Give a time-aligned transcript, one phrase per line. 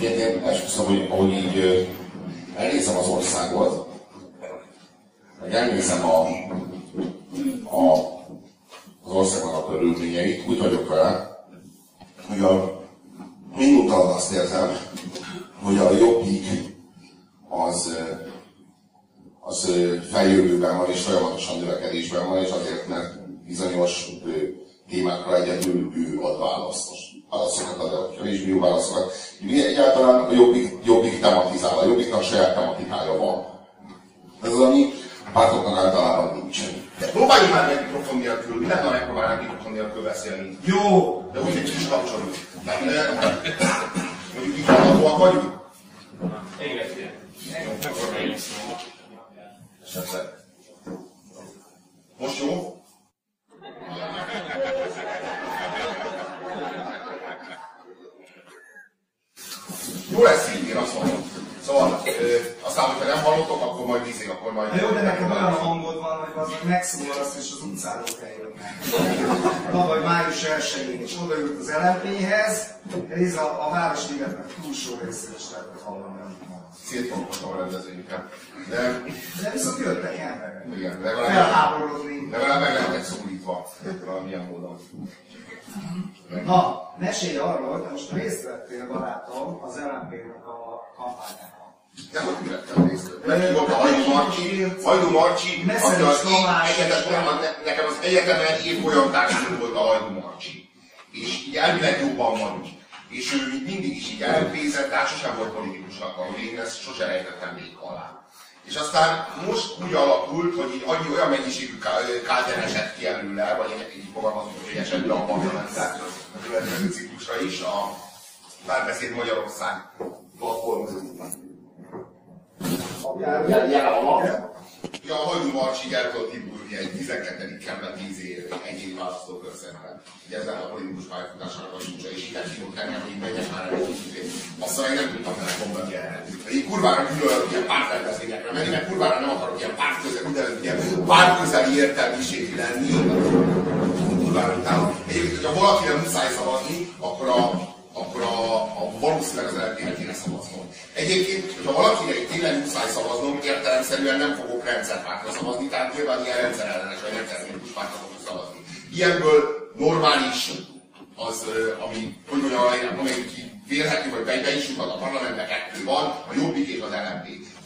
[0.00, 1.88] Egyébként én esküszöm, hogy ahogy így
[2.56, 3.88] elnézem az országot,
[5.40, 6.20] meg elnézem a,
[7.76, 7.92] a,
[9.04, 11.28] az országnak a körülményeit, úgy vagyok vele,
[12.28, 12.82] hogy a
[13.56, 14.76] minduntalan azt érzem,
[15.62, 16.46] hogy a jobbik
[17.48, 17.96] az,
[19.40, 19.72] az
[20.10, 24.08] feljövőben van és folyamatosan növekedésben van, és azért, mert bizonyos
[24.88, 27.07] témákra egyedül ő ad választ.
[27.30, 29.12] Most válaszokat ad, vagy kevésbé jó válaszokat.
[29.50, 33.46] Egyáltalán a jobbik, jobbik tematizál, a jobbiknak saját tematikája van.
[34.42, 34.92] Ez az, ami
[35.32, 36.90] pártoknak általában nincsen.
[36.98, 38.60] De próbáljuk már meg mikrofon nélkül.
[38.60, 40.58] Mi lenne, ha megpróbálnánk mikrofon nélkül beszélni?
[40.64, 41.22] Jó!
[41.32, 42.34] De úgy, hogy kis kapcsolunk.
[44.34, 45.56] Mondjuk így hallgatóak vagyunk?
[49.84, 50.24] Esetleg.
[52.18, 52.78] Most jó?
[60.10, 61.22] Jó lesz így, én azt mondom.
[61.66, 64.74] Szóval, ö, aztán, hogyha nem hallottok, akkor majd vízé, akkor majd...
[64.74, 68.54] Na jó, de nekem olyan hangod van, hogy az megszólalasz és az utcáról kell jönni.
[69.70, 72.66] Tavaly május 1-én is odaült az LMP-hez,
[73.08, 76.16] ez a, a Városligetnek túlsó részén is lehetett hallani.
[76.86, 78.22] Szétfogottam a rendezvényeket.
[78.70, 79.02] De,
[79.42, 80.64] De viszont jöttek emberek.
[80.76, 81.30] igen, legalább,
[82.30, 83.68] legalább meg lehetett szólítva
[84.06, 84.78] valamilyen módon.
[86.44, 90.56] Na, mesélj arról, hogy te most részt vettél, barátom, az LMP-nek a
[90.96, 91.68] kampányában.
[92.12, 93.26] Nem, hogy mi vettem részt.
[93.26, 99.58] Meghívott a Hajdu Marcsi, Hajdu Marcsi, aki az én egyetemen, nekem az egyetemen évfolyam társam
[99.58, 100.70] volt a Hajdu Marcsi.
[101.12, 102.66] És így elvileg jobban vagyunk.
[103.08, 107.54] És ő mindig is így elpézett, tehát sosem volt politikusnak való, én ezt sose rejtettem
[107.54, 108.17] még alá.
[108.64, 113.54] És aztán most úgy alakult, hogy így annyi olyan mennyiségű ká- kálter esett ki előle,
[113.56, 115.82] vagy így fogalmazom, hogy esett be a parlamentre,
[116.34, 117.96] a következő ciklusra is, a
[118.66, 119.90] Párbeszéd Magyarország
[120.38, 121.30] platformozóban.
[125.08, 127.58] Ja, a Marcsi el tudott indulni egy 12.
[127.64, 128.38] kerület 10 év
[128.70, 129.94] egyéni választókörzetben.
[130.26, 133.80] Ugye ezzel a politikus pályafutásának a csúcsa, és így meghívott engem, hogy menjek már el.
[134.58, 136.24] Aztán én nem tudtam vele mondani erre.
[136.52, 141.76] Én kurvára gyűlölök ilyen pártrendezvényekre menni, mert kurvára nem akarok ilyen pártközeli, úgynevezett ilyen pártközeli
[141.76, 142.92] értelmiségi lenni.
[144.24, 144.88] Kurvára utálom.
[145.08, 147.42] Egyébként, hogyha valakire muszáj szavazni, akkor a
[148.02, 150.64] akkor a, a valószínűleg az kéne szavaznom.
[150.94, 156.40] Egyébként, hogyha valakire itt tényleg muszáj szavaznom, értelemszerűen nem fogok rendszerpártra szavazni, tehát nyilván ilyen
[156.40, 158.60] rendszerellenes vagy rendszerkritikus pártra fogok szavazni.
[158.94, 159.38] Ilyenből
[159.76, 160.50] normális
[161.16, 161.44] az,
[161.86, 163.30] ami, hogy mondjam, amelyik
[163.68, 166.90] vélhető, hogy be, be is jutott a parlamentbe kettő van, a Jobbik és az.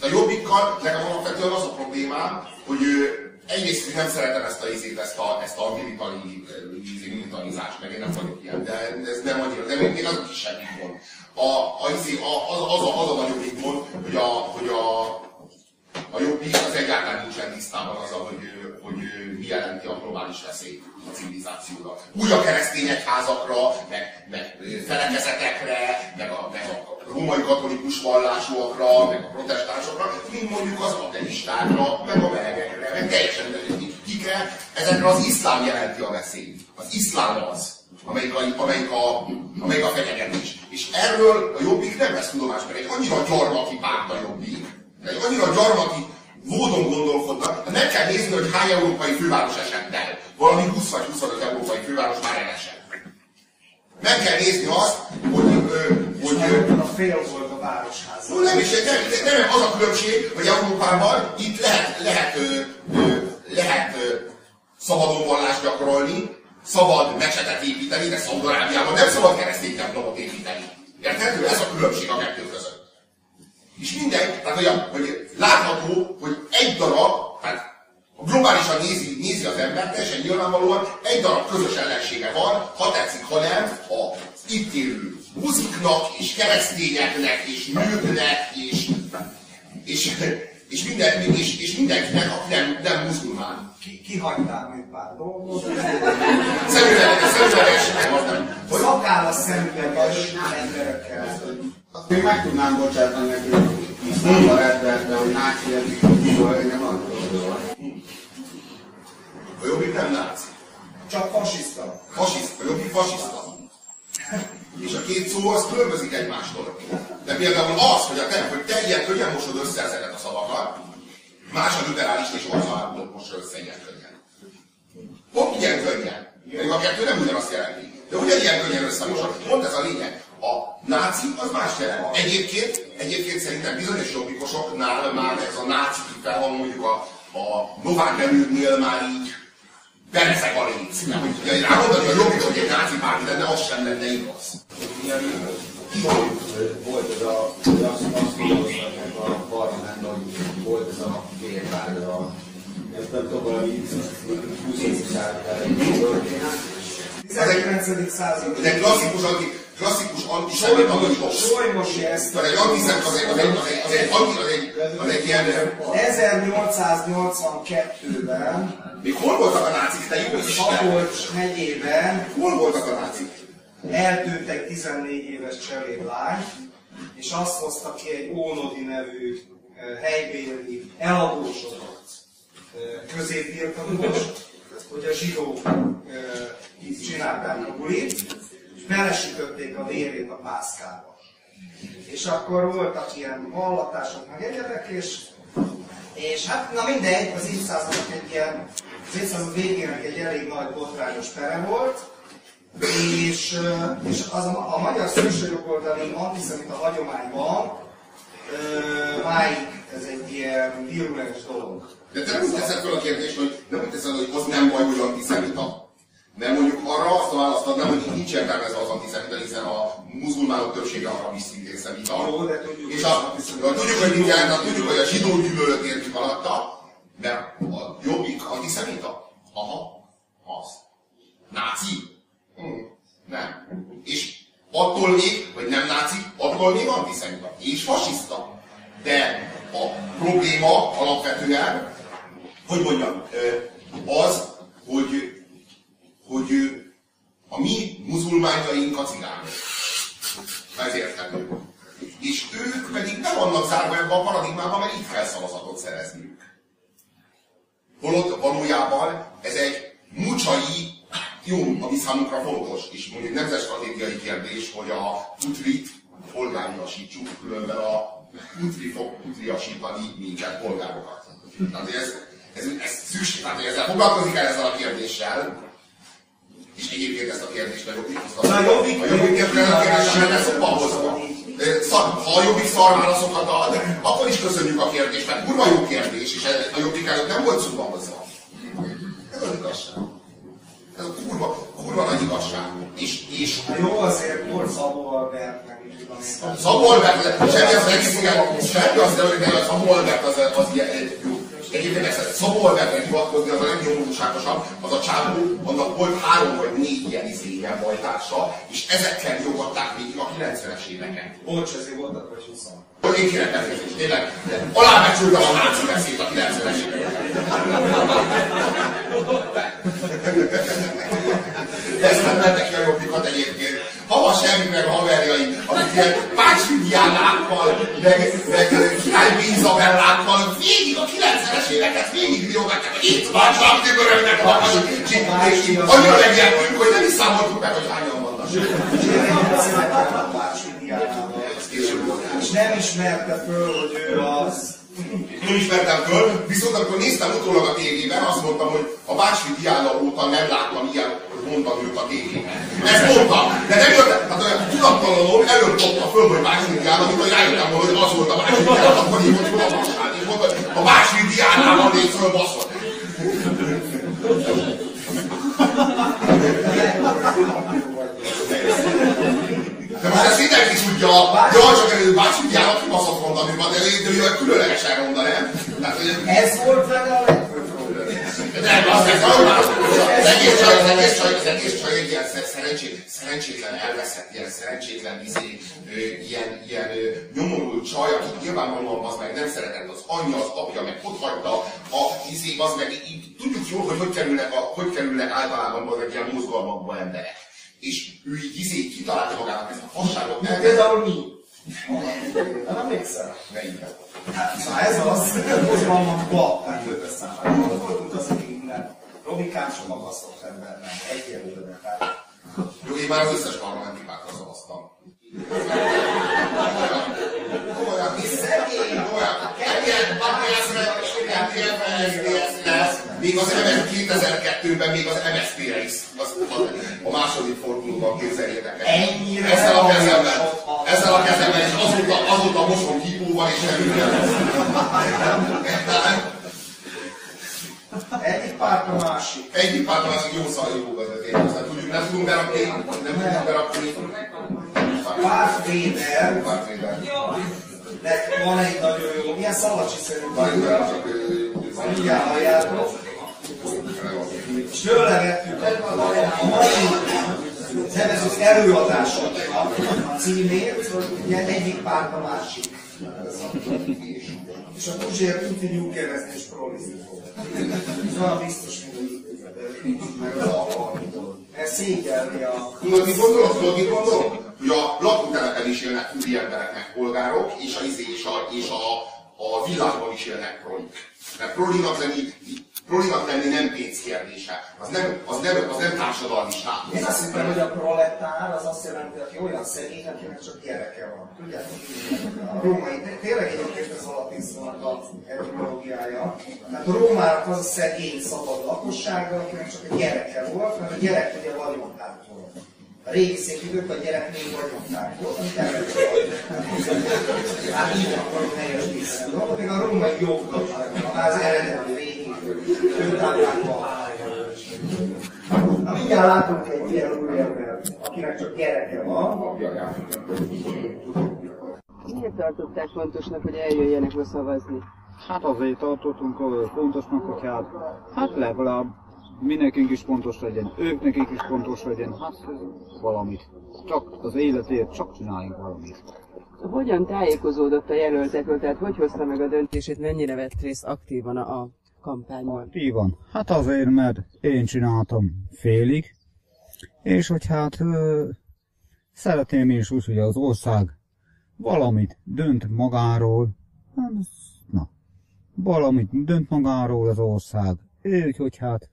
[0.00, 2.78] De a Jobbikkal nekem alapvetően az a problémám, hogy
[3.46, 6.44] egyrészt hogy nem szeretem ezt a izét, ezt a, ezt a militari,
[6.94, 10.38] izé, militarizást, meg én nem vagyok ilyen, de ez nem annyira, de még azok is
[10.38, 10.94] semmi gond.
[11.34, 11.50] A,
[11.84, 15.20] a, izé, a, az, az, a, az a nagyobb gond, hogy a, hogy a,
[16.14, 18.38] a jobbik az egyáltalán nincsen tisztában azzal, hogy,
[18.82, 18.94] hogy
[19.38, 21.96] mi jelenti a globális veszélyt a civilizációra.
[22.12, 23.56] Úgy a keresztény egyházakra,
[23.90, 24.56] meg, meg
[24.86, 25.78] felekezetekre,
[26.16, 32.22] meg a, meg a római katolikus vallásúakra, meg a protestánsokra, mint mondjuk az ateistákra, meg
[32.22, 33.46] a melegekre, meg teljesen
[34.06, 36.60] kikre, ezekre az iszlám jelenti a veszélyt.
[36.74, 39.26] Az iszlám az, amelyik a, amelyik a,
[39.60, 40.58] amelyik a fenyegetés.
[40.68, 45.18] És erről a jobbik nem vesz tudomást, mert egy annyira gyarmati párt a jobbik, egy
[45.26, 46.06] annyira gyarmati
[46.44, 50.18] módon gondolkodnak, hogy meg kell nézni, hogy hány európai főváros esett el.
[50.36, 52.80] Valami 20 vagy 25 európai főváros már elesett.
[54.02, 54.96] Meg kell nézni azt,
[55.34, 58.28] hogy, ö, hogy, ö, a fél volt a városház.
[58.28, 62.60] No, nem is, nem, nem, az a különbség, hogy Európában itt lehet, lehet, ö,
[62.94, 63.16] ö,
[63.54, 64.14] lehet ö,
[64.80, 66.36] szabadon vallást gyakorolni,
[66.66, 70.64] szabad mecsetet építeni, de Szaudarábiában nem szabad keresztény templomot építeni.
[71.02, 71.46] Érthető?
[71.46, 72.81] Ez a különbség a kettő között.
[73.82, 77.60] És minden, tehát hogy, a, hogy látható, hogy egy darab, tehát
[78.24, 83.40] globálisan nézi, nézi az ember, teljesen nyilvánvalóan egy darab közös ellensége van, ha tetszik, ha
[83.40, 88.90] nem, az itt élő muziknak, és keresztényeknek, és nőknek, és,
[89.84, 90.10] és,
[90.68, 93.74] és, minden, és, és mindenkinek, aki nem, nem muzulmán.
[93.80, 95.62] Ki, kihagytál még pár dolgot.
[96.68, 98.66] Szemüveges, szemüveges, nem, az nem.
[98.70, 101.40] Hogy Szakállas szemüveges emberekkel.
[101.92, 105.74] Azt még meg tudnám bocsátani neki, hogy iszlámba retteltve, hogy náci
[106.60, 107.22] engem attól
[109.62, 110.46] a jobbik nem náci.
[111.10, 112.00] Csak fasiszta.
[112.10, 113.56] Fasiszta, a jobbik fasiszta.
[114.80, 116.78] És a két szó az különbözik egymástól.
[117.24, 120.78] De például az, hogy, a te, hogy te ilyen könnyen mosod össze ezeket a szavakat,
[121.52, 124.14] más a liberális és konzervatív mossa össze ilyen könnyen.
[125.32, 126.32] Pont ilyen könnyen.
[126.50, 128.02] Pedig a kettő nem ugyanazt jelenti.
[128.10, 129.36] De ugyanilyen könnyen összemosod.
[129.48, 130.24] Pont ez a lényeg.
[130.50, 132.10] A náci az más téma.
[132.14, 136.94] Egyébként, egyébként szerintem bizonyos jobbikosoknál már ez a náci kifejezés, mondjuk a,
[137.38, 137.44] a
[137.82, 139.28] Novák belülnél már így
[140.12, 141.02] berezeg a léc.
[141.42, 144.64] Ugye rámondani, hogy a jobbik, hogy egy náci párt lenne, az sem lenne igaz.
[146.84, 152.34] volt ez a, hogy azt, azt dolgoztatják a parlamentben, hogy volt ez a vérvár, a
[152.92, 153.88] nem tudom, valami
[154.66, 156.58] 20 évszázad történet.
[157.26, 158.12] 19.
[158.12, 158.58] század.
[158.58, 161.36] Ez egy klasszikus, anti, klasszikus antiszemitamizmus.
[161.36, 162.36] Solymosi ezt.
[162.36, 165.26] Az egy antiszem, az egy, az egy, az egy, az egy, az egy, az egy
[165.26, 165.44] ilyen...
[165.92, 170.76] 1882-ben Még hol voltak a nácik, te jó Isten?
[170.76, 173.30] Szabolcs megyében Hol voltak a nácik?
[173.90, 176.44] eltűnt egy 14 éves cseréd lány,
[177.14, 179.40] és azt hozta ki egy Ónodi nevű
[180.02, 182.10] helybéli eladósodott
[183.16, 184.18] középbirtokos,
[184.90, 185.58] hogy a zsidók
[187.02, 188.36] csinálták a bulit,
[188.96, 191.16] belesütötték a vérét a pászkába.
[192.04, 195.20] És akkor voltak ilyen vallatások, meg egyetek, és,
[196.14, 198.68] és hát na mindegy, az évszázadnak egy ilyen,
[199.10, 202.10] az évszázad végének egy elég nagy botrányos pere volt,
[203.26, 203.58] és,
[204.08, 207.78] és az a, a magyar szélsőjobboldali antiszemita hagyományban
[208.52, 211.88] ö, máig ez egy ilyen virulens dolog.
[212.12, 214.70] De te nem úgy teszed fel a kérdést, hogy nem úgy teszed, hogy az nem
[214.70, 215.91] baj, hogy antiszemita.
[216.38, 220.74] Nem mondjuk arra azt a választ adnám, hogy nincs értelmezve az antiszemita, hiszen a muzulmánok
[220.74, 222.26] többsége arra is szintén szemita.
[222.26, 226.80] Jó, de tudjuk, És a, tudjuk, hogy a, tudjuk, hogy a zsidó gyűlölet értjük alatta,
[227.20, 229.32] de a jobbik antiszemita?
[229.52, 230.08] Aha,
[230.44, 230.68] az.
[231.50, 231.96] Náci?
[232.56, 232.64] Hm,
[233.26, 233.68] nem.
[234.04, 234.38] És
[234.72, 237.54] attól még, hogy nem náci, attól még antiszemita.
[237.58, 238.60] És fasiszta.
[239.02, 239.86] De a
[240.18, 241.94] probléma alapvetően,
[242.66, 243.22] hogy mondjam,
[244.06, 244.48] az,
[244.86, 245.41] hogy,
[246.32, 246.50] hogy
[247.48, 249.48] a mi muzulmánjaink a cigányok.
[250.78, 251.48] Ez érthető.
[252.20, 256.40] És ők pedig nem vannak zárva ebbe a paradigmába, mert itt kell szavazatot szerezniük.
[258.00, 260.90] Holott valójában ez egy mucsai,
[261.44, 265.88] jó, ami számunkra fontos, és mondjuk nemzetstratégiai kérdés, hogy a putrit
[266.32, 268.20] polgáriasítsuk, különben a
[268.60, 271.26] putri fog putriasítani minket, polgárokat.
[271.72, 272.14] Tehát ez,
[272.54, 275.71] ez, ez szükség, tehát ezzel foglalkozik el ezzel a kérdéssel,
[276.82, 278.54] és egyébként ezt a kérdést a jobbik hozta.
[278.56, 281.10] A Jobbik- a jobbik ezzel a kérdéssel nem szokva hozva.
[281.90, 285.86] Szar, ha a jobbik szar válaszokat ad, akkor is köszönjük a kérdést, mert kurva jó
[285.86, 286.42] kérdés, és
[286.76, 288.24] a jobbik előtt nem volt szóba hozva.
[289.34, 289.94] Ez az igazság.
[290.98, 291.46] Ez a kurva,
[291.84, 292.66] kurva nagy igazság.
[292.96, 296.56] És, és Na jó, azért volt Szabó Albert, meg mit tudom én.
[296.62, 300.88] Szabó Albert, semmi az egész, semmi az, hogy a Szabó Albert az, az ilyen,
[301.21, 301.21] jó.
[301.72, 306.72] Egyébként ezt Szabó Albertre hivatkozni az a legnyomorúságosabb, az a csávó, annak volt három vagy
[306.76, 311.34] négy ilyen izéje, bajtársa, és ezekkel jogatták végig a 90-es éveket.
[311.44, 312.60] Bocs, ezért voltak vagy 20.
[313.00, 314.32] Hogy én kérek elnézést, tényleg.
[314.72, 316.80] Alábecsültem a náci beszéd a 90-es
[322.00, 323.71] De ezt nem mentek a jobbikat egyébként.
[324.12, 327.68] Havas Emmi meg a haverjai, akik ilyen Pácsi Diánákkal,
[328.02, 328.18] meg,
[328.54, 328.66] meg
[329.02, 334.52] Király Izabellákkal végig a 90-es éveket végig riogatják, hogy itt van, csak tübörögnek a.
[335.50, 338.48] És annyira megjelentünk, hogy nem is számoltuk meg, hogy hányan vannak.
[342.40, 344.74] És nem ismerte föl, hogy ő az.
[345.46, 349.90] nem ismertem föl, viszont amikor néztem utólag a tévében, azt mondtam, hogy a Bácsi Diana
[350.02, 351.20] óta nem láttam ilyen,
[351.50, 352.56] mondtam őt a tévében.
[352.92, 356.42] Ezt mondtam, de nem jött, hát olyan tudattalanul előbb dobta föl, hogy
[356.82, 359.74] Diana, mint hogy rájöttem volna, hogy az volt a Bácsi Diana, akkor így volt a
[359.76, 362.64] vasát, és mondta, hogy a Bácsi Diánával néz föl, baszol.
[370.02, 371.12] De most ezt mindenki tudja,
[371.54, 373.78] jaj, csak előbb Bácsi Diana kibaszott mondani, de
[374.10, 374.90] ő, különlegesen
[375.96, 377.51] hogy Ez volt vele a.
[378.60, 379.58] nem, az ez normál.
[380.20, 384.34] Az egész csaj, az egész csaj, az egész csaj egy ilyen szer- szerencsét, szerencsétlen elveszett,
[384.34, 385.58] ilyen szerencsétlen izé,
[386.28, 386.88] ilyen, ilyen
[387.34, 391.52] nyomorult csaj, aki nyilvánvalóan az meg nem szeretett az anyja, az apja, meg ott hagyta
[391.90, 396.12] a izé, az meg így, tudjuk jól, hogy hogy kerülnek, a, hogy kerülnek általában az
[396.12, 397.36] ilyen mozgalmakba emberek.
[397.80, 400.38] És ő így izé kitalálta magának ezt a fasságot.
[400.60, 401.40] Például mi?
[402.66, 403.36] Nem emlékszel?
[403.52, 403.96] Ne inkább.
[404.34, 405.32] Hát, na ez az,
[405.66, 407.76] mozgalmakba nem jött eszembe.
[407.76, 408.96] Voltunk az, akik minden.
[409.24, 410.90] Robikám sem magasztott ember, nem.
[411.10, 411.80] Egyelőre.
[411.82, 412.24] Tehát
[412.88, 414.90] Jó, én már az összes parlamenti pártra szavaztam.
[417.76, 419.32] Komolyan, mi szegény, komolyan.
[422.64, 426.34] Lesz, még az MS 2002-ben még az MSZP-re is az,
[427.02, 428.86] a második fordulóban képzeljétek el.
[428.86, 430.40] Ennyire ezzel a kezemben,
[430.86, 433.80] ezzel a kezemben, és azóta, azóta mosom hipóval és nem
[438.22, 439.48] Egyik párt a másik.
[439.52, 441.32] Egyik párton az jó szar, jó vezetés.
[441.32, 443.94] Nem tudjuk, nem tudunk berakni, nem tudjuk berakni.
[445.22, 446.42] Párt Weber,
[448.02, 450.86] Nek van egy nagyon jó, milyen szalacsi szerint Pártvédelmi
[451.28, 453.00] írja, csak mindjárt halljátok.
[454.72, 456.68] És tőle vettük a a mai
[457.94, 462.64] nevezett előadásoknak a címét, hogy ugye egyik párt a másik.
[464.76, 467.20] És a Puzsér Tuti nyúlkerezni és prolizni fog.
[468.08, 469.20] Ez van biztos, hogy
[470.20, 471.38] meg az alkalmitól.
[471.56, 472.78] Ez szégyelni a...
[472.80, 473.58] Tudod, mit gondolok?
[473.58, 474.51] Tudod, mit gondolok?
[474.62, 478.82] Hogy a lakótelepen is élnek úri emberek, polgárok, és a, izé, és a, és a,
[479.46, 481.10] a világban is élnek prolik.
[481.38, 482.22] Mert prolinak lenni,
[482.86, 484.74] prolinak lenni nem pénzkérdése.
[484.78, 487.08] Az nem, az nem, az nem társadalmi Én státusz.
[487.08, 491.30] azt hittem, hogy a proletár az azt jelenti, aki olyan szegény, akinek csak gyereke van.
[491.36, 491.78] Tudjátok,
[492.54, 494.28] a római, tényleg egyébként ez a
[495.26, 496.36] etimológiája.
[496.70, 500.96] Tehát a rómának az a szegény szabad lakossága, akinek csak egy gyereke volt, mert a
[500.96, 502.71] gyerek ugye vagyontár volt.
[503.04, 505.92] A régi szép idők a gyerek még vagyontár volt, amit elvett
[507.72, 509.54] Hát így akarok helyes vissza.
[509.58, 510.62] Még a római jognak,
[511.26, 512.32] az eredeti régi
[512.98, 514.02] főtáblákban
[515.84, 519.56] Na, mindjárt látunk egy ilyen úriembert, akinek csak gyereke van.
[522.14, 524.78] Miért tartották fontosnak, hogy eljöjjenek ma szavazni?
[525.28, 526.36] Hát azért tartottunk
[526.74, 527.64] fontosnak, hogy hát,
[528.14, 528.86] hát legalább
[529.42, 532.34] mi nekünk is fontos legyen, ők nekik is fontos legyen, hát
[533.00, 533.50] valamit.
[533.86, 536.02] Csak az életért csak csináljunk valamit.
[536.70, 541.60] Hogyan tájékozódott a jelöltekről, tehát hogy hozta meg a döntését, mennyire vett részt aktívan a,
[541.60, 541.70] a
[542.00, 542.68] kampányban?
[542.72, 543.18] Így van.
[543.32, 546.14] Hát azért, mert én csináltam félig,
[547.02, 548.28] és hogy hát ö,
[549.12, 550.90] szeretném én is úgy, hogy az ország
[551.56, 553.48] valamit dönt magáról,
[553.96, 554.12] hát,
[554.70, 554.90] na,
[555.54, 558.91] valamit dönt magáról az ország, úgy, hogy hát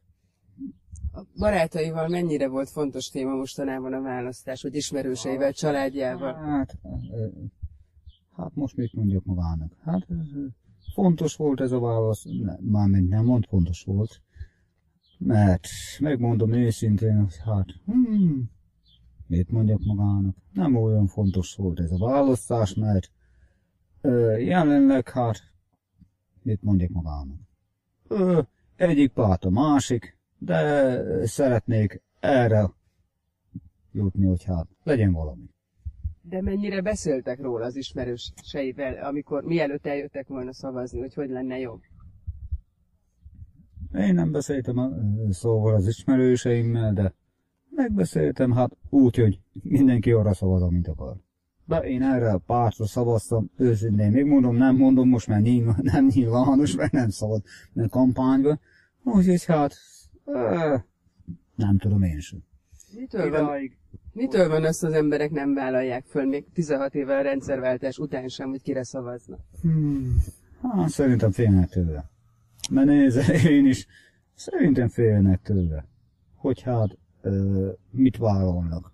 [1.19, 6.33] A barátaival mennyire volt fontos téma mostanában a választás, vagy ismerőseivel, családjával?
[6.33, 6.77] Hát,
[8.35, 9.71] hát most mit mondjak magának?
[9.83, 10.07] Hát
[10.93, 12.25] fontos volt ez a válasz,
[12.59, 14.21] mármint nem mond fontos volt,
[15.17, 15.67] mert
[15.99, 18.51] megmondom őszintén, hát, hmm,
[19.27, 20.35] mit mondjak magának?
[20.53, 23.11] Nem olyan fontos volt ez a választás, mert
[24.01, 25.41] ö, jelenleg hát,
[26.41, 27.39] mit mondjak magának?
[28.07, 28.41] Ö,
[28.75, 32.69] egyik párt a másik, de szeretnék erre
[33.91, 35.49] jutni, hogy hát legyen valami.
[36.21, 41.81] De mennyire beszéltek róla az ismerőseivel, amikor mielőtt eljöttek volna szavazni, hogy hogy lenne jobb?
[43.93, 44.89] Én nem beszéltem a,
[45.29, 47.13] szóval az ismerőseimmel, de
[47.69, 51.15] megbeszéltem, hát úgy, hogy mindenki arra szavaz, amit akar.
[51.65, 56.05] De én erre a pártra szavaztam, őszintén még mondom, nem mondom most már nyilván, nem
[56.05, 57.41] nyilvános, mert nem szabad
[57.73, 58.59] mert kampányba.
[59.03, 59.75] Úgyhogy hát,
[60.33, 60.75] ö,
[61.55, 62.43] nem tudom én sem.
[62.95, 63.59] Mitől van,
[64.13, 68.49] mitől van azt az emberek nem vállalják föl még 16 évvel a rendszerváltás után sem,
[68.49, 69.39] hogy kire szavaznak?
[69.61, 70.15] Hmm.
[70.61, 72.09] Hát szerintem félnek tőle.
[72.71, 73.87] Mert nézze, én is
[74.33, 75.85] szerintem félnek tőle.
[76.35, 78.93] Hogy hát ö, mit vállalnak.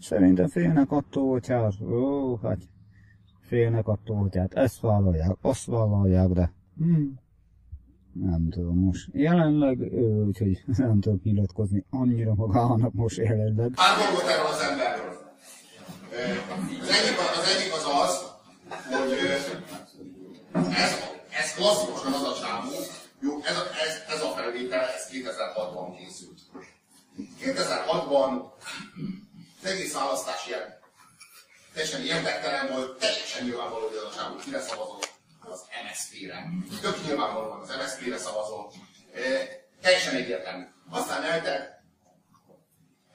[0.00, 2.58] Szerintem félnek attól, hogy hát, ó, hát
[3.40, 7.20] félnek attól, hogy hát ezt vállalják, azt vállalják, de hmm,
[8.12, 9.08] nem tudom most.
[9.12, 13.70] Jelenleg, ö, úgyhogy nem tudok nyilatkozni annyira magának most jelenleg.
[13.74, 15.18] Pár dolgot erről az emberről.
[16.82, 18.30] Az egyik az, egyik az, az
[18.98, 19.12] hogy
[20.74, 20.92] ez,
[21.40, 22.70] ez klasszikusan az a csávó,
[23.20, 26.38] jó, ez a, ez, ez a felvétel, ez 2006-ban készült.
[27.42, 28.42] 2006-ban
[29.62, 30.78] az egész választás ilyen
[31.74, 35.09] teljesen érdektelen volt, teljesen nyilvánvaló, hogy ez a csávó kire szavazott,
[35.40, 36.48] az MSZP-re.
[36.80, 38.72] Tök nyilvánvalóan az MSZP-re szavazott.
[39.14, 39.20] E,
[39.80, 40.64] teljesen egyértelmű.
[40.90, 41.70] Aztán eltelt,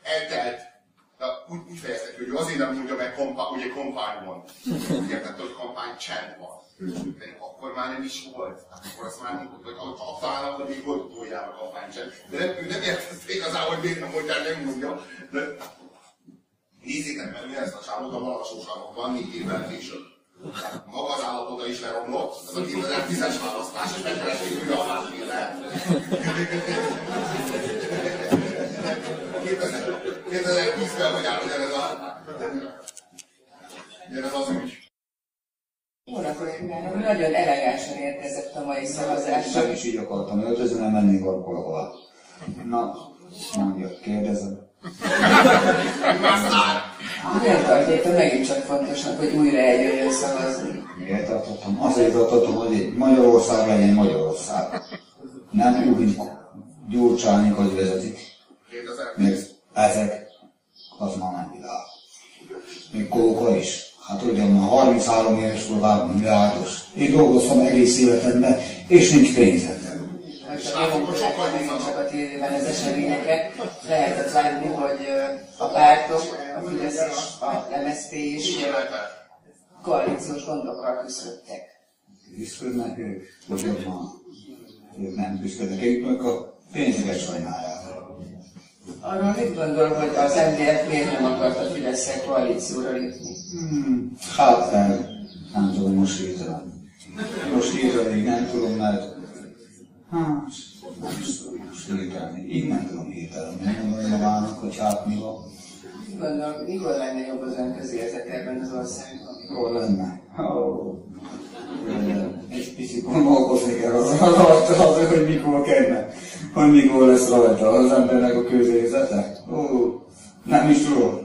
[0.04, 0.62] eltelt,
[1.18, 4.44] de úgy, úgy fejezte ki, hogy azért nem mondja meg, kampány, ugye kampány van.
[4.90, 6.64] Úgy értette, hogy kampány csend van.
[7.18, 8.62] De akkor már nem is volt.
[8.72, 12.14] Akkor azt már mondtuk, hogy a- akkor még volt utoljára kampány csend.
[12.30, 15.06] De nem, ő nem értette igazából, hogy miért nem mondja, nem mondja.
[15.32, 15.40] De
[16.82, 20.04] Nézzétek meg, mi ezt a csávot a Balasóságokban négy évvel később.
[20.92, 25.58] Maga az állapota is leromlott, ez a 2010-es választás, és megkeresték újra a másféle.
[30.30, 32.22] 2010-ben hogy áll ugyanez a...
[34.10, 34.84] Ugyanez az ügy.
[36.94, 39.62] Nagyon elegánsan érkezett a mai szavazásra.
[39.62, 41.90] Meg is így akartam öltözni, nem mennék valahová.
[42.66, 42.94] Na,
[43.58, 44.65] mondja, kérdezem.
[47.42, 50.84] Miért tartjátok megint csak fontosnak, hogy újra eljöjjön szavazni?
[50.98, 51.84] Miért tartottam?
[51.84, 54.82] Azért tartottam, hogy Magyarország legyen Magyarország.
[55.52, 56.22] Nem úgy, mint
[56.90, 58.20] Gyurcsány, hogy vezetik.
[58.70, 59.36] 2000 Még
[59.74, 60.26] ezek,
[60.98, 61.84] az már nem világ.
[62.92, 63.94] Még Kóka is.
[64.08, 66.80] Hát ugyan már 33 éves korában milliárdos.
[66.98, 69.75] Én dolgoztam egész életemben, és nincs pénzem.
[70.64, 73.52] Jövőben láttam megint csak a tévében az eseményeket,
[73.88, 75.08] lehetett látni, hogy
[75.58, 76.22] a pártok,
[76.58, 78.56] a Fidesz és a MSZP is
[79.82, 81.62] koalíciós gondokkal küzdöttek.
[82.38, 85.08] Küzdködnek ők, ugyan már.
[85.08, 87.76] Ők nem küzdködnek, ők meg a pénzeket sajnálják.
[89.00, 93.36] Arról mit gondol, hogy az MDF miért nem akart a fidesz koalícióra lépni?
[93.52, 95.06] Hmm, hát nem,
[95.54, 96.74] nem tudom most hirtelen.
[97.54, 99.15] Most hirtelen nem tudom, mert
[100.12, 100.20] hát,
[101.02, 102.38] nem tudom most hirtelen.
[102.38, 103.54] Így nem tudom hirtelen.
[103.64, 105.36] Nem mondom magának, hogy hát mi van.
[106.08, 109.36] Mit gondol, mikor lenne jobb az ön közérzet ebben az országban?
[109.50, 110.22] Mikor lenne?
[112.50, 116.08] Egy picit gondolkozni kell az alatt, az, hogy mikor kellene,
[116.54, 119.38] hogy mikor lesz rajta az embernek a közérzete.
[119.52, 119.60] Ó,
[120.44, 121.20] nem is tudom,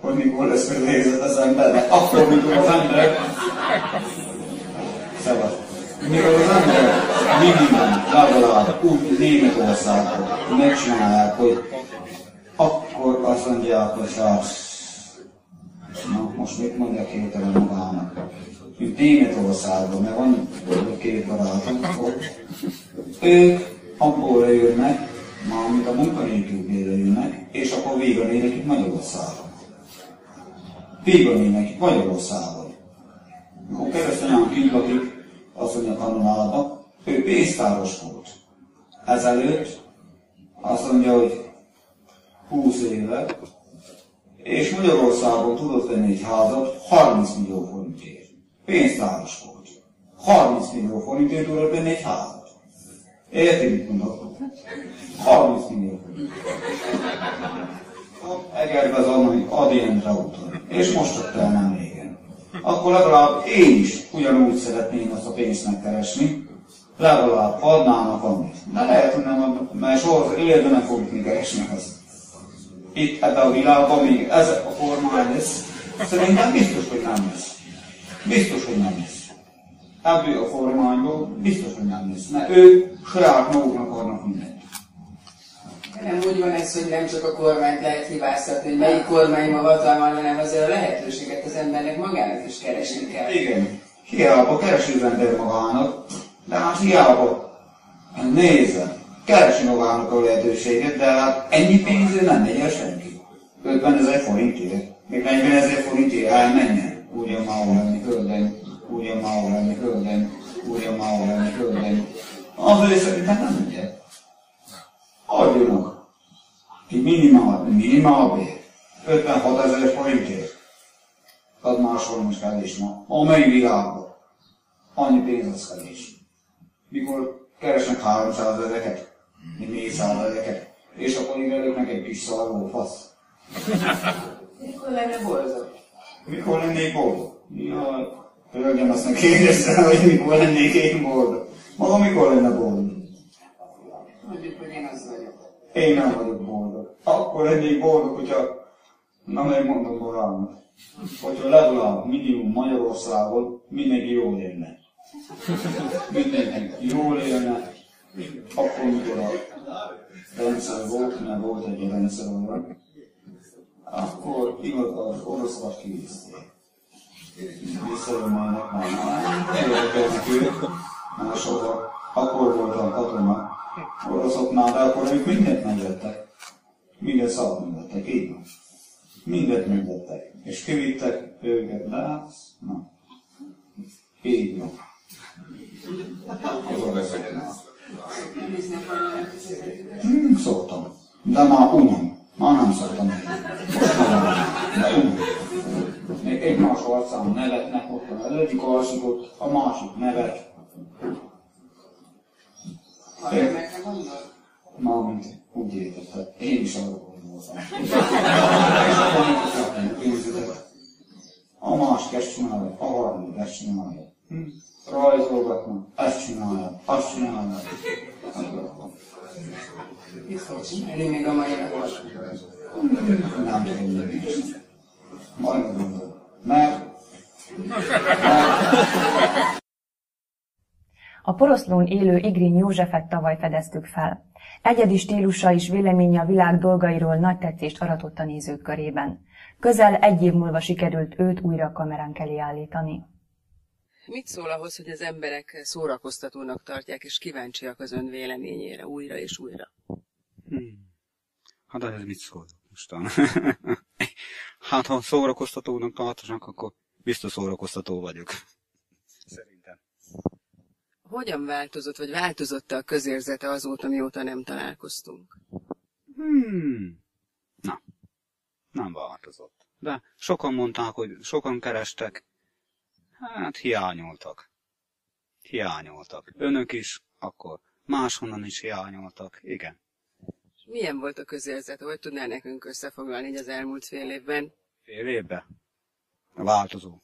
[0.00, 1.92] hogy mikor lesz közérzet az embernek.
[1.92, 3.16] Akkor, mikor az ember...
[5.24, 5.63] Szabad.
[6.10, 7.02] Mikor az ember
[7.40, 11.62] minimum, legalább úgy Németországban megcsinálják, hogy
[12.56, 14.44] akkor azt mondják, hogy hát
[16.12, 18.30] Na, most mit mondjak hirtelen magának?
[18.78, 20.48] Mint Németországban, mert van
[20.98, 21.86] két barátunk.
[23.22, 23.58] Ők
[23.98, 25.08] abból jönnek,
[25.48, 29.50] mármint a munkanélkülbére jönnek, és akkor véganének itt Magyarországon.
[31.04, 32.74] Véganének itt Magyarországon.
[33.72, 35.13] Akkor keresztanyám kintlakik,
[35.54, 38.28] azt mondja kanonába, ő pénztáros volt.
[39.06, 39.80] Ezelőtt
[40.60, 41.50] azt mondja, hogy
[42.48, 43.26] 20 éve,
[44.36, 48.30] és Magyarországon tudott venni egy házat 30 millió forintért.
[48.64, 49.68] Pénztáros volt.
[50.16, 52.50] 30 millió forintért tudott venni egy házat.
[53.30, 54.36] Érti, mit mondok?
[55.24, 56.30] 30 millió forint.
[58.54, 60.62] Egerbe az annai Adient úton.
[60.68, 61.83] És most ott el nem.
[62.62, 66.48] Akkor legalább én is ugyanúgy szeretném azt a pénzt megkeresni,
[66.98, 68.56] legalább adnának annyit.
[68.72, 72.02] De lehet, hogy nem, mert soha életben nem fogjuk még keresni azt
[72.94, 75.64] itt ebben a világban még ez a formája lesz,
[76.06, 77.58] szerintem biztos, hogy nem lesz.
[78.24, 79.28] Biztos, hogy nem lesz.
[80.02, 84.53] Ebből a formányból biztos, hogy nem lesz, mert ők saját maguknak adnak mindent.
[86.04, 89.58] Nem úgy van ez, hogy nem csak a kormányt lehet hibáztatni, hogy melyik kormány ma
[89.58, 93.30] hatalman, hanem azért a lehetőséget az embernek magának is keresni kell.
[93.32, 96.04] Igen, hiába keresi az ember magának,
[96.44, 97.58] de hát hiába
[98.34, 103.20] nézze, keresi magának a lehetőséget, de hát ennyi pénzért nem megy senki.
[103.64, 107.08] 50 ezer forintért, még 40 ezer forintért elmenjen.
[107.12, 110.32] Ugyan már lenni, hölgyeim, ugyan már lenni, hölgyeim,
[110.66, 112.06] ugyan már lenni, hölgyeim.
[112.54, 113.90] Azért szerintem nem ugye.
[115.26, 115.93] Adjanak.
[116.94, 118.60] Ki minimál, minimál bér.
[119.06, 120.56] 56 ezer forintért.
[121.60, 123.04] Az máshol kevés ma.
[123.08, 124.14] Amely világban.
[124.94, 126.14] Annyi pénz az kevés.
[126.88, 129.12] Mikor keresnek 300 ezeket,
[129.58, 133.10] 400 ezeket, és akkor igelőknek egy kis szarvó fasz.
[134.60, 135.70] Mikor lenne boldog?
[136.26, 137.40] Mikor lennék boldog?
[137.54, 138.08] Jaj,
[138.52, 141.48] hölgyem azt meg kérdezte, hogy mikor lennék én boldog.
[141.76, 142.92] Maga mikor lenne boldog?
[144.28, 145.34] Mondjuk, hogy én az vagyok.
[145.72, 146.73] Én nem vagyok boldog.
[147.04, 148.36] Akkor lennék boldog, hogyha,
[149.24, 150.52] na megmondom magának,
[151.22, 154.78] hogyha legalább minimum Magyarországon mindenki jól élne.
[156.10, 157.72] Mindenki jól élne,
[158.54, 159.30] akkor, mikor a
[160.36, 162.66] rendszer volt, mert volt egy rendszer arra,
[163.84, 166.52] akkor igaz az oroszokat kiviszték.
[167.90, 170.68] Visszajönnek már nem érdekelnek ők,
[171.18, 171.92] máshova.
[172.14, 173.50] Akkor voltam katona
[174.10, 176.23] oroszoknál, de akkor ők mindent megvettek.
[177.04, 178.42] Minden szart megvettek, így van.
[179.24, 180.32] Mindent megvettek.
[180.44, 182.90] És kivittek őket, de hát, na.
[184.22, 184.70] Így van.
[190.00, 190.86] Hmm, szoktam.
[191.22, 192.18] De már unom.
[192.36, 193.06] Már nem szoktam.
[193.06, 194.46] Most már
[194.80, 195.18] de unom.
[196.22, 199.02] Még egymás arcán nevetnek ott, az egyik alszik
[199.38, 200.52] a másik nevet.
[204.76, 206.03] Mármint úgy értette.
[206.54, 207.52] nie inşallah bunu olsa.
[211.62, 214.12] Ama aşk yaşınaya, ağarını yaşınaya.
[214.92, 217.60] Raiz olbatma, aşçınaya, aşçınaya.
[220.30, 222.02] İxracın elini gamaya var.
[225.44, 225.92] Mən, mən,
[226.48, 226.72] mən,
[231.26, 234.30] A poroszlón élő Igrény Józsefet tavaly fedeztük fel.
[234.62, 239.24] Egyedi stílusa és véleménye a világ dolgairól nagy tetszést aratott a nézők körében.
[239.60, 243.02] Közel egy év múlva sikerült őt újra kameránk elé állítani.
[244.06, 249.38] Mit szól ahhoz, hogy az emberek szórakoztatónak tartják, és kíváncsiak az ön véleményére újra és
[249.38, 249.72] újra?
[250.48, 250.92] Hmm.
[251.66, 253.06] Hát ez mit szól mostan?
[254.70, 258.30] hát ha szórakoztatónak tartanak, akkor biztos szórakoztató vagyok.
[261.14, 265.38] Hogyan változott, vagy változott a közérzete azóta, mióta nem találkoztunk?
[266.14, 267.04] Hmm.
[267.54, 267.82] Na,
[268.70, 269.66] nem változott.
[269.78, 272.24] De sokan mondták, hogy sokan kerestek.
[273.10, 274.50] Hát hiányoltak.
[275.42, 276.32] Hiányoltak.
[276.36, 279.38] Önök is, akkor máshonnan is hiányoltak.
[279.42, 279.80] Igen.
[280.64, 281.84] Milyen volt a közérzete?
[281.84, 284.52] Hogy tudná nekünk összefoglalni így az elmúlt fél évben?
[284.82, 285.46] Fél évbe?
[286.32, 287.02] Változó.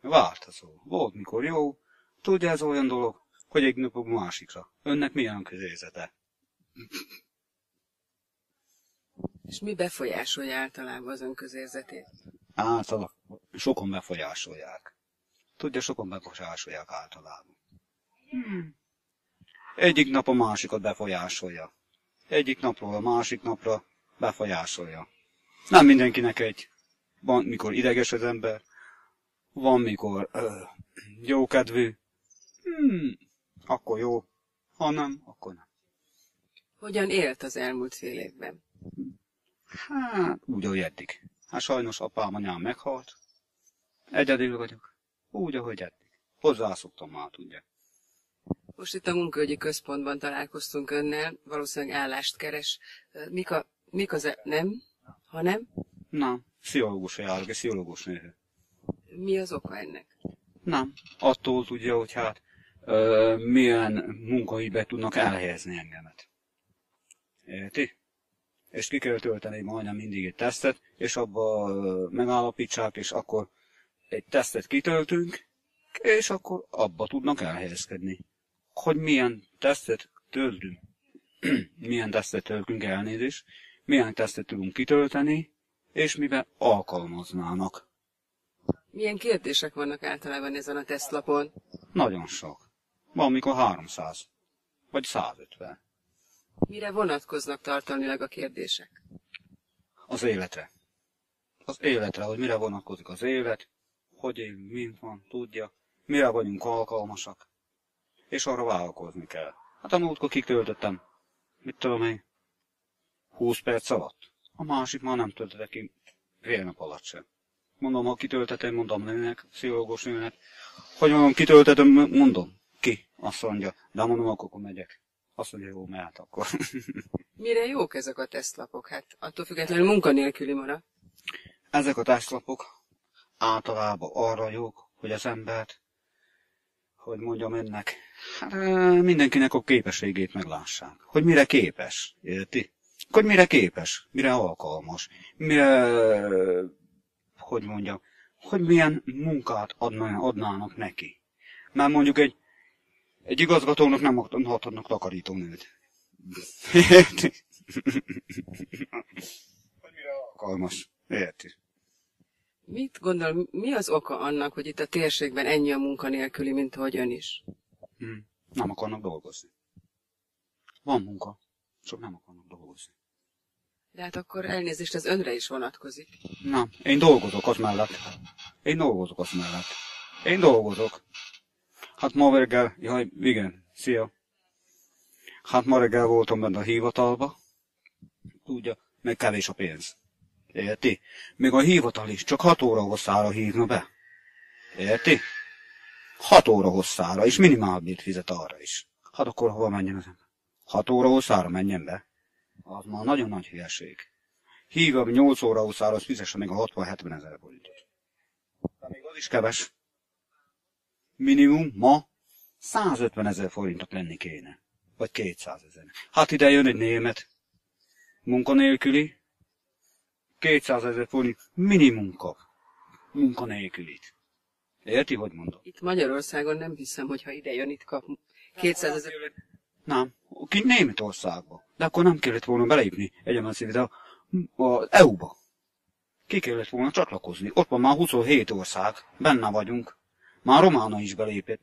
[0.00, 0.68] Változó.
[0.84, 1.78] Volt mikor jó.
[2.20, 3.23] Tudja, ez olyan dolog,
[3.54, 4.72] hogy egy napok másikra.
[4.82, 6.14] Önnek milyen közérzete?
[9.48, 12.04] És mi befolyásolja általában az ön közérzetét?
[12.54, 14.96] Általában sokan befolyásolják.
[15.56, 17.56] Tudja, sokan befolyásolják általában.
[18.30, 18.76] Hmm.
[19.76, 21.72] Egyik nap a másikat befolyásolja.
[22.28, 23.84] Egyik napról a másik napra
[24.18, 25.08] befolyásolja.
[25.68, 26.68] Nem mindenkinek egy.
[27.20, 28.62] Van, mikor ideges az ember,
[29.52, 30.62] van, mikor ö,
[31.20, 31.96] jókedvű.
[32.62, 33.18] Hmm,
[33.66, 34.24] akkor jó,
[34.76, 35.66] ha nem, akkor nem.
[36.76, 38.64] Hogyan élt az elmúlt fél évben?
[39.64, 41.26] Hát, úgy, ahogy eddig.
[41.48, 43.12] Hát sajnos apám anyám meghalt.
[44.04, 44.94] Egyedül vagyok.
[45.30, 46.18] Úgy, ahogy eddig.
[46.40, 47.64] Hozzászoktam már, tudja.
[48.76, 52.78] Most itt a munkaügyi központban találkoztunk önnel, valószínűleg állást keres.
[53.30, 54.24] Mik, a, mik az...
[54.24, 54.82] E- nem?
[55.26, 55.68] Ha nem?
[56.10, 58.36] Nem, pszichológus járok, egy pszichológus nő.
[59.04, 60.18] Mi az oka ennek?
[60.62, 62.42] Nem, attól tudja, hogy hát
[62.84, 63.92] ö, milyen
[64.24, 66.28] munkahelybe tudnak elhelyezni engemet.
[67.46, 67.96] Érti?
[68.70, 71.68] És ki kell tölteni majdnem mindig egy tesztet, és abba
[72.10, 73.48] megállapítsák, és akkor
[74.08, 75.46] egy tesztet kitöltünk,
[76.02, 78.18] és akkor abba tudnak elhelyezkedni.
[78.72, 80.78] Hogy milyen tesztet töltünk,
[81.78, 83.44] milyen tesztet töltünk elnézést,
[83.84, 85.52] milyen tesztet tudunk kitölteni,
[85.92, 87.88] és miben alkalmaznának.
[88.90, 91.52] Milyen kérdések vannak általában ezen a tesztlapon?
[91.92, 92.63] Nagyon sok.
[93.14, 94.28] Van, mikor 300.
[94.90, 95.80] Vagy 150.
[96.68, 99.02] Mire vonatkoznak tartalmilag a kérdések?
[100.06, 100.70] Az életre.
[101.64, 103.68] Az életre, hogy mire vonatkozik az élet,
[104.16, 105.72] hogy él, mint van, tudja,
[106.04, 107.48] mire vagyunk alkalmasak.
[108.28, 109.52] És arra vállalkozni kell.
[109.80, 111.02] Hát a múltkor kitöltöttem,
[111.58, 112.24] mit tudom én,
[113.28, 114.32] 20 perc alatt.
[114.56, 115.92] A másik már nem töltötte ki
[116.40, 117.26] fél nap alatt sem.
[117.78, 120.34] Mondom, ha kitöltetem, mondom nőnek, pszichológus nőnek,
[120.98, 122.62] hogy mondom, kitöltetem, mondom,
[123.24, 125.00] azt mondja, de mondom, akkor, megyek.
[125.34, 126.46] Azt mondja, jó, mehet akkor.
[127.36, 128.88] Mire jók ezek a tesztlapok?
[128.88, 130.82] Hát attól függetlenül munkanélküli marad.
[131.70, 132.66] Ezek a tesztlapok
[133.38, 135.80] általában arra jók, hogy az embert,
[136.96, 137.96] hogy mondjam önnek,
[138.40, 138.52] hát
[139.02, 141.00] mindenkinek a képességét meglássák.
[141.00, 142.72] Hogy mire képes, érti?
[143.10, 145.90] Hogy mire képes, mire alkalmas, mire,
[147.38, 148.00] hogy mondjam,
[148.36, 151.20] hogy milyen munkát adna, adnának neki.
[151.72, 152.36] Mert mondjuk egy,
[153.24, 155.66] egy igazgatónak nem adhatnak takarítónőt.
[156.72, 157.32] Érti?
[160.32, 161.54] Alkalmas, érti?
[162.64, 166.96] Mit gondol, mi az oka annak, hogy itt a térségben ennyi a munkanélküli, mint ahogy
[166.96, 167.44] ön is?
[167.98, 168.18] Hm.
[168.52, 169.50] Nem akarnak dolgozni.
[170.82, 171.38] Van munka,
[171.82, 172.92] csak nem akarnak dolgozni.
[173.90, 176.08] De hát akkor elnézést, ez önre is vonatkozik.
[176.42, 177.90] Na, én dolgozok az mellett.
[178.62, 179.64] Én dolgozok az mellett.
[180.24, 181.02] Én dolgozok.
[181.96, 184.12] Hát ma reggel, jaj, igen, szia.
[185.42, 187.36] Hát ma reggel voltam benne a hivatalba.
[188.44, 189.96] Tudja, meg kevés a pénz.
[190.46, 191.00] Érti?
[191.36, 193.86] Még a hivatal is csak 6 óra hosszára hívna be.
[194.76, 195.20] Érti?
[196.18, 198.88] 6 óra hosszára, és minimálbért fizet arra is.
[199.12, 200.26] Hát akkor hova menjen az ember?
[200.64, 202.06] 6 óra hosszára menjen be.
[202.62, 203.98] Az már nagyon nagy hülyeség.
[204.68, 207.86] Hívja 8 óra hosszára, az fizesse még a 60-70 ezer forintot.
[208.80, 209.72] De még az is keves.
[211.16, 212.08] Minimum ma
[212.58, 214.60] 150 ezer forintot lenni kéne.
[214.96, 215.84] Vagy 200 ezer.
[216.10, 217.28] Hát ide jön egy német,
[218.22, 219.16] munkanélküli,
[220.38, 222.36] 200 ezer forint minimum kap
[223.12, 224.14] munkanélkülit.
[224.82, 225.60] Érti, hogy mondom?
[225.62, 228.04] Itt Magyarországon nem hiszem, hogy ha ide jön, itt kap
[228.54, 229.12] 200 ezer...
[229.84, 230.14] Nem,
[230.48, 231.62] ki Németországba.
[231.76, 233.88] De akkor nem kellett volna belépni egyemen de
[234.56, 235.36] az EU-ba.
[236.26, 237.50] Ki kellett volna csatlakozni.
[237.54, 239.96] Ott van már 27 ország, benne vagyunk.
[240.44, 241.60] Már Romána is belépett.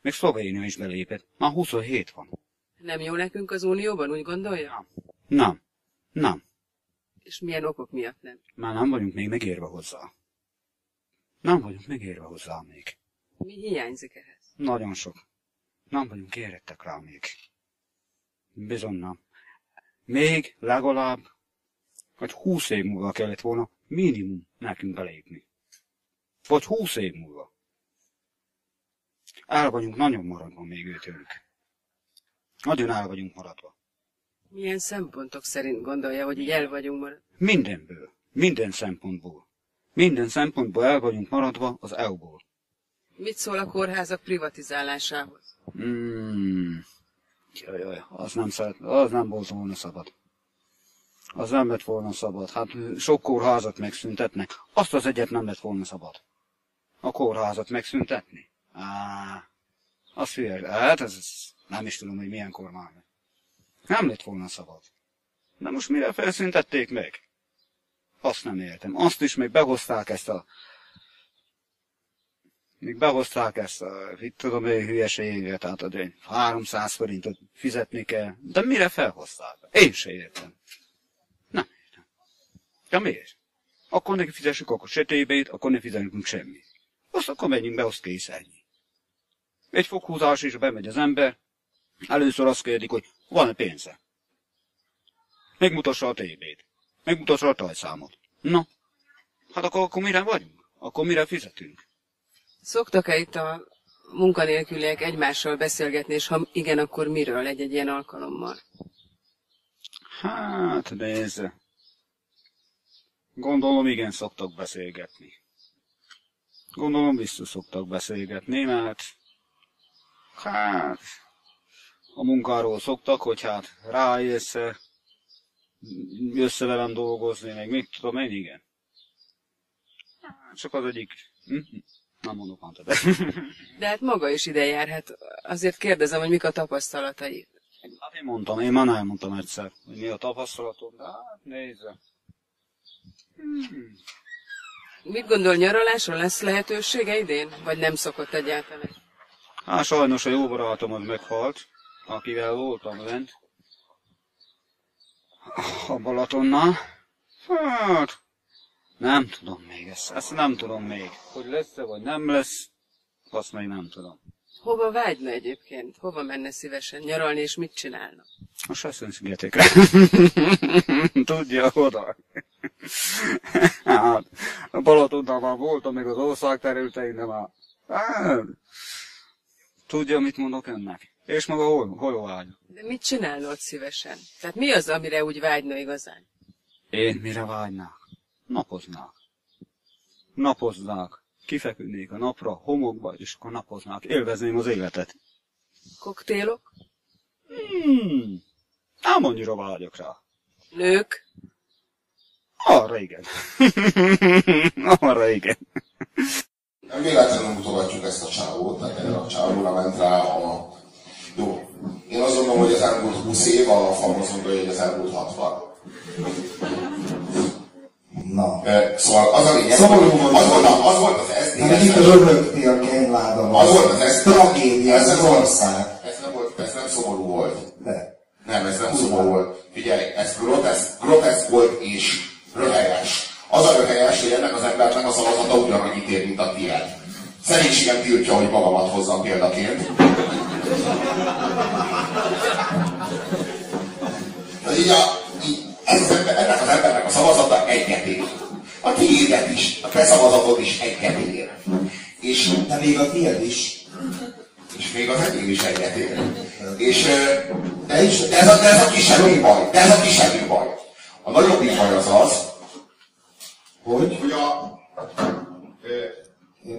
[0.00, 1.26] Még Szlovénia is belépett.
[1.38, 2.28] Már 27 van.
[2.76, 4.86] Nem jó nekünk az Unióban, úgy gondolja?
[5.28, 5.62] Nem.
[6.12, 6.42] Nem.
[7.22, 8.40] És milyen okok miatt nem?
[8.54, 10.12] Már nem vagyunk még megérve hozzá.
[11.40, 12.96] Nem vagyunk megérve hozzá még.
[13.36, 14.52] Mi hiányzik ehhez?
[14.56, 15.26] Nagyon sok.
[15.88, 17.24] Nem vagyunk érettek rá még.
[18.52, 19.20] Bizony nem.
[20.04, 21.20] Még legalább,
[22.16, 25.44] vagy húsz év múlva kellett volna minimum nekünk belépni.
[26.48, 27.52] Vagy húsz év múlva.
[29.46, 31.26] El vagyunk nagyon maradva még őtőlük.
[32.64, 33.76] Nagyon el vagyunk maradva.
[34.48, 37.22] Milyen szempontok szerint gondolja, hogy így el vagyunk maradva?
[37.36, 38.12] Mindenből.
[38.32, 39.48] Minden szempontból.
[39.92, 42.40] Minden szempontból el vagyunk maradva az EU-ból.
[43.16, 45.58] Mit szól a kórházak privatizálásához?
[45.72, 46.84] Hmm.
[47.52, 50.12] Jaj, jaj, az nem, szeret, az nem volt volna szabad.
[51.26, 52.50] Az nem lett volna szabad.
[52.50, 52.68] Hát
[52.98, 54.50] sok kórházat megszüntetnek.
[54.72, 56.14] Azt az egyet nem lett volna szabad.
[57.00, 58.50] A kórházat megszüntetni.
[58.72, 59.50] Á,
[60.14, 60.70] az hülye.
[60.70, 61.28] Hát ez, ez
[61.66, 63.04] nem is tudom, hogy milyen kormány.
[63.86, 64.82] Nem lett volna szabad.
[65.58, 67.28] De most mire felszüntették meg?
[68.20, 68.96] Azt nem értem.
[68.96, 70.44] Azt is még behozták ezt a...
[72.78, 78.34] Még behozták ezt a, itt tudom én, hülyeséget, tehát a 300 forintot fizetni kell.
[78.40, 79.56] De mire felhozták?
[79.72, 80.54] Én se értem.
[81.48, 82.06] Nem értem.
[82.88, 83.36] De miért?
[83.88, 86.66] Akkor neki fizessük akkor sötétbét, akkor ne fizetünk semmit.
[87.10, 88.61] Azt akkor menjünk be, azt kész ennyi.
[89.72, 91.38] Egy fokhúzás is bemegy az ember,
[92.08, 94.00] először azt kérdik, hogy van-e pénze.
[95.58, 96.64] Megmutassa a tévét.
[97.04, 98.18] Megmutassa a tajszámot.
[98.40, 98.66] Na,
[99.54, 100.68] hát akkor, akkor mire vagyunk?
[100.78, 101.86] Akkor mire fizetünk?
[102.60, 103.64] Szoktak-e itt a
[104.12, 108.58] munkanélküliek egymással beszélgetni, és ha igen, akkor miről egy-egy ilyen alkalommal?
[110.20, 111.54] Hát, nézze.
[113.34, 115.32] Gondolom, igen, szoktak beszélgetni.
[116.70, 119.02] Gondolom, biztos szoktak beszélgetni, mert
[120.42, 120.98] hát
[122.14, 124.56] a munkáról szoktak, hogy hát rájössz,
[126.34, 128.62] jössz velem dolgozni, meg mit tudom én, igen.
[130.54, 131.10] Csak az egyik,
[131.44, 131.58] hm?
[132.20, 132.98] nem mondok már többet.
[133.78, 137.48] De hát maga is ide jár, hát azért kérdezem, hogy mik a tapasztalatai.
[138.00, 141.98] Hát én mondtam, én már elmondtam egyszer, hogy mi a tapasztalatom, de hát nézze.
[143.34, 143.96] Hmm.
[145.02, 147.48] Mit gondol, nyaralásra lesz lehetősége idén?
[147.64, 148.90] Vagy nem szokott egyáltalán?
[149.64, 151.66] Hát sajnos a jó barátom az meghalt,
[152.06, 153.30] akivel voltam lent.
[155.88, 156.78] A Balatonnál.
[157.46, 158.18] Hát,
[158.98, 161.10] nem tudom még ezt, ezt nem tudom még.
[161.32, 162.68] Hogy lesz-e, vagy nem lesz,
[163.30, 164.20] azt még nem tudom.
[164.60, 165.96] Hova vágyna egyébként?
[165.96, 168.22] Hova menne szívesen nyaralni, és mit csinálna?
[168.68, 169.64] A Sesson szigetekre.
[171.24, 172.16] Tudja, oda.
[173.84, 174.24] hát,
[174.70, 177.48] a Balatonnál már voltam, még az ország területein, de már...
[177.88, 178.44] Hát,
[179.92, 181.14] tudja, mit mondok ennek?
[181.24, 182.48] És maga hol, hol vágy?
[182.66, 184.18] De mit csinálna ott szívesen?
[184.40, 186.26] Tehát mi az, amire úgy vágyna igazán?
[186.90, 188.08] Én mire vágynák?
[188.46, 189.10] Napoznák.
[190.34, 191.22] Napoznák.
[191.46, 194.04] Kifeküdnék a napra, homokba, és akkor napoznák.
[194.04, 195.16] Élvezném az életet.
[195.98, 196.72] Koktélok?
[197.46, 198.42] Hmm.
[199.02, 200.16] Nem annyira vágyok rá.
[200.70, 201.26] Nők?
[202.56, 203.24] Arra igen.
[205.00, 205.58] Arra igen.
[206.88, 210.68] Nem véletlenül mutogatjuk ezt a csávót, tehát a csávóra ment rá a...
[211.36, 211.60] Jó.
[212.08, 215.14] Én azt gondolom, hogy az elmúlt 20 év, a FAM azt mondja, hogy az elmúlt
[215.14, 215.52] 60.
[218.32, 218.62] Na.
[218.96, 220.34] Szóval az a lényeg, Szomorú hogy volt.
[220.34, 221.96] az volt, a- az volt az Hát itt SZDSZ.
[222.04, 223.54] röhögtél kényládon.
[223.54, 224.22] Az volt az SZDSZ.
[224.22, 226.00] Tragédia Ez az ország.
[226.04, 227.56] Ez nem volt, ez nem szomorú volt.
[227.84, 228.20] De.
[228.46, 229.64] Nem, ez nem szomorú volt.
[229.72, 232.20] Figyelj, ez groteszk, groteszk volt és
[232.54, 233.31] röhelyes.
[233.54, 236.84] Az a röhelyes, hogy ennek az embernek a szavazata ugyanannyit ér, mint a tiéd.
[237.46, 239.90] Szerénységem tiltja, hogy magamat hozzam példaként.
[244.62, 248.24] Tehát így, a, így ez az ember, ennek az embernek a szavazata egyet ér.
[248.80, 251.50] A tiédet is, a te szavazatod is egyet ér.
[252.20, 253.86] És De még a tiéd is.
[254.78, 256.20] és még az enyém is egyet ér.
[256.76, 257.06] És
[257.86, 260.66] de, is, de, ez a, de ez a kisebb baj, de ez a kisebb baj.
[261.22, 262.50] A nagyobb baj az az,
[263.82, 264.18] Hogy?
[264.18, 264.62] hogy a,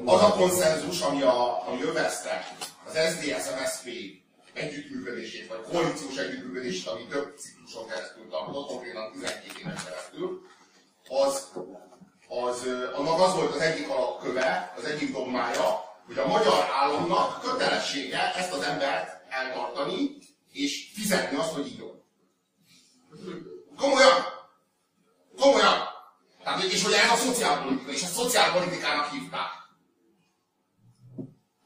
[0.06, 3.90] az a konszenzus, ami, a, ami övezte az SZDSZ-MSZP
[4.54, 10.42] együttműködését, vagy koalíciós együttműködését, ami több cikluson keresztül tartott, konkrétan 12 éven keresztül,
[11.08, 11.52] az,
[12.28, 18.34] az, annak az volt az egyik alapköve, az egyik dogmája, hogy a magyar államnak kötelessége
[18.36, 20.18] ezt az embert eltartani,
[20.52, 22.04] és fizetni azt, hogy írjon.
[23.78, 24.14] Komolyan!
[25.40, 25.93] Komolyan!
[26.44, 29.52] Tehát, és hogy ez a szociálpolitika, és ezt szociálpolitikának hívták.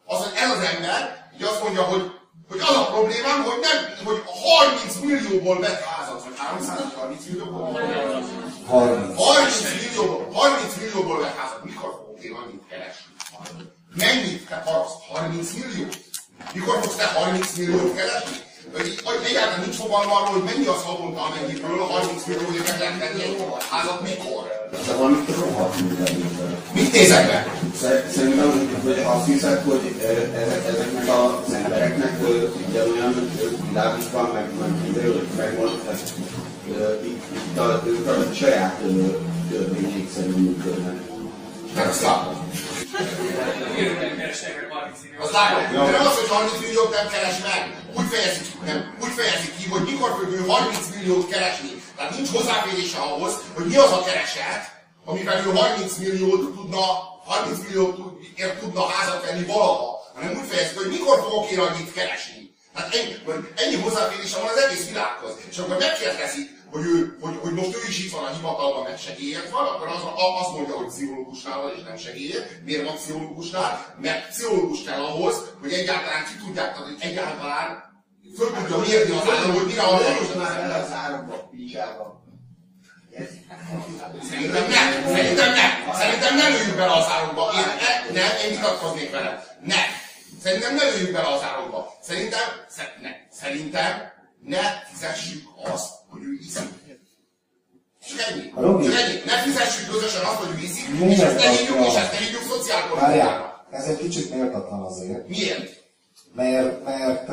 [0.05, 2.11] Az, ez az ember, így azt mondja, hogy,
[2.49, 7.79] hogy az a problémám, hogy nem, hogy 30 millióból vett házat, vagy 330 millióból?
[8.67, 9.17] 30.
[9.17, 11.63] 30 millióból, 30 millióból vett házat.
[11.63, 13.13] Mikor fogok én annyit keresni?
[13.95, 14.95] Mennyit te paraszt?
[15.09, 15.87] 30 millió?
[16.53, 18.46] Mikor fogsz te 30 milliót keresni?
[18.75, 23.37] Egyáltalán nincs fogalma arról, hogy mennyi az havonta, amennyiből 30 millió évet lehet tenni egy
[23.69, 24.43] házat, mikor?
[24.87, 26.55] De valamit rohadt mindenben.
[26.73, 27.39] Mit nézek be?
[27.81, 32.13] Szer- Szerintem, hogy azt hiszed, hogy eh, ezek, ezeknek az embereknek
[32.69, 33.13] ugyanolyan
[33.67, 36.13] világuk van, meg, meg mindenről tehát
[36.69, 38.75] eh, itt itt a, ők a saját
[39.49, 40.99] törvényeik szerint működnek.
[41.75, 41.93] Mert
[45.19, 45.91] azt látom.
[45.91, 47.61] De az, hogy 30 milliót nem keres meg.
[47.97, 51.81] Úgy fejezik, nem, úgy fejezik ki, hogy mikor fog ő 30 milliót keresni.
[51.95, 54.63] Tehát nincs hozzáférése ahhoz, hogy mi az a kereset,
[55.05, 56.83] amivel ő 30 milliót tudna,
[57.25, 57.95] 30 milliót
[58.59, 60.05] tudna házat venni valaha.
[60.15, 62.55] Hanem úgy fejezik, hogy mikor fogok én annyit keresni.
[62.73, 63.15] Hát ennyi,
[63.55, 65.31] ennyi hozzáférése van az egész világhoz.
[65.49, 69.01] És akkor megkérdezik, hogy, ő, hogy, hogy most ő is itt van a hivatalban, mert
[69.01, 70.01] segélyért van, akkor az,
[70.41, 72.63] azt mondja, hogy pszichológusnál van, és nem segélyért.
[72.63, 73.95] Miért van pszichológusnál?
[74.01, 77.87] Mert pszichológus kell ahhoz, hogy egyáltalán ki tudják, tehát, hogy egyáltalán
[78.37, 79.95] föl tudja mérni az állam, hogy mire a
[80.83, 82.25] az árokba, pizsába.
[84.29, 87.51] Szerintem nem, szerintem nem, szerintem nem lőjük bele az árokba.
[87.53, 87.65] Én,
[88.13, 89.57] ne, nem, én vitatkoznék vele.
[89.61, 89.87] Nem.
[90.43, 91.97] Szerintem ne lőjük bele az árokba.
[92.01, 96.69] Szerintem, szer, ne, szerintem ne fizessük azt, hogy ő iszik.
[98.07, 98.51] Csak ennyi.
[98.55, 98.83] Robi.
[98.83, 99.19] Csak ennyi.
[99.25, 102.41] Ne fizessük közösen azt, hogy ő iszik, és ezt ne hívjuk, és ezt ne hívjuk
[102.41, 103.07] szociálpolitikának.
[103.07, 105.27] Várjál, ez egy kicsit méltatlan azért.
[105.27, 105.85] Miért?
[106.33, 107.29] Mert, mert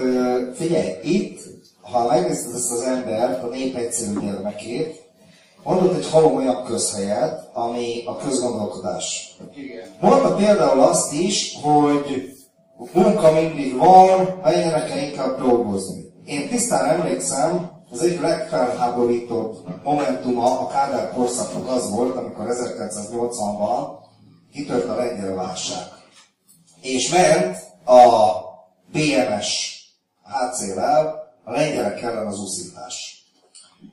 [0.57, 1.41] figyelj, itt,
[1.81, 5.03] ha megnézted ezt az embert, a nép egyszerű gyermekét,
[5.63, 9.37] mondott egy halomolyabb közhelyet, ami a közgondolkodás.
[10.01, 12.33] Mondta például azt is, hogy
[12.93, 16.13] munka mindig van, menjenek el inkább dolgozni.
[16.25, 23.89] Én tisztán emlékszem, az egyik legfelháborítóbb momentuma a Kádár korszaknak az volt, amikor 1980-ban
[24.53, 25.83] kitört a lengyel válság.
[26.81, 28.33] És ment a
[28.93, 29.79] BMS
[30.23, 33.25] HC-vel a lengyelek ellen az úszítás.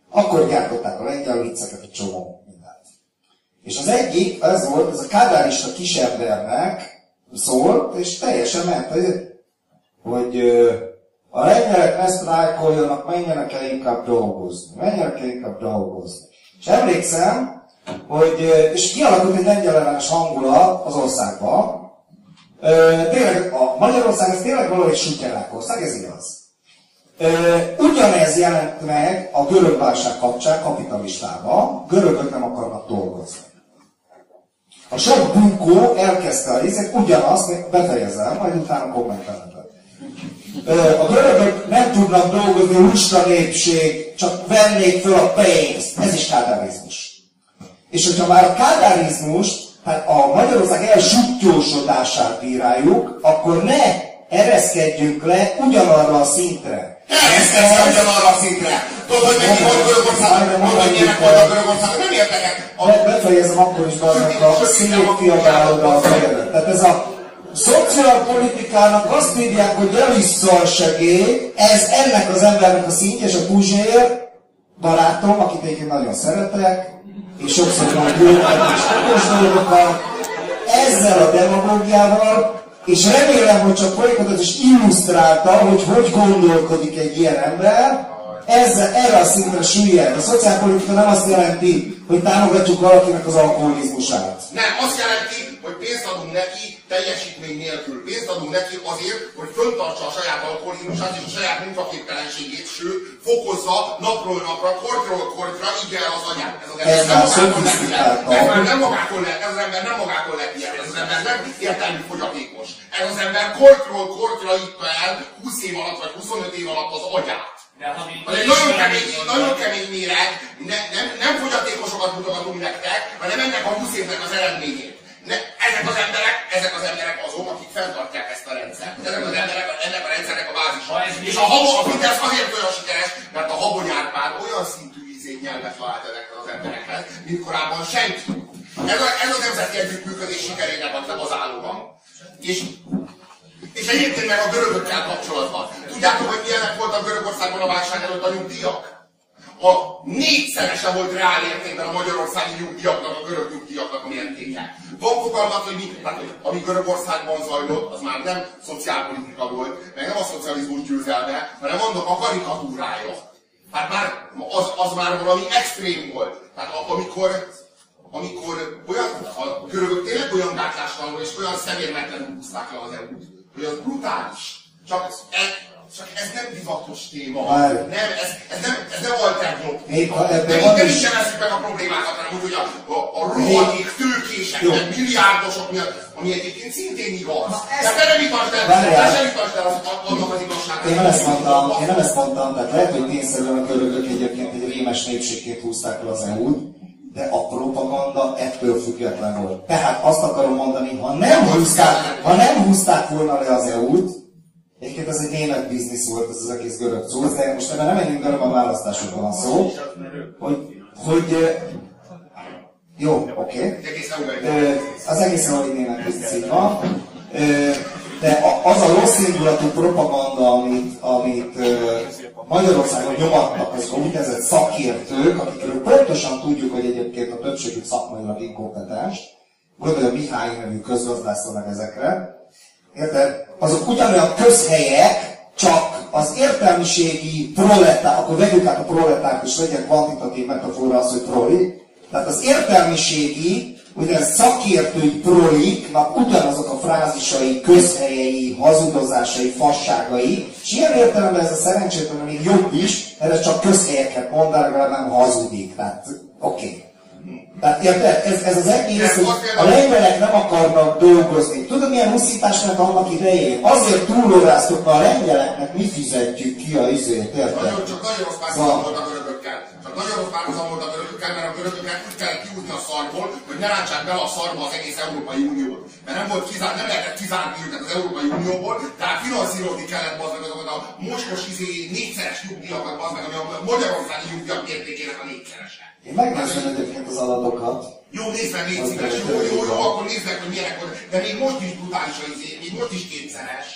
[0.10, 2.88] Akkor gyártották a lengyel vicceket, egy csomó mindent.
[3.64, 7.02] És az egyik, ez volt, ez a kádárista kisembernek
[7.34, 9.06] szólt, és teljesen ment, hogy,
[10.02, 10.36] hogy
[11.34, 14.76] a lengyelek ne sztrájkoljanak, menjenek el inkább dolgozni.
[14.76, 16.26] Menjenek el inkább dolgozni.
[16.60, 17.64] És emlékszem,
[18.08, 18.40] hogy,
[18.74, 21.92] és kialakult egy lengyel ellenes hangulat az országban,
[23.12, 26.40] tényleg a Magyarország ez tényleg valahogy sutyerák ország, ez igaz.
[27.18, 33.40] Ö, ugyanez jelent meg a görög válság kapcsán kapitalistában, görögök nem akarnak dolgozni.
[34.90, 39.52] A sok bunkó elkezdte a részét, ugyanazt, befejezem, majd utána kommentelem.
[41.00, 45.98] A görögök nem tudnak dolgozni, lusta népség, csak vennék föl a pénzt.
[46.00, 47.12] Ez is kádárizmus.
[47.90, 56.20] És hogyha már a kádárizmust, hát a Magyarország elsuttyósodását bíráljuk, akkor ne ereszkedjünk le ugyanarra
[56.20, 57.04] a szintre.
[57.08, 58.88] Elkezdtem ugyanarra a szintre.
[59.08, 60.54] Tudod, hogy mennyi volt Görögország?
[60.54, 61.90] Tudod, hogy milyenek voltak Görögország?
[61.98, 62.14] Nem
[62.86, 66.52] Be- Befejezem akkor is annak a szép kiabálod a fejedet.
[66.52, 67.11] Tehát ez a
[67.54, 70.04] szociálpolitikának azt írják, hogy
[70.62, 74.30] a segély, ez ennek az embernek a szintje, és a Puzsér,
[74.82, 76.90] barátom, akit egyébként nagyon szeretek,
[77.46, 80.02] és sokszor van jókat és okos dolgokat,
[80.88, 87.38] ezzel a demagógiával, és remélem, hogy csak folyamatot is illusztrálta, hogy hogy gondolkodik egy ilyen
[87.38, 88.10] ember,
[88.46, 90.18] ezzel, erre a szintre süllyed.
[90.18, 94.42] A szociálpolitika nem azt jelenti, hogy támogatjuk valakinek az alkoholizmusát.
[94.54, 95.21] Nem, azt jelenti,
[96.32, 98.04] adunk neki teljesítmény nélkül.
[98.06, 103.78] Pénzt adunk neki azért, hogy föntartsa a saját alkoholizmusát és a saját munkaképtelenségét, sőt, fokozza
[104.00, 106.56] napról napra, kortról kortra, így el az anyát.
[106.64, 108.08] Ez az ember Ez nem magától lett ilyen.
[108.40, 110.74] Ez már nem magától lett, ez az ember nem magától lett ilyen.
[110.82, 112.68] Ez az ember nem értelmi fogyatékos.
[113.00, 115.12] Ez az ember kortról kortra itta el
[115.44, 117.50] 20 év alatt vagy 25 év alatt az agyát.
[118.26, 120.30] Az egy nagyon kemény, nagyon kemény méreg,
[120.70, 124.91] ne, nem, nem fogyatékosokat mutogatunk nektek, hanem ennek a 20 évnek az eredményét.
[125.30, 128.98] Ne, ezek az emberek, ezek az emberek azok, akik fenntartják ezt a rendszert.
[129.08, 130.94] Ezek az emberek ennek a rendszernek a bázisa.
[131.32, 135.42] És a, habo, a Fidesz azért olyan sikeres, mert a Habony Árpád olyan szintű ízét
[135.42, 138.32] nyelvet talált ezekkel az emberekhez, mint korábban senki.
[138.94, 141.76] Ez a, ez a nemzeti együttműködés sikerének a az állóban.
[142.40, 142.60] És,
[143.74, 145.70] és egyébként meg a görögökkel kapcsolatban.
[145.88, 149.00] Tudjátok, hogy milyenek voltak Görögországban a válság előtt a nyugdíjak?
[149.62, 149.72] A
[150.04, 154.76] négyszerese volt reál értékben a magyarországi nyugdíjaknak, a görög nyugdíjaknak a mértéke.
[155.02, 160.08] Van fogalmat, hogy mi, tehát, hogy ami Görögországban zajlott, az már nem szociálpolitika volt, meg
[160.08, 163.32] nem a szocializmus győzelme, hanem annak a karikatúrája.
[163.72, 166.36] Hát már az, az már valami extrém volt.
[166.56, 167.52] Tehát amikor,
[168.12, 173.24] amikor olyan, a görögök tényleg olyan gátlástalanul és olyan szemérmetlenül húzták le az EU-t,
[173.54, 174.60] hogy az brutális.
[174.88, 175.40] Csak, e,
[175.98, 177.40] csak ez nem divatos téma.
[177.52, 177.78] Várj.
[177.98, 180.16] Nem, ez, ez nem, ez nem alternatív Még téma.
[180.18, 182.64] ha ebben De van nem is- is nevezzük meg a problémákat, hanem hogy a,
[182.96, 187.52] a, a rohadék tőkések, meg milliárdosok miatt, ami egyébként szintén igaz.
[187.80, 188.66] Ez- te nem itasd el,
[189.00, 189.76] te sem itasd el az,
[190.10, 190.86] annak az igazságát.
[190.92, 194.50] Én nem ezt mondtam, én nem ezt mondtam, tehát lehet, hogy tényszerűen a görögök egyébként
[194.58, 196.60] egy rémes népségként húzták el az EU-t,
[197.16, 199.60] de a propaganda ettől független volt.
[199.72, 204.10] Tehát azt akarom mondani, ha nem húzták, ha nem húzták volna le az EU-t,
[204.82, 207.96] Egyébként ez egy német biznisz volt, ez az egész görög cucc, de most ebben nem
[207.96, 209.72] menjünk bele, a választásokról van szó,
[210.40, 210.58] hogy,
[210.96, 211.58] hogy
[212.98, 213.58] jó, oké.
[213.58, 214.76] Okay.
[215.08, 216.80] Az egész egy német biznisz így van.
[218.22, 221.58] De az a rossz indulatú propaganda, amit, amit
[222.48, 229.20] Magyarországon nyomattak azok a úgynevezett szakértők, akikről pontosan tudjuk, hogy egyébként a többségük szakmailag inkompetens,
[229.78, 232.41] gondolj a Mihály nevű közgazdásznak ezekre,
[232.96, 233.46] Érted?
[233.60, 240.46] Azok ugyanolyan közhelyek, csak az értelmiségi proletár, akkor vegyük át a proletárt, és legyen kvantitatív
[240.46, 241.82] metafora az, hogy proli.
[242.12, 251.42] Tehát az értelmiségi, ugye szakértői proliknak ugyanazok a frázisai, közhelyei, hazudozásai, fasságai, és ilyen értelemben
[251.42, 255.76] ez a szerencsétlen még jobb is, mert ez csak közhelyeket mond, legalább nem hazudik.
[255.76, 256.08] Tehát
[256.40, 256.66] oké.
[256.66, 256.91] Okay.
[257.62, 258.16] Tehát érted?
[258.32, 261.66] Ez, ez az egész, hogy a lengyelek nem akarnak dolgozni.
[261.66, 263.60] Tudod, milyen huszítás ment annak idején?
[263.64, 267.56] Azért túlóráztok, mert a lengyeleknek mi fizetjük ki a izét, érted?
[267.56, 268.82] Nagyon, csak nagyon rossz párhuzam Van.
[268.86, 269.58] volt a görögökkel.
[269.84, 273.28] Csak nagyon rossz párhuzam volt a görögökkel, mert a görögöket úgy kellett kiúzni a szarból,
[273.48, 275.82] hogy ne rántsák bele a szarba az egész Európai Uniót.
[276.06, 280.34] Mert nem volt kizár, nem lehetett kizárni őket az Európai Unióból, tehát finanszírozni kellett bazd
[280.36, 285.26] meg azokat a mocskos izé négyszeres nyugdíjakat, bazd meg, ami a magyarországi nyugdíjak mértékének a
[285.32, 285.91] négyszerese.
[286.08, 287.86] Én megnézem egyébként az adatokat.
[288.12, 291.10] Jó, nézd meg, légy szíves, jó, jó, jó, akkor nézd meg, hogy milyenek volt.
[291.12, 293.68] De még most is brutális a izé, még most is kétszeres.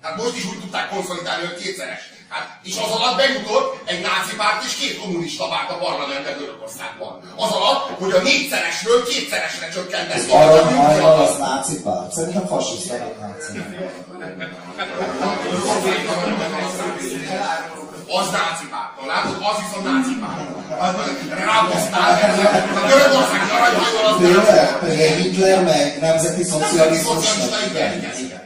[0.00, 2.02] Tehát most is úgy tudták konszolidálni, hogy kétszeres.
[2.28, 7.12] Hát, és az alatt bejutott egy náci párt és két kommunista párt a parlamentbe Görögországban.
[7.36, 11.28] Az alatt, hogy a négyszeresről kétszeresre csökkentették a Aranyhajnal nyugdíjakat.
[11.28, 12.12] az náci párt.
[12.12, 13.58] Szerintem fasiszta vagy náci.
[18.20, 19.06] Az náci párt.
[19.06, 20.40] Látod, az viszont náci párt.
[21.44, 22.10] Ráboztál,
[22.74, 24.74] a görögországi aranyhajnal az náci.
[24.80, 27.24] Pedig Hitler meg nemzeti szocializmus.
[27.70, 28.42] Igen, igen, igen.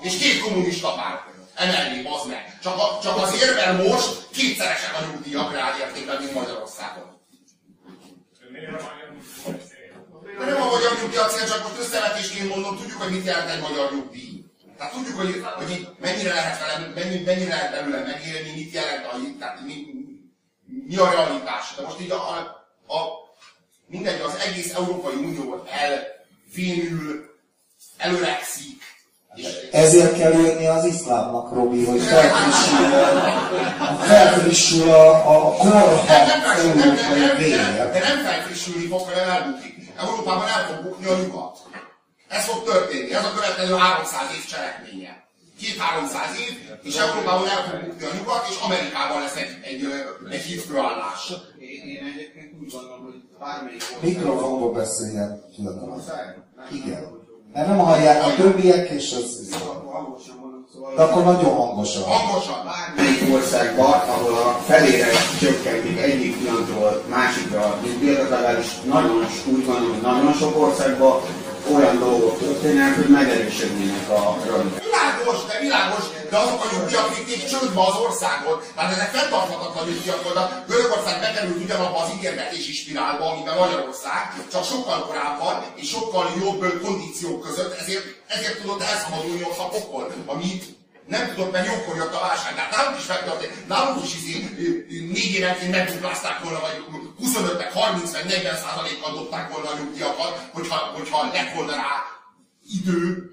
[0.00, 1.22] És két kommunista párt.
[1.54, 2.58] Emellé, az meg.
[2.62, 7.08] Csak, a, csak azért, mert most kétszeresek a nyugdíjak reál értékben, mint Magyarországon.
[10.38, 13.50] De nem a magyar nyugdíj a cél, csak most összevetésként mondom, tudjuk, hogy mit jelent
[13.50, 14.29] egy magyar nyugdíj.
[14.80, 19.06] Tehát tudjuk, hogy, hogy itt mennyire lehet vele, mennyi, mennyire lehet belőle megélni, mit jelent
[19.06, 19.86] a tehát mi,
[20.86, 21.74] mi a realitás.
[21.76, 22.36] De most így a, a,
[22.94, 22.98] a
[23.86, 27.34] mindegy, az egész Európai Unió elvénül,
[27.96, 28.82] előrekszik.
[29.72, 32.86] Ezért kell jönni az iszlámnak, Robi, hogy felfrissül,
[34.00, 36.08] felfrissül a, a korhat
[36.56, 37.56] európai vér.
[37.76, 39.92] de nem felfrissülni fog, hanem elbukik.
[39.98, 41.58] Európában el fog bukni a nyugat.
[42.36, 43.12] Ez fog történni.
[43.18, 45.12] Ez a következő 300 év cselekménye.
[45.60, 46.52] Két-háromszáz év,
[46.82, 49.80] és Európában el fog bukni a nyugat, és Amerikában lesz egy, egy,
[50.30, 51.22] egy hitfőállás.
[51.58, 56.02] Én, én egyébként úgy gondolom, hogy bármelyik Mikrofonba beszéljen, fiatalok.
[56.78, 57.02] Igen.
[57.52, 59.48] Mert nem hallják a többiek, és az...
[59.50, 62.02] szóval De akkor nagyon hangosan.
[62.02, 62.64] Hangosan.
[62.64, 65.08] bármelyik országban, ahol a felére
[65.40, 71.20] csökkentik egyik pillanatról másikra a nyugdíjat, legalábbis nagyon, úgy gondolom, hogy nagyon sok országban
[71.74, 74.84] olyan dolgok történnek, hogy megerősödnének a realitás.
[74.84, 78.72] Világos, de világos, de azok a nyugdíjak vitték csődbe az országot.
[78.74, 80.66] Tehát ezek fenntarthatatlan nyugdíjak voltak.
[80.68, 87.40] Görögország bekerült ugyanabba az ígérgetési spirálba, amiben Magyarország, csak sokkal korábban és sokkal jobb kondíciók
[87.46, 90.64] között, ezért, ezért tudott elszabadulni ott a pokol, amit
[91.10, 92.54] nem tudott, mert jókor jött a válság.
[92.54, 94.34] Tehát nálunk is megtörtént, nálunk is izé,
[95.16, 96.76] négy évenként megduplázták volna, vagy
[97.18, 101.92] 25 meg 30 meg 40 százalékkal dobták volna a nyugdíjakat, hogyha, hogyha lett volna rá
[102.78, 103.30] idő,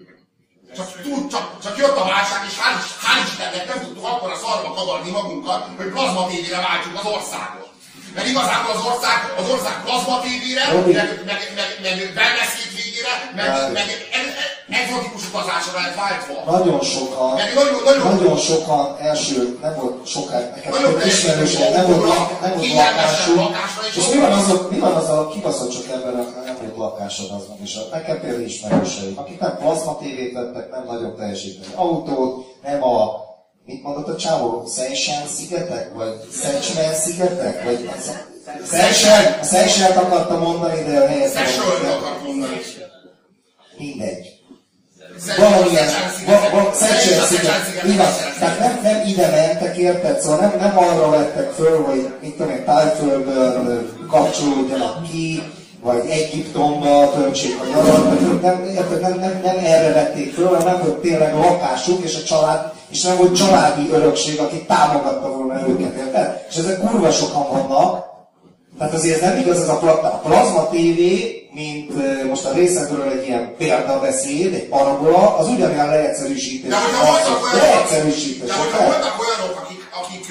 [0.76, 4.38] csak, tud, csak, csak jött a válság, és hál' hál' Istennek nem tudtuk akkor a
[4.44, 7.70] szarba kavarni magunkat, hogy plazma tévére váltsuk az országot.
[8.16, 13.72] Mert igazából az ország, az ország plazma tévére, meg, meg, meg, meg wellness végére, meg,
[13.72, 16.52] meg e- egzotikus utazásra lett váltva.
[16.52, 21.74] Nagyon sokan, Meg nagyon, nagyon, nagyon sokan első, nem volt sokáig, nekem Nagyon több ismerőség,
[21.74, 25.88] nem volt, nem volt is És mi van, azok, mi van az a kibaszott sok
[25.94, 27.78] embernek, nem volt lakásod aznak is?
[27.92, 33.26] Nekem például ismerőseim, akik nem plazma tévét vettek, nem nagyobb teljesítmény autót, nem a
[33.66, 35.94] mit mondott a csávó, Seychelles szigetek?
[35.94, 37.64] Vagy Seychelles szigetek?
[37.64, 37.90] Vagy
[38.72, 42.60] Seychelles, a Seychelles akartam mondani, de a helyet Sesről akart mondani.
[43.78, 44.37] Mindegy.
[45.38, 45.88] Valamilyen,
[46.28, 50.20] va- va- Szecsen sziget, igaz, tehát nem, nem ide mentek, érted?
[50.20, 55.42] Szóval nem, nem arra vettek föl, hogy mit tudom én, Tájföldön ö, kapcsolódjanak ki,
[55.82, 59.02] vagy Egyiptomba töltsék a nyarat, nem, érted?
[59.02, 63.02] Nem, nem, nem erre vették föl, hanem nem volt tényleg lakásuk, és a család, és
[63.02, 66.46] nem volt családi örökség, aki támogatta volna őket, érted?
[66.50, 68.06] És ezek kurva sokan vannak,
[68.78, 71.00] tehát azért ez nem igaz ez a, a plazma TV,
[71.52, 76.70] mint most a részekről egy ilyen példabeszéd, egy parabola, az ugyanolyan leegyszerűsítés.
[76.70, 80.26] De hogyha voltak olyanok, de hogyha voltak olyanok, akik, akik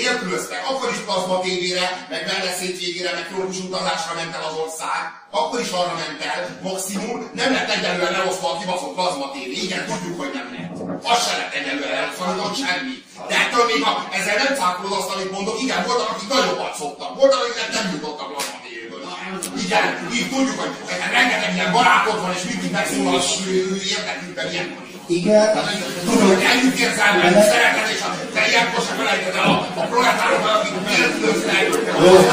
[0.00, 5.02] nélkülöztek, akkor is plazma tévére, meg melleszét végére, meg trópus utazásra ment el az ország,
[5.30, 9.56] akkor is arra ment el, maximum, nem lett egyelően elosztva a kibaszott plazma tévé.
[9.66, 10.76] Igen, tudjuk, hogy nem lett.
[11.12, 12.96] Az se lett egyelően elosztva, mint ott semmi.
[13.30, 17.10] De ettől még a, ezzel nem cáfolod azt, amit mondok, igen, voltak, akik nagyobbat szoktak,
[17.20, 18.63] voltak, akik nem jutottak plazma.
[19.64, 19.86] Igen,
[20.18, 20.72] így tudjuk, hogy
[21.18, 23.26] rengeteg ilyen barátod van, és mindig megszólal az
[23.96, 24.82] érdekükben ilyenkor.
[25.06, 25.48] Igen,
[26.04, 29.82] Tudod, hogy együtt érzel velük, szereted, és a, te ilyenkor sem felejted el a, a
[29.90, 31.62] proletárokat, akik nélkülöznek,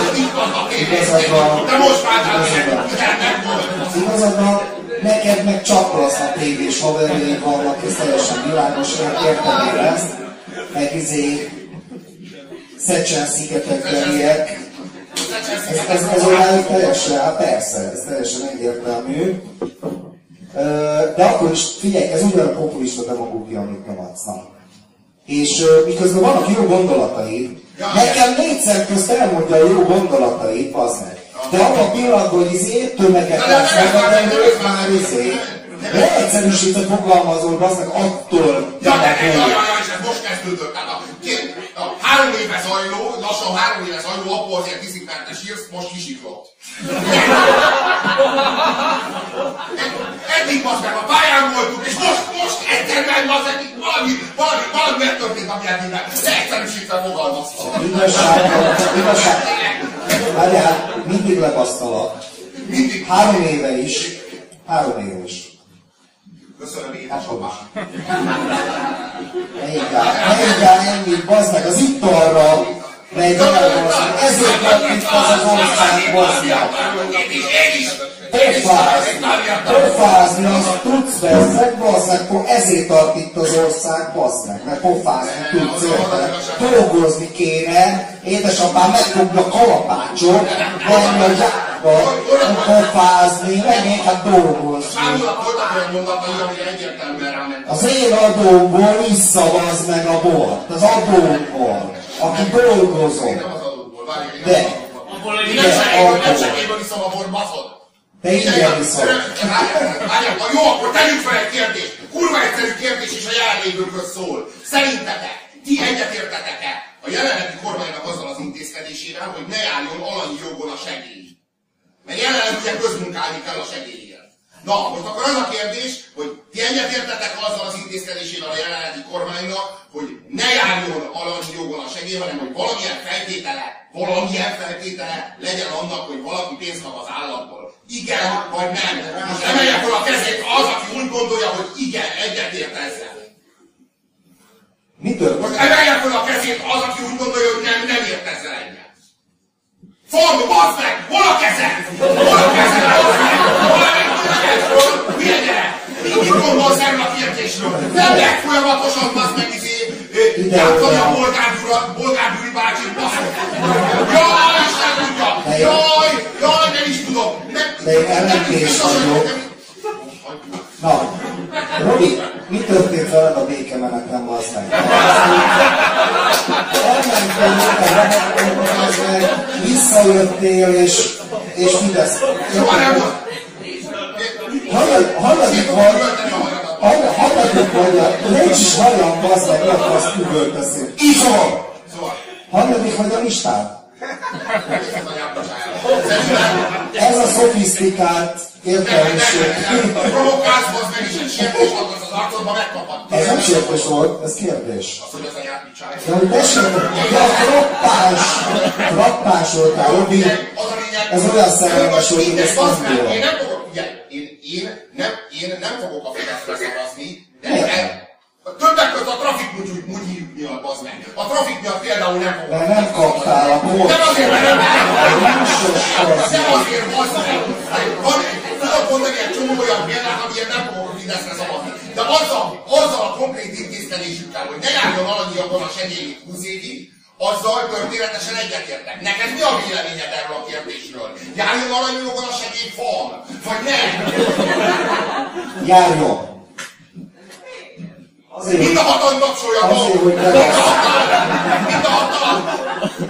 [0.08, 1.66] hogy itt vannak Igazad van.
[1.66, 2.86] De most már Igazad van.
[2.96, 3.96] igen, nem volt.
[4.02, 4.62] igazad van,
[5.02, 8.90] neked meg csak plazma tévés haverjaid vannak, ez teljesen világos,
[9.26, 10.12] értem én ezt,
[10.74, 11.50] meg izé
[12.86, 14.60] Szecsen szigetekbeliek,
[15.32, 19.42] Ez, ez, ez olyan teljesen, hát persze, ez teljesen egyértelmű.
[21.16, 24.26] De akkor is, figyelj, ez ugyan a populista demagógia, amit nyomatsz.
[24.26, 24.50] na.
[25.26, 27.62] És miközben vannak jó gondolataid,
[27.96, 31.20] nekem négy szem közt elmondja a jó gondolatait, az meg.
[31.52, 35.32] De abban a pillanatban, hogy izé, tömeget látsz magad előtt, már izé,
[35.94, 39.16] leegyszerűsítve fogalmazol, az meg attól Ja, de,
[40.06, 40.76] most kezdődött.
[40.76, 40.91] A, a
[42.12, 46.46] három éve zajló, lassan három éve zajló, abból azért tízig mentes írsz, most kisiklott.
[50.40, 55.04] Eddig az meg a pályán voltunk, és most, most egyszerűen az eddig valami, valami, valami
[55.04, 56.06] megtörtént, ami eddig nem.
[56.24, 57.86] Leegyszerűsítve fogalmaztam.
[57.86, 58.40] Igazság,
[58.98, 59.38] igazság.
[60.36, 62.24] Várjál, mindig lebasztalak.
[62.68, 63.06] Mindig.
[63.06, 64.08] Három éve is.
[64.68, 65.51] Három éve is.
[66.62, 67.70] Köszönöm, édesapám.
[69.60, 72.66] Ne hívjál, ne hívjál ennyit, bazd meg, az itt arra
[73.16, 74.24] megy el, bazd meg.
[74.30, 76.70] Ezért lett itt az az ország, bazd meg.
[79.66, 85.32] Pofázni, az tudsz veszek, meg, po- ezért tart itt az ország, bazd meg, mert pofázni
[85.52, 86.36] tudsz, érted?
[86.60, 90.50] Dolgozni kéne, édesapám megfogja kalapácsot,
[90.88, 94.92] menni a gyárba, pofázni, menjék hát dolgozni.
[94.94, 97.68] Sámunak voltak olyan mondatai, amire egyértelműen ráment.
[97.68, 103.36] Az én adómból visszavaz meg a bort, az adómból, aki dolgozom.
[103.36, 103.42] De.
[103.42, 105.40] nem adókból.
[105.48, 106.48] Én De, nem segélyből, nem alkohol.
[106.48, 107.66] segélyből iszom a bort, baszod.
[108.22, 109.06] Te ingyen viszol.
[110.12, 111.94] Várjál, ha jó, akkor tegyünk fel egy kérdést.
[112.14, 114.40] Kurva egyszerű kérdés, és a jelenlévőkhöz szól.
[114.74, 116.74] Szerintetek, ti egyetértetek-e
[117.06, 121.31] a jelenlegi kormánynak azzal az intézkedésével, hogy ne járjon alanyi jogon a segély?
[122.06, 124.30] Mert jelenleg ugye közmunkálni kell a segélyért.
[124.64, 129.66] Na, most akkor az a kérdés, hogy ti egyetértetek azzal az intézkedésével a jelenlegi kormánynak,
[129.92, 136.08] hogy ne járjon alanyi jogon a segély, hanem hogy valamilyen feltétele, valamilyen feltétele legyen annak,
[136.08, 137.76] hogy valaki pénzt kap az államból.
[137.88, 138.96] Igen, vagy nem.
[139.30, 143.20] Most emelje fel a kezét az, aki úgy gondolja, hogy igen, egyetért ezzel.
[144.98, 148.54] Mi Most emelje fel a kezét az, aki úgy gondolja, hogy nem, nem ért ezzel
[148.54, 148.91] egyet.
[150.12, 150.96] Ford, bazd meg!
[151.12, 151.76] Hol a kezed?
[152.28, 152.84] Hol a kezed?
[152.96, 153.38] Bazd meg!
[153.74, 154.72] Hol a kezed?
[155.18, 155.72] Hülye gyerek!
[156.04, 157.70] Mit gondolsz erről a kérdésről?
[157.94, 159.76] Nem lehet folyamatosan, bazd meg, izé,
[160.56, 163.28] játszani a bolgárgyúra, bolgárgyúri bácsi, baszod.
[164.16, 165.30] Jaj, Isten tudja!
[165.66, 167.32] Jaj, jaj, nem is tudom.
[167.54, 169.50] Nem, De én ellentés vagyok.
[170.82, 171.02] Na,
[171.84, 174.72] Robi, mi történt veled a békemeneten, bazd meg?
[176.74, 179.30] Elmentél éppen bazd meg,
[179.66, 181.18] visszajöttél, és,
[181.56, 182.20] és mi lesz?
[182.56, 183.20] Soha nem volt.
[184.72, 186.02] Hallad- Halladik vagy,
[186.80, 190.94] hall- halladik vagy, nincs is hajlam, bazd meg, mi akarsz üvölteszni.
[190.98, 191.70] Izom!
[192.52, 193.80] Hanyadik vagy a listán?
[194.00, 195.72] Ez a nyápacsája.
[198.66, 198.76] Ez
[199.96, 203.20] a provokálsz, az meg is egy sértés akarsz az arcodba, megkaphatod.
[203.20, 205.02] Ez nem sértés volt, ez kérdés.
[205.06, 205.98] Az, hogy az a nyápacsája.
[206.06, 206.62] De hogy tessék,
[207.12, 208.20] de a frappás,
[208.94, 213.12] frappás voltál, Robi, Az ez olyan szerelmes volt, hogy ezt nem bírom.
[213.12, 218.10] Én nem fogok, ugye, én, én, nem, én nem fogok a Fideszre szavazni, de el,
[218.62, 219.52] többek között a trafik
[219.86, 220.98] mutyi miatt, bazd meg.
[221.16, 222.50] A trafik miatt például nem fogok.
[222.50, 223.88] De nem kaptál a kód.
[223.88, 224.58] Nem azért, mert nem
[225.22, 225.82] Nem sos
[226.32, 227.40] Nem azért, bazd meg.
[228.02, 228.41] Van,
[228.72, 231.72] tudok mondani egy csomó olyan példát, amiért nem fogok a Fideszre szavazni.
[231.98, 232.46] De azzal,
[232.80, 236.78] azzal a konkrét intézkedésükkel, hogy ne járjon alanyiakon a segélyét 20 évig,
[237.30, 238.98] azzal történetesen egyetértek.
[239.10, 241.10] Neked mi a véleményed erről a kérdésről?
[241.40, 243.08] Járjon alanyiakon a segély fan?
[243.46, 243.90] Vagy nem?
[245.72, 246.18] Járjon!
[248.38, 249.72] Azért, Mind a hatan tapsoljatok!
[249.72, 251.24] Azért, hogy Mind a hatan!
[251.70, 252.12] Mind a hatan!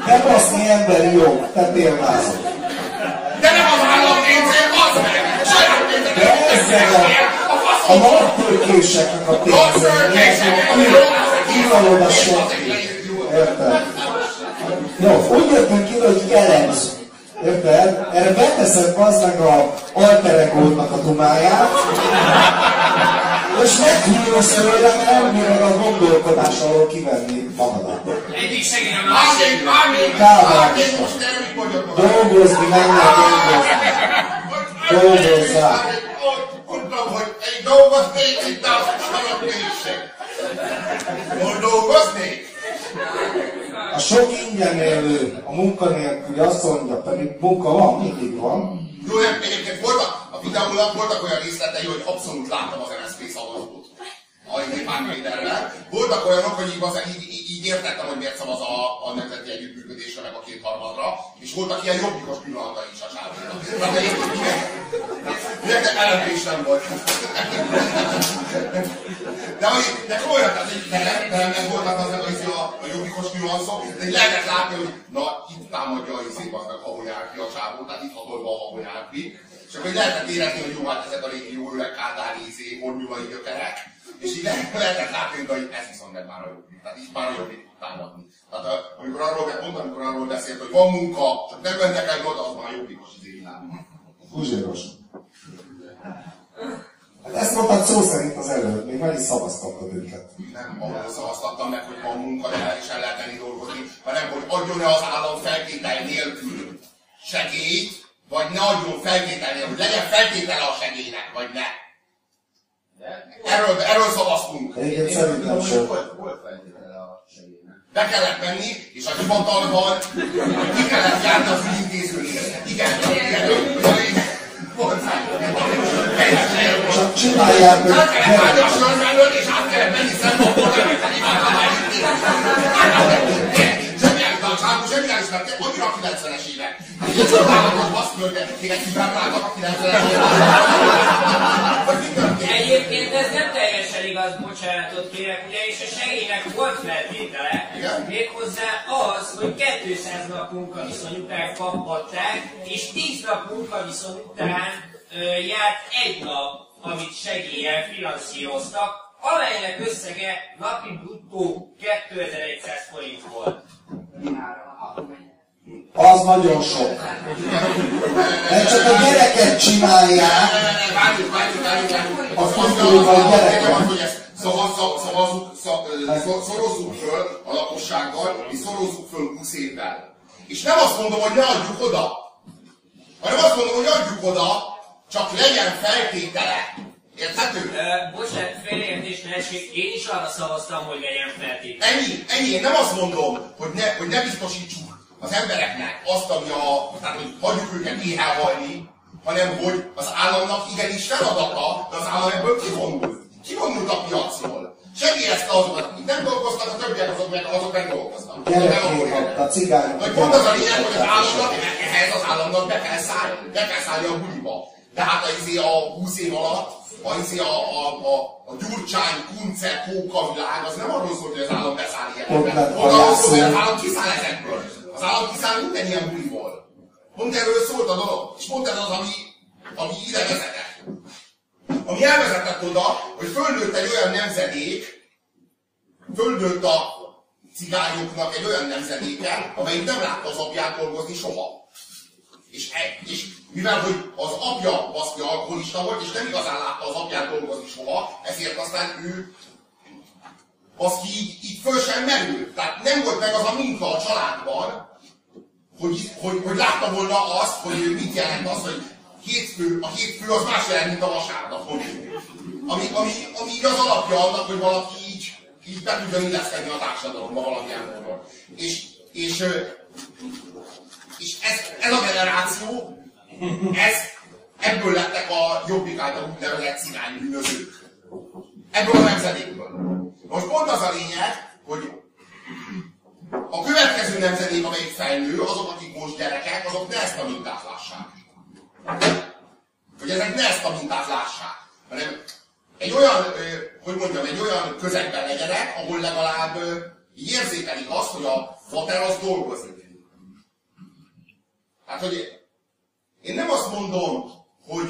[0.05, 2.39] bebaszni emberi jog, te példázol.
[3.41, 5.41] De nem az állam pénzért, az meg!
[5.45, 6.00] Saját pénzért!
[6.15, 10.11] De ezzel a, A nagytörkéseknek a pénzzel,
[11.51, 12.71] kívánod a senki.
[13.33, 13.85] Érted?
[14.97, 16.89] Jó, úgy jöttünk ki, hogy jelenz.
[17.45, 18.07] Érted?
[18.13, 21.69] Erre beteszed az meg a alter egódnak a dumáját,
[23.63, 28.01] és meghűlsz tőle, mert nem bírod a gondolkodás alól kivenni magadat.
[28.35, 29.83] Egyik segély a Árnyék, másik.
[29.83, 30.67] árnyék, Kávár.
[30.67, 32.05] árnyék, most erre mit mondjak magam?
[32.05, 33.75] Dolgozni, mennek dolgozni.
[34.99, 35.79] Dolgozzál.
[36.67, 38.75] Mondtam, hogy egy dolgoznék, itt a
[39.11, 39.99] szanatnézség.
[41.41, 42.49] Hol dolgoznék?
[43.95, 48.89] A sok ingyen élő, a munkanélküli azt mondja, pedig munka van, mindig van.
[49.07, 53.80] Jó, nem, egyébként voltak, a videónak voltak olyan részletei, hogy abszolút láttam az MSZP szavazót.
[54.47, 55.73] A Pártvédelrel.
[55.89, 56.81] Voltak olyanok, hogy így,
[57.15, 61.53] így, így, így értettem, hogy miért szavaz a, a nemzeti együttműködésre, meg a kétharmadra, és
[61.53, 63.59] voltak ilyen jobbikos pillanatai is a sávónak.
[66.09, 66.83] LNP is nem volt.
[69.59, 73.31] De, hogy, de komolyan, tehát egy, nem, nem, nem voltak az, az, a, a jobbikos
[73.31, 77.47] nüanszok, de lehetett látni, hogy na, itt támadja a izék, az meg a Habonyárpi a
[77.55, 79.39] sávó, tehát itt hatol be a Habonyárpi.
[79.69, 83.27] És akkor lehetett érezni, hogy jó, hát ezek a régi jó öreg Kádár izé, hornyulai
[83.29, 83.90] gyökerek.
[84.23, 86.81] És így le- lehetett látni, hogy ez viszont meg már a jobbik.
[86.83, 88.23] Tehát így már a tud támadni.
[88.49, 92.25] Tehát a, amikor arról, pont amikor arról beszélt, hogy van munka, csak nem mentek el
[92.25, 93.61] oda, az már a jobbikos izé világ.
[94.31, 94.79] Uzséros.
[97.23, 100.31] Hát ezt mondtad szó szerint az előtt, még meg is szavaztattad őket.
[100.53, 104.29] nem arról szavaztattam meg, hogy van munka, de el is el lehet tenni dolgozni, hanem
[104.31, 106.79] hogy adjon-e az állam feltétel nélkül
[107.23, 107.91] segélyt,
[108.29, 111.65] vagy ne adjon feltétel nélkül, hogy legyen feltétele a segélynek, vagy ne.
[113.45, 114.75] Erről, erről szavaztunk.
[114.77, 115.87] Egyébként szerintem sem.
[117.93, 119.97] Be kellett menni, és a hivatalban
[120.75, 122.41] ki kellett járni az ügyintézőnél.
[122.65, 123.49] Igen, igen.
[124.75, 125.01] Volt.
[126.93, 127.97] Csak csinálják meg.
[127.97, 130.71] Át kellett állni a sörmelőt, és át kellett menni szempontból,
[134.41, 136.73] de a csávó zseniális, mert annyira a 90-es évek.
[137.09, 140.31] Így csodálatos baszkölde, még egy hipermáltak a 90-es évek.
[141.85, 142.51] Hogy mi történt?
[142.51, 147.71] Egyébként ez nem teljesen igaz, bocsánatot kérek, ugyanis a segélynek volt feltétele,
[148.07, 148.69] méghozzá
[149.17, 154.69] az, hogy 200 nap munkaviszony után kaphatták, és 10 nap munkaviszony után
[155.15, 158.91] ö, járt egy nap, amit segélyen finanszíroztak,
[159.21, 163.63] amelynek összege napi bruttó 2100 forint volt.
[165.93, 167.01] Az nagyon sok.
[168.49, 170.51] Mert csak a gyereket csinálják,
[170.93, 171.91] Várjuk, várjuk.
[172.35, 173.75] A Az faszolóval az- az- gyereke.
[173.75, 179.25] az- hogy ezt szavazza- szavazzuk, sza- ö, szor- szorozzuk föl a lakossággal, és szorozzuk föl
[179.37, 180.15] 20 évvel.
[180.47, 182.17] És nem azt mondom, hogy ne adjuk oda,
[183.21, 184.63] hanem azt mondom, hogy adjuk oda,
[185.11, 186.59] csak legyen feltétele.
[187.17, 187.59] Érthető?
[188.15, 191.89] Bocsánat, félreértés ne essék, én is arra szavaztam, hogy legyen feltétel.
[191.89, 192.49] Ennyi, ennyi.
[192.55, 194.90] Én nem azt mondom, hogy ne, hogy ne biztosítsuk
[195.25, 196.65] az embereknek azt, ami a,
[197.01, 198.89] tehát hogy hagyjuk őket éhelhalni,
[199.25, 203.19] hanem hogy az államnak igenis feladata, de az állam ebből kivonul.
[203.45, 204.75] Kivonult a piacról.
[205.01, 208.49] Segélyezte azokat, akik nem dolgoztak, a többiek azok meg, azok meg dolgoztak.
[208.49, 209.99] gyerekként a cigányok.
[209.99, 211.51] Vagy pont az a lényeg, hogy az államnak,
[211.85, 214.55] ehhez az államnak be kell szállni, be kell szállni a buliba.
[214.95, 216.69] De hát az izé a 20 év alatt,
[217.03, 218.15] a, izé a, a, a,
[218.51, 222.81] a gyurcsány, kunce, kóka világ, az nem arról szól, hogy az állam beszáll ilyenekbe.
[222.83, 224.80] arról szól, hogy az állam kiszáll ezekből.
[224.93, 226.69] Az állam kiszáll minden ilyen buliból.
[227.15, 228.35] Pont erről szólt a dolog.
[228.39, 229.09] És pont ez az, ami,
[229.75, 230.83] ami ide vezetett.
[231.85, 232.81] Ami elvezetett oda,
[233.17, 234.99] hogy fölnőtt egy olyan nemzedék,
[236.15, 237.01] földőtt a
[237.55, 241.69] cigányoknak egy olyan nemzedéke, amelyik nem látta az apját dolgozni soha.
[242.49, 246.95] És, e, és mivel, hogy az apja baszki alkoholista volt, és nem igazán látta az
[246.95, 249.35] apját dolgozni soha, ezért aztán ő
[250.81, 252.55] baszki így, így föl sem merült.
[252.55, 254.89] Tehát nem volt meg az a minta a családban,
[255.79, 258.81] hogy, hogy, hogy látta volna azt, hogy mit jelent az, hogy
[259.25, 261.69] hétfő, a hétfő az más jelent, mint a vasárnap.
[262.67, 263.11] Ami, ami,
[263.41, 265.35] ami az alapja annak, hogy valaki így,
[265.67, 268.21] így be tudjon illeszkedni a társadalomba valamilyen módon.
[268.55, 269.43] És, és,
[271.17, 272.97] és ez, ez a generáció,
[273.73, 273.95] ez,
[274.59, 277.89] ebből lettek a jobbik által úgynevezett cigány bűnözők.
[278.71, 280.00] Ebből a nemzedékből.
[280.31, 281.91] Most pont az a lényeg, hogy
[283.49, 288.07] a következő nemzedék, amelyik fejlő, azok, akik most gyerekek, azok ne ezt a mintát lássák.
[289.99, 291.57] Hogy ezek ne ezt a mintát lássák,
[291.89, 292.23] hanem
[292.77, 293.25] egy olyan,
[293.83, 296.57] hogy mondjam, egy olyan közegben legyenek, ahol legalább
[297.15, 299.85] érzékelik azt, hogy a fater az dolgozik.
[301.85, 302.39] Hát, hogy
[303.21, 304.31] én nem azt mondom,
[304.67, 304.89] hogy,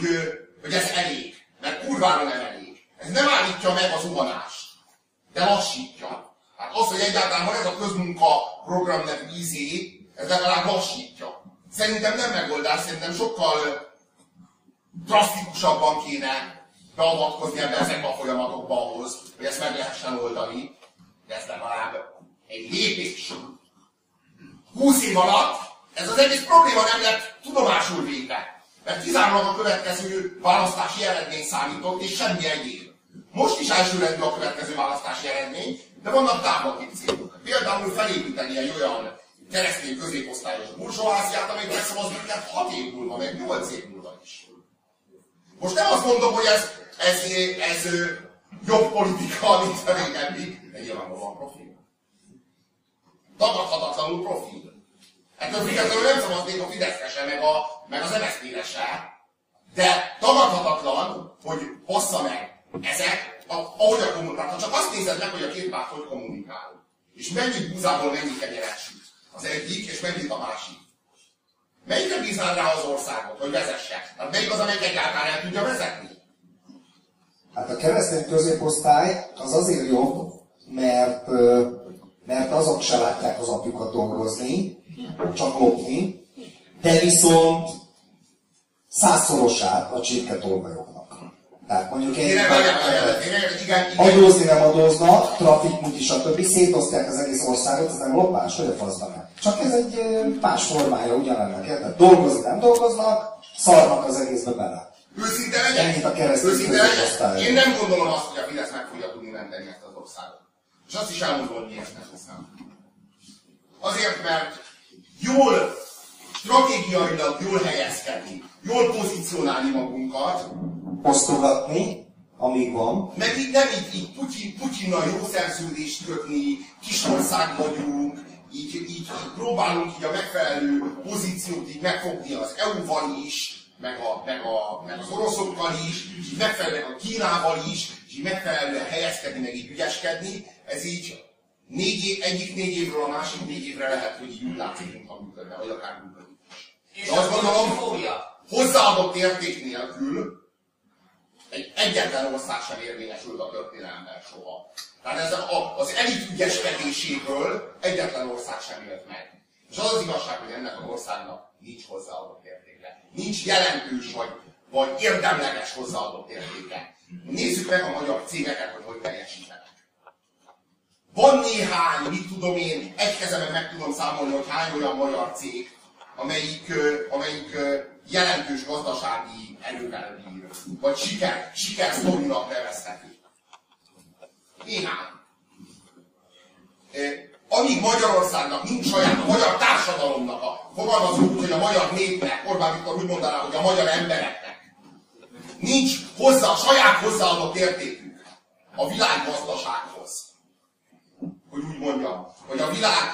[0.62, 2.88] hogy ez elég, mert kurvára nem elég.
[2.98, 4.51] Ez nem állítja meg az uhanást,
[5.34, 6.36] de lassítja.
[6.58, 8.28] Hát az, hogy egyáltalán van ez a közmunka
[8.66, 11.42] program nevű izé, ez legalább lassítja.
[11.72, 13.90] Szerintem nem megoldás, szerintem sokkal
[15.06, 16.66] drasztikusabban kéne
[16.96, 20.78] beavatkozni ebbe ezekbe a folyamatokba ahhoz, hogy ezt meg lehessen oldani,
[21.28, 21.96] de ez legalább
[22.48, 23.34] egy lépés.
[24.74, 30.40] 20 év alatt ez az egész probléma nem lett tudomásul véve, mert kizárólag a következő
[30.42, 32.91] választási eredmény számított, és semmi egyéb.
[33.32, 37.40] Most is elsőrendű a következő választási eredmény, de vannak távlati célok.
[37.44, 39.20] Például felépíteni egy olyan
[39.52, 44.48] keresztény középosztályos burzsóáziát, amely megszavaz minket 6 év múlva, meg 8 év múlva is.
[45.60, 47.94] Most nem azt mondom, hogy ez, ez, ez, ez
[48.66, 51.76] jobb politika, mint régebbi, de nyilvánvalóan profil.
[53.38, 54.74] Tagadhatatlanul profil.
[55.38, 59.20] Ettől függetlenül nem szavaznék a Fideszre se, meg, a, meg az MSZP-re se,
[59.74, 62.51] de tagadhatatlan, hogy bassza meg
[62.82, 64.58] ezek ahogy a kommunikál.
[64.60, 66.70] Csak azt nézed meg, hogy a két párt hogy kommunikál,
[67.14, 68.80] és mennyi búzából mennyi kenyeret
[69.32, 70.78] az egyik, és mennyit a másik.
[71.86, 74.14] Melyikre bíznál rá az országot, hogy vezesse?
[74.18, 76.10] Hát melyik az, amelyik egyáltalán el tudja vezetni?
[77.54, 80.32] Hát a keresztény középosztály az azért jobb,
[80.68, 81.28] mert,
[82.26, 84.84] mert azok se látják az apjukat dolgozni,
[85.34, 86.26] csak lopni,
[86.82, 87.70] de viszont
[88.88, 90.91] százszorosát a csirketolvajoknak.
[91.72, 92.38] Tehát mondjuk egy...
[93.96, 96.44] Adózni nem adóznak, trafik, is, stb.
[96.44, 100.02] Szétosztják az egész országot, ez nem lopás, hogy a faszban Csak ez egy
[100.42, 101.66] más formája ugyanennek.
[101.66, 104.90] Tehát dolgozni nem dolgoznak, szarnak az egészbe bele.
[105.18, 105.86] Őszinte legyen?
[105.86, 106.74] Ennyit a keresztény
[107.38, 110.40] Én nem gondolom azt, hogy a Fidesz meg fogja tudni menteni ezt az országot.
[110.88, 112.48] És azt is elmondom, hogy miért nem hiszem.
[113.80, 114.54] Azért, mert
[115.20, 115.76] jól,
[116.34, 120.50] stratégiailag jól helyezkedni, jól pozícionálni magunkat,
[121.04, 122.06] osztogatni,
[122.38, 123.14] amíg van.
[123.16, 128.20] Meg így nem így, így Putyin, Putyinnal jó szerződést kötni, kis ország vagyunk,
[128.54, 134.42] így, így, próbálunk így a megfelelő pozíciót így megfogni az EU-val is, meg, a, meg,
[134.42, 139.40] a, meg az oroszokkal is, és így megfelelően a Kínával is, és így megfelelően helyezkedni,
[139.40, 141.24] meg így ügyeskedni, ez így
[141.68, 145.10] négy év, egyik négy évről a másik négy évre lehet, hogy így úgy látszik, mint
[145.10, 146.38] a működne, vagy akár működik.
[146.94, 147.70] És azt gondolom,
[148.50, 150.41] hozzáadott érték nélkül,
[151.52, 154.72] egy egyetlen ország sem érvényesült a történelemben soha.
[155.04, 159.42] Tehát ez a, az elit ügyeskedéséből egyetlen ország sem élt meg.
[159.72, 163.04] És az az igazság, hogy ennek az országnak nincs hozzáadott értéke.
[163.12, 164.30] Nincs jelentős vagy,
[164.70, 166.96] vagy érdemleges hozzáadott értéke.
[167.30, 169.70] Nézzük meg a magyar cégeket, hogy hogy teljesítenek.
[171.14, 175.78] Van néhány, mit tudom én, egy kezemen meg tudom számolni, hogy hány olyan magyar cég,
[176.16, 176.74] amelyik,
[177.10, 177.58] amelyik
[178.12, 180.50] jelentős gazdasági erővel bír,
[180.82, 183.16] vagy siker, siker sztorinak nevezhető.
[184.66, 185.10] Néhány.
[187.50, 192.74] Amíg Magyarországnak nincs saját, a magyar társadalomnak, a fogalmazó úgy, hogy a magyar népnek, Orbán
[192.74, 194.76] Viktor úgy mondaná, hogy a magyar embereknek,
[195.60, 198.22] nincs hozzá, saját hozzáadott értékük
[198.76, 200.30] a világgazdasághoz.
[201.50, 203.10] Hogy úgy mondjam, hogy a világ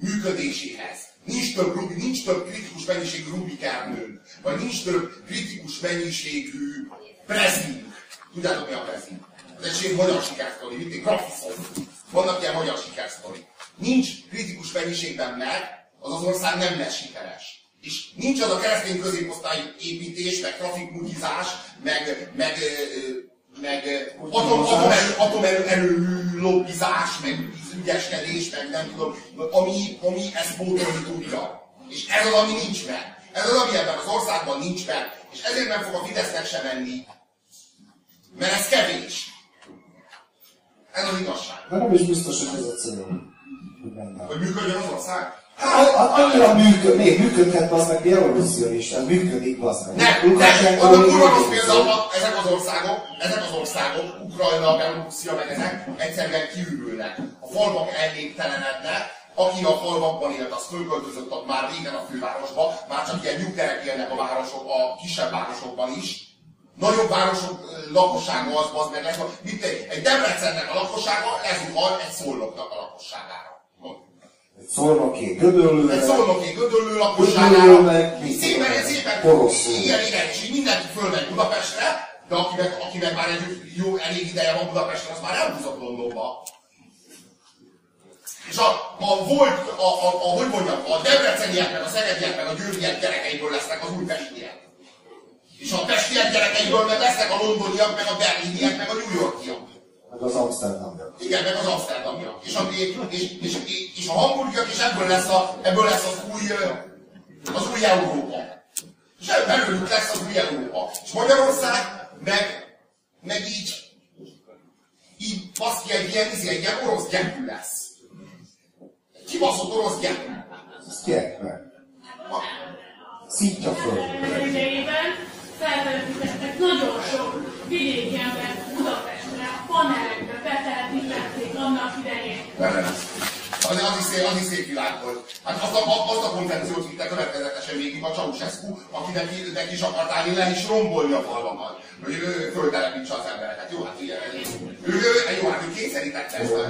[0.00, 6.88] működéséhez, Nincs több, nincs több kritikus mennyiségű Rubik Ernőnk, vagy nincs több kritikus mennyiségű
[7.26, 7.94] prezink.
[8.32, 9.24] Tudjátok mi a prezink?
[9.62, 11.66] Ez egy magyar sikersztori, mint egy grafiszon.
[12.10, 13.46] Vannak ilyen magyar sikersztori.
[13.76, 15.62] Nincs kritikus mennyiségben meg,
[16.00, 17.64] az az ország nem lesz sikeres.
[17.80, 21.46] És nincs az a keresztény középosztály építés, meg trafikmutizás,
[21.82, 22.58] meg, meg
[23.60, 23.82] meg
[24.30, 29.14] atom, atomerő, atomerő erő lobbizás, meg ügyeskedés, meg nem tudom,
[29.50, 31.62] ami, ami ezt pótolni tudja.
[31.88, 33.16] És ez az, ami nincs meg.
[33.32, 35.24] Ez az, ami ebben az országban nincs meg.
[35.32, 37.06] És ezért nem fog a Fidesznek sem menni.
[38.38, 39.24] Mert ez kevés.
[40.92, 41.58] Ez az igazság.
[41.70, 43.34] De nem is biztos, hogy ez a cél.
[44.26, 45.45] Hogy működjön az ország?
[45.56, 49.96] Hát, hát annyira működ, még működhet az meg Bielorusszia is, ez működik, az meg.
[49.96, 55.34] Nem, nem, Lukashenko azok még kurva rossz ezek az országok, ezek az országok, Ukrajna, Belorusszia,
[55.34, 57.18] meg ezek egyszerűen kiürülnek.
[57.40, 59.02] A falvak elnéptelenednek,
[59.34, 63.84] aki a falvakban élt, az fölköltözött ott már régen a fővárosba, már csak ilyen nyuggerek
[63.84, 66.08] élnek a városok, a kisebb városokban is.
[66.74, 67.58] Nagyobb városok
[67.92, 69.18] lakossága az, az meg lesz.
[69.42, 73.55] Mit egy, egy Debrecennek a lakossága, ez van egy szolnoknak a lakosságára.
[74.74, 77.76] Szolnoki gödöllőre, Egy szolnoki gödöllő lakosságára.
[78.40, 79.72] Szépen, szépen, Poroszul.
[79.72, 81.88] és így mindenki fölmegy Budapestre,
[82.28, 85.80] de aki meg, aki meg már egy jó, elég ideje van Budapesten, az már elhúzott
[85.80, 86.42] Londonba.
[88.50, 88.68] És a,
[89.00, 93.00] a volt, a, a, a, hogy mondjam, a debreceniek, meg a szegediek, meg a győriek
[93.00, 94.58] gyerekeiből lesznek az újpestiek.
[95.58, 99.75] És a pestiek gyerekeiből meg lesznek a londoniak, meg a berliniek, meg a New Yorkiak.
[100.10, 101.16] Meg az Amsterdamiak.
[101.18, 102.44] Igen, meg az Amsterdamiak.
[102.44, 103.56] És a, és, és, és,
[103.96, 106.50] és a hamburgiak, és ebből lesz, a, ebből lesz az új,
[107.54, 108.36] az új Európa.
[109.20, 110.90] És belőlük lesz az új Európa.
[111.04, 112.76] És Magyarország meg,
[113.20, 113.74] meg így,
[115.18, 117.92] így baszki egy ilyen, izé, egy ilyen orosz gyerkű lesz.
[119.12, 120.32] Egy Kibaszott orosz gyerkű.
[120.88, 121.66] Ez gyermek.
[123.28, 123.98] Szítja föl.
[124.46, 125.08] idejében
[125.58, 132.38] feltelepítettek nagyon sok vidéki embert Budapestre, a panelekbe betelepítették annak idején.
[132.58, 132.86] Nem, nem.
[133.70, 135.20] Az, az, is szép, az is szép világ volt.
[135.44, 135.82] Hát azt a,
[136.12, 138.68] azt a koncepciót vitte következetesen végig a Ceausescu,
[138.98, 141.74] aki neki, neki is akart állni le és rombolni a falvakat.
[142.04, 143.68] Hogy ő föltelepítse az embereket.
[143.72, 144.14] Jó, hát ugye,
[144.88, 145.10] ő, ő,
[145.40, 146.62] jó, hát ő kényszerítette ezt a,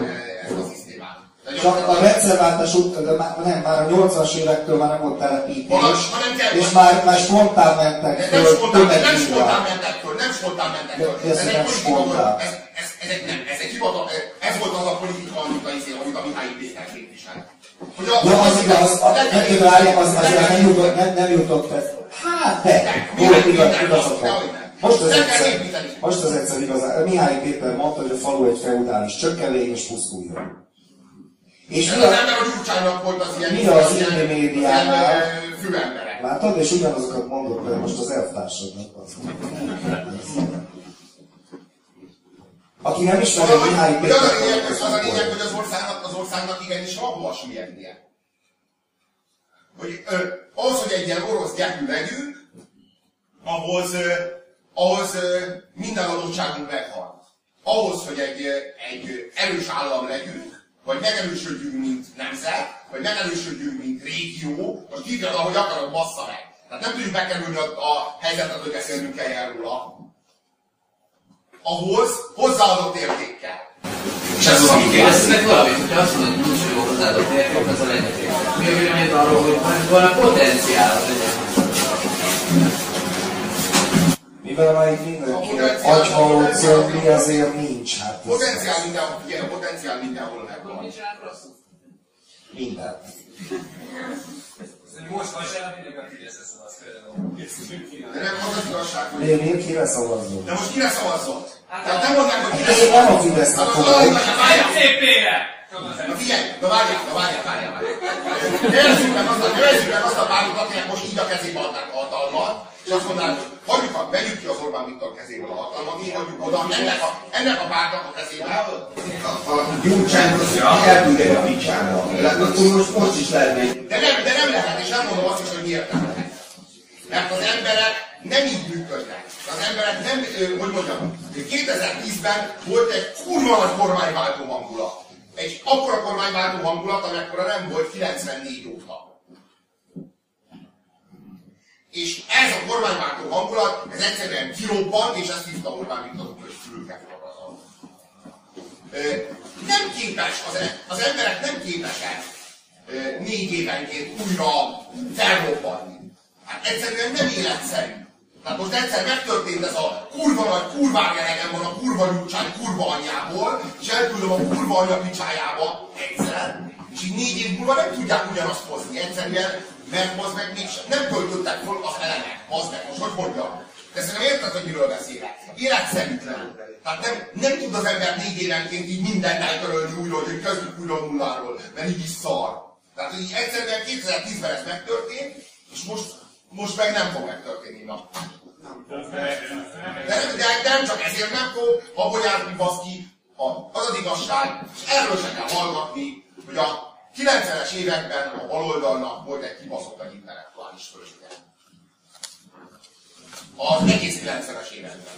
[0.45, 1.19] ezt a szisztémát.
[1.63, 5.79] Csak a rendszerváltás után, már, nem, már a 80-as évektől már nem volt telepítés,
[6.37, 10.33] kell- és már, már spontán mentek De nem föl spontán, nem spontán mentek föl, nem
[10.33, 11.31] spontán mentek föl.
[11.31, 12.39] Ez politika, spontán.
[12.39, 14.11] ez, ez, ez, egy, nem, ez egy hivatal,
[14.49, 17.37] ez volt az a politika, amit a, izé, amit a Mihály Péter képvisel.
[17.96, 21.73] Hogy a, Ja, az igaz, a, nem várjál, az, az nem jutott, nem, nem jutott
[21.73, 21.85] ez.
[22.25, 22.83] Hát, de,
[23.19, 24.31] volt igaz, igazat van.
[24.81, 25.61] Most az egyszer,
[26.01, 30.65] most az egyszer igazán, Mihály Péter mondta, hogy a falu egy feudális csökkevény és pusztuljon.
[31.69, 35.23] És mi a, az mi az ilyen- médiánál?
[36.23, 38.87] Látod, és ugyanazokat mondott de most az elvtársadnak.
[42.87, 42.93] Az.
[42.93, 45.41] Aki nem ismeri a Mihály Hogy az a lényeg, hogy az az a lényeg, hogy
[45.41, 47.37] az országnak, az országnak igenis van hova.
[49.79, 52.37] Hogy ö, ahhoz, hogy egy ilyen orosz gyerkű legyünk,
[53.45, 54.13] ahhoz, ö,
[54.75, 55.41] ahhoz ö,
[55.75, 57.23] minden adottságunk meghal.
[57.63, 58.47] Ahhoz, hogy egy,
[58.91, 65.57] egy erős állam legyünk, vagy megerősödjünk, mint nemzet, vagy megerősödjünk, mint régió, most hívjad, ahogy
[65.57, 66.55] akarod, bassza meg.
[66.69, 69.96] Tehát nem tudjuk megkerülni a, a helyzetet, hogy beszélnünk kell róla.
[71.69, 73.59] Ahhoz hozzáadott értékkel.
[74.39, 77.81] És ez az, ami kérdeznek valamit, hogyha azt mondod, hogy nincs jó hozzáadott érték, az
[77.81, 78.29] a lehetőség.
[78.59, 81.03] Mi a véleményed arról, hogy van a potenciál az?
[84.43, 87.99] Mivel már itt mindenki agyhalott zöldli, ezért nincs.
[87.99, 90.93] Hát Potenciál mindenhol, igen, a potenciál mindenhol megvan.
[92.51, 93.01] minden.
[95.11, 98.13] Most van sem, mindig a Fideszre szavaz például.
[98.13, 99.25] De nem az az igazság, hogy...
[99.25, 100.45] Miért, miért kire szavazzunk?
[100.45, 101.56] De most kire szavazott?
[101.71, 103.67] Tehát nem mondják, hogy Hát én nem a Hát igazság,
[104.43, 104.69] várjál!
[104.77, 105.37] CP-re!
[106.11, 107.97] Na figyelj, na várjál, na várjál, várjál, várjál.
[108.75, 111.89] Nevezzük meg azt a, nevezzük meg azt a pártot, akinek most így a kezébe adnák
[111.93, 112.55] a hatalmat,
[112.87, 116.09] és azt mondanák, hogy hagyjuk, a, vegyük ki az Orbán Viktor kezéből a hatalmat, mi
[116.17, 118.45] hagyjuk oda ennek a, ennek a pártnak a kezébe.
[119.51, 120.33] A Gyurcsány
[120.75, 121.99] az elküldje a picsába.
[122.75, 123.63] Most, most is lehetne
[123.93, 126.31] De nem, de nem lehet, és nem mondom azt is, hogy miért nem lehet.
[127.11, 129.26] Mert az emberek nem így működnek.
[129.51, 130.25] Az emberek nem,
[130.59, 135.05] hogy mondjam, 2010-ben volt egy kurva nagy kormányváltó hangulat.
[135.35, 139.21] Egy akkora kormányváltó hangulat, amekkora nem volt 94 óta.
[141.91, 147.01] És ez a kormányváltó hangulat, ez egyszerűen kirobbant, és ezt hívta Orbán Viktor, hogy fülke
[147.09, 147.61] forradalom.
[148.91, 149.17] Ö,
[149.67, 152.23] Nem képes, az, e- az emberek nem képesek
[153.19, 154.47] négy évenként újra
[155.17, 155.97] felrobbanni.
[156.45, 158.06] Hát egyszerűen nem életszerű.
[158.47, 162.87] Tehát most egyszer megtörtént ez a kurva nagy kurvág elegem van a kurva nyújtság kurva
[162.95, 168.31] anyjából, és elküldöm a kurva anya picsájába egyszer, és így négy év múlva nem tudják
[168.31, 168.99] ugyanazt hozni.
[168.99, 172.39] Egyszerűen, mert az meg még nem töltöttek föl az elemek.
[172.49, 173.51] Az meg, most hogy mondjam?
[173.95, 175.37] De szerintem érted, hogy miről beszélek.
[175.57, 176.43] Életszerűtlen.
[176.83, 180.99] Tehát nem, nem tud az ember négy évenként így mindent eltörölni újra, hogy kezdjük újra
[180.99, 182.51] nulláról, mert így is szar.
[182.95, 185.35] Tehát így egyszerűen 2010-ben ez megtörtént,
[185.73, 187.83] és most, most meg nem fog megtörténni.
[187.83, 188.09] Na.
[188.89, 188.97] De,
[190.37, 194.91] de, de nem csak ezért nem fog, abból járni baszki, a, az az igazság, és
[194.91, 200.83] erről se kell hallgatni, hogy a 90-es években a baloldalnak volt egy kibaszott egy intellektuális
[200.93, 201.27] fölössége.
[203.57, 205.15] Az egész 90-es években.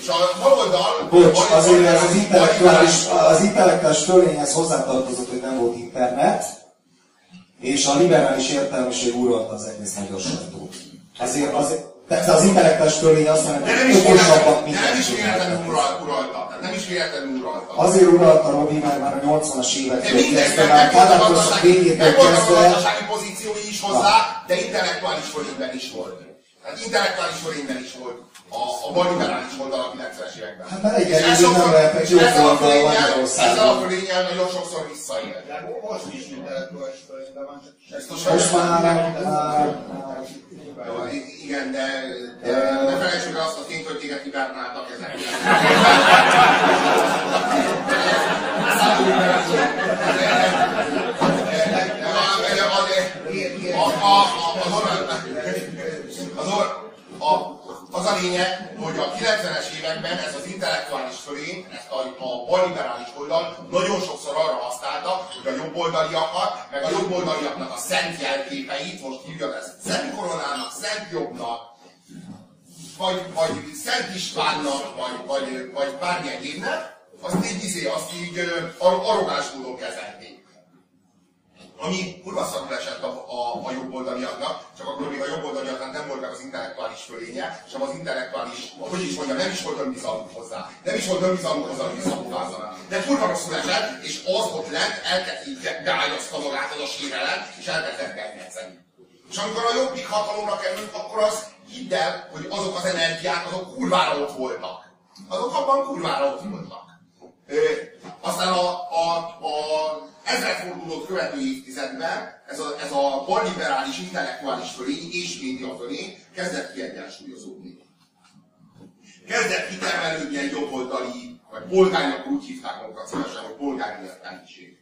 [0.00, 1.08] És a baloldal...
[1.10, 6.44] Bocs, azért ez az intellektuális, az intellektuális fölényhez hozzátartozott, hogy nem volt internet,
[7.66, 10.74] és a liberális értelmiség uralta az egész magyar sajtót.
[11.18, 15.66] Azért, azért, de az intellektuális fölény azt nem hogy is okosabbak, mint nem is véletlenül
[15.68, 16.46] ural- uralta.
[16.48, 17.72] Tehát nem is véletlenül uralta.
[17.76, 21.34] Azért uralta Robi már, már a 80-as De évektől kezdve, már megvoltak Kádár a korszak
[21.34, 24.14] gazdasági, végétől megvoltak a kezdve, gazdasági pozíciói is hozzá,
[24.46, 26.14] de intellektuális fölényben is volt.
[26.62, 28.18] Tehát intellektuális fölényben is volt
[28.50, 30.66] a, a balliberális oldal a 90-es években.
[30.68, 33.52] Hát És elég, ez nem sokszor- lehetett jó fölénnyel- Magyarországon.
[33.52, 35.42] Ezzel a fölénnyel nagyon sokszor visszaél.
[35.90, 36.24] Most is
[38.30, 39.74] most már, már, már
[41.44, 41.86] Igen, de,
[42.42, 42.52] de
[42.84, 45.14] ne felejtsük el azt a tényt, hogy téged hibernáltak ezek.
[56.36, 56.46] Az
[57.20, 57.55] a
[58.20, 64.00] lényeg, hogy a 90-es években ez az intellektuális fölény, ezt a, a balliberális oldal nagyon
[64.00, 69.74] sokszor arra használta, hogy a jobboldaliakat, meg a jobboldaliaknak a szent jelképeit, most hívja ezt
[69.86, 71.60] Szent Koronának, Szent Jobbnak,
[72.98, 78.40] vagy, vagy Szent Istvánnak, vagy, vagy, vagy bármilyen évnek, azt így, izé, azt így
[78.78, 80.35] arrogáns módon kezelték.
[81.78, 86.24] Ami kurva szarul esett a, a, a jobboldaliaknak, csak akkor még a jobboldaliaknak nem volt
[86.24, 90.70] az intellektuális fölénye, sem az intellektuális, hogy is mondjam, nem is volt önbizalmuk hozzá.
[90.84, 92.78] Nem is volt önbizalmuk hozzá, hogy visszapofázzanak.
[92.88, 97.46] De kurva rosszul esett, és az ott lent elkezd így beágyazta magát az a sérelem,
[97.58, 98.84] és elkezdett bennedzeni.
[99.30, 103.74] És amikor a jobbik hatalomra került, akkor az hidd el, hogy azok az energiák, azok
[103.74, 104.90] kurvára ott voltak.
[105.28, 106.84] Azok abban kurvára ott voltak.
[107.46, 107.58] Ö,
[108.20, 109.16] aztán a, a,
[109.50, 109.54] a
[110.24, 111.36] ezredfordulót követő
[111.96, 117.78] évtizedben ez a, ez a balliberális, intellektuális fölény és média fölény kezdett kiegyensúlyozódni.
[119.26, 124.78] Kezdett kitermelődni egy jobboldali, vagy polgári, akkor úgy hívták magukat szívesen, hogy polgári értelmiség.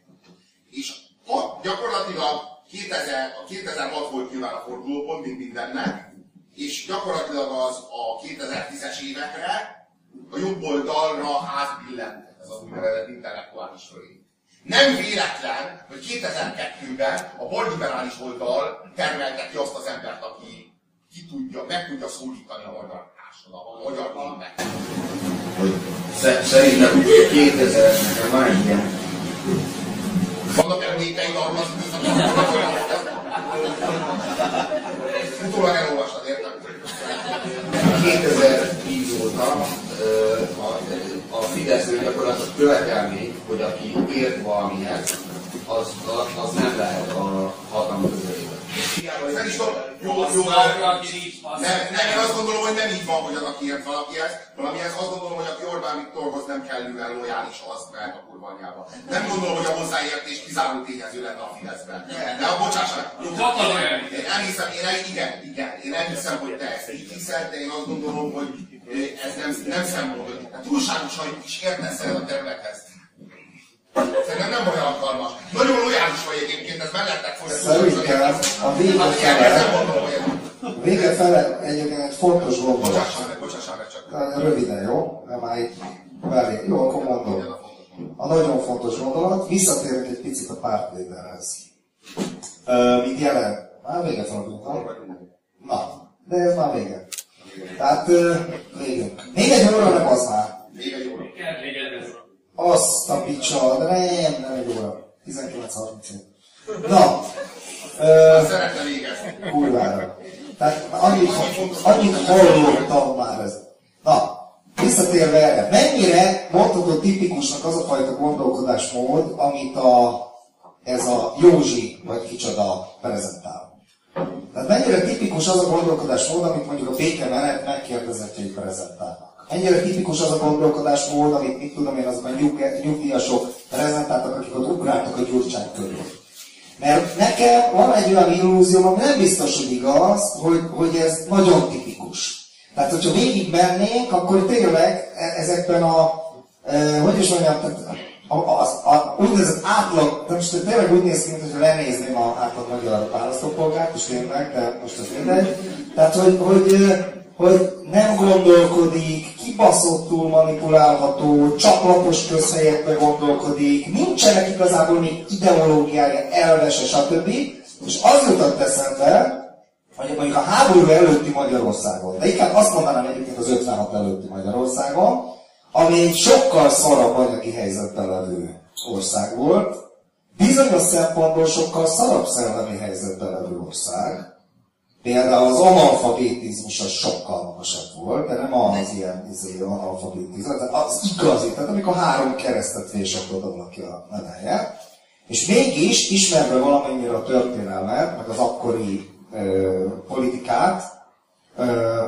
[0.69, 0.93] És
[1.25, 6.13] ott gyakorlatilag 2000, a 2006 volt nyilván a fordulópont, mint mindennek,
[6.55, 9.73] és gyakorlatilag az a 2010-es évekre
[10.31, 14.14] a jobb oldalra átbillent ez az úgynevezett intellektuális fölény.
[14.65, 20.73] Nem véletlen, hogy 2002-ben a balliberális oldal termelte ki azt az embert, aki
[21.13, 24.61] ki tudja, meg tudja szólítani a magyar társadalmat, a magyar népet.
[26.19, 28.99] Sze- Szerintem 2000-ben van egy ilyen
[30.55, 31.67] Vannak emlékeid arról az?
[35.47, 36.51] Utólag elolvastad, értem?
[38.03, 40.79] 2010 óta a,
[41.37, 45.19] a Fidesz gyakorlatilag követelmény, hogy aki ért valamihez,
[45.67, 48.53] az, az, az nem lehet a hatalom közelében.
[49.33, 50.43] Nem is tudom, jó, jó,
[51.65, 54.93] nem, nem, én azt gondolom, hogy nem így van, hogy az, aki ért valakihez, valamihez
[55.01, 58.35] azt gondolom, hogy aki Orbán Viktorhoz nem kellően lojális, az mehet a kurva.
[59.09, 62.05] Nem gondolom, hogy a hozzáértés kizáró tényező lenne a Fideszben.
[62.39, 66.75] De a bocsássanak, jó, én, én elhiszem, én el, igen, igen, én elhiszem, hogy te
[66.75, 68.47] ezt így hiszed, de én azt gondolom, hogy
[69.25, 72.77] ez nem, nem hogy te túlságosan is értesz el a területhez.
[74.27, 75.31] Szerintem nem olyan alkalmas.
[75.53, 77.49] Nagyon lojális vagy egyébként, ez mellettek fog.
[77.49, 79.95] Szerintem a vége Hát ez fele,
[80.61, 82.91] a vége fele egyébként egy fontos gondolat.
[82.91, 84.41] Bocsássál meg, bocsássál meg csak.
[84.41, 85.23] Röviden, jó?
[85.27, 85.73] Nem már így
[86.29, 86.63] belé.
[86.67, 87.55] Jó, akkor mondom.
[88.17, 91.57] A nagyon fontos gondolat, visszatérünk egy picit a pártléderhez.
[92.65, 93.69] Ö, Mint jelen.
[93.83, 94.61] Már véget van,
[95.65, 97.07] Na, de ez már vége.
[97.77, 98.07] Tehát
[98.77, 99.21] végünk.
[99.35, 100.67] Még egy óra nem az már.
[100.73, 101.23] Még egy óra.
[102.55, 105.03] Azt a picsa, de nem, nem egy óra.
[105.27, 106.87] 19.37.
[106.87, 107.21] Na,
[107.99, 109.49] ö, Szeretne végezni.
[109.51, 110.17] kurvára.
[110.57, 111.29] Tehát annyit,
[111.83, 113.53] annyit hallottam már ez.
[114.03, 114.39] Na,
[114.81, 115.69] visszatérve erre.
[115.69, 120.25] Mennyire mondható tipikusnak az a fajta gondolkodásmód, amit a,
[120.83, 123.64] ez a Józsi, vagy kicsoda prezentál?
[124.55, 129.45] Tehát mennyire tipikus az a gondolkodásmód, amit mondjuk a békemenet megkérdezettjei prezentálnak?
[129.49, 134.67] Mennyire tipikus az a gondolkodásmód, amit mit tudom én, azokban nyug, nyugdíjasok prezentáltak, akik ott
[134.67, 136.05] ugráltak a gyurcsány körül?
[136.79, 141.69] Mert nekem van egy olyan illúzióm, ami nem biztos, hogy igaz, hogy, hogy ez nagyon
[141.69, 142.49] tipikus.
[142.75, 146.13] Tehát, hogyha végig mennénk, akkor tényleg e- ezekben a,
[146.65, 147.79] e, hogy is mondjam, tehát
[148.27, 152.67] a, a, a, úgynevezett átlag, de most tényleg úgy néz ki, mintha lenézném a átlag
[152.69, 155.55] magyar választópolgárt, és tényleg, de most ez mindegy.
[155.95, 156.75] Tehát, hogy, hogy,
[157.37, 167.27] hogy nem gondolkodik, kibaszottul manipulálható, csak lapos közhelyekbe gondolkodik, nincsenek igazából még ideológiája, elvese, stb.
[167.85, 169.43] És az jutott eszembe,
[169.95, 175.33] hogy mondjuk a háború előtti Magyarországon, de inkább azt mondanám egyébként az 56 előtti Magyarországon,
[175.77, 178.59] ami egy sokkal szarabb anyagi helyzetben levő
[178.91, 179.77] ország volt,
[180.37, 184.33] bizonyos szempontból sokkal szarabb szellemi helyzetben levő ország.
[185.01, 191.11] Például az analfabetizmus az sokkal magasabb volt, de nem az ilyen izé, analfabetizmus, de az
[191.17, 194.77] igazi, tehát amikor három keresztet vésett oda valaki a nevelje.
[195.27, 200.83] És mégis, ismerve valamennyire a történelmet, meg az akkori ö, politikát,
[201.57, 202.03] ö,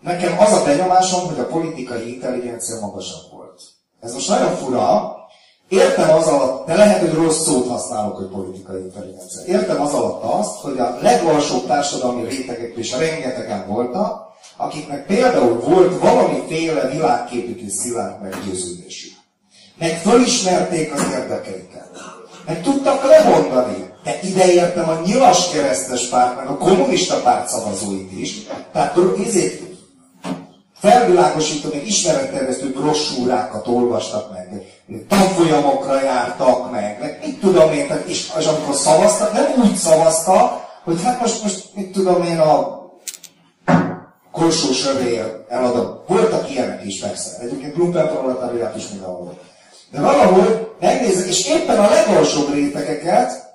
[0.00, 3.60] nekem az a benyomásom, hogy a politikai intelligencia magasabb volt.
[4.00, 5.18] Ez most nagyon fura,
[5.70, 9.44] Értem az alatt, de lehet, hogy rossz szót használok, hogy politikai intelligencia.
[9.46, 14.22] Értem az alatt azt, hogy a legalsóbb társadalmi rétegek is rengetegen voltak,
[14.56, 19.12] akiknek például volt valamiféle világképük és szilárd meggyőződésük.
[19.78, 21.88] Meg fölismerték az érdekeiket.
[22.46, 23.90] Meg tudtak lemondani.
[24.04, 28.46] De ide értem a nyilas keresztes párt, meg a kommunista párt szavazóit is.
[28.72, 28.96] Tehát
[29.26, 29.69] ezért
[30.80, 34.62] felvilágosító, meg ismeretterjesztő brossúrákat olvastak meg,
[35.08, 41.02] tanfolyamokra jártak meg, meg mit tudom én, és, és amikor szavaztak, nem úgy szavaztak, hogy
[41.02, 42.80] hát most, most mit tudom én, a
[44.32, 46.02] korsó sövér eladom.
[46.06, 47.36] Voltak ilyenek is persze.
[47.40, 49.38] Egyébként Lumpen proletariát is mindenhol.
[49.90, 53.48] De valahogy megnézek, és éppen a legalsóbb rétegeket,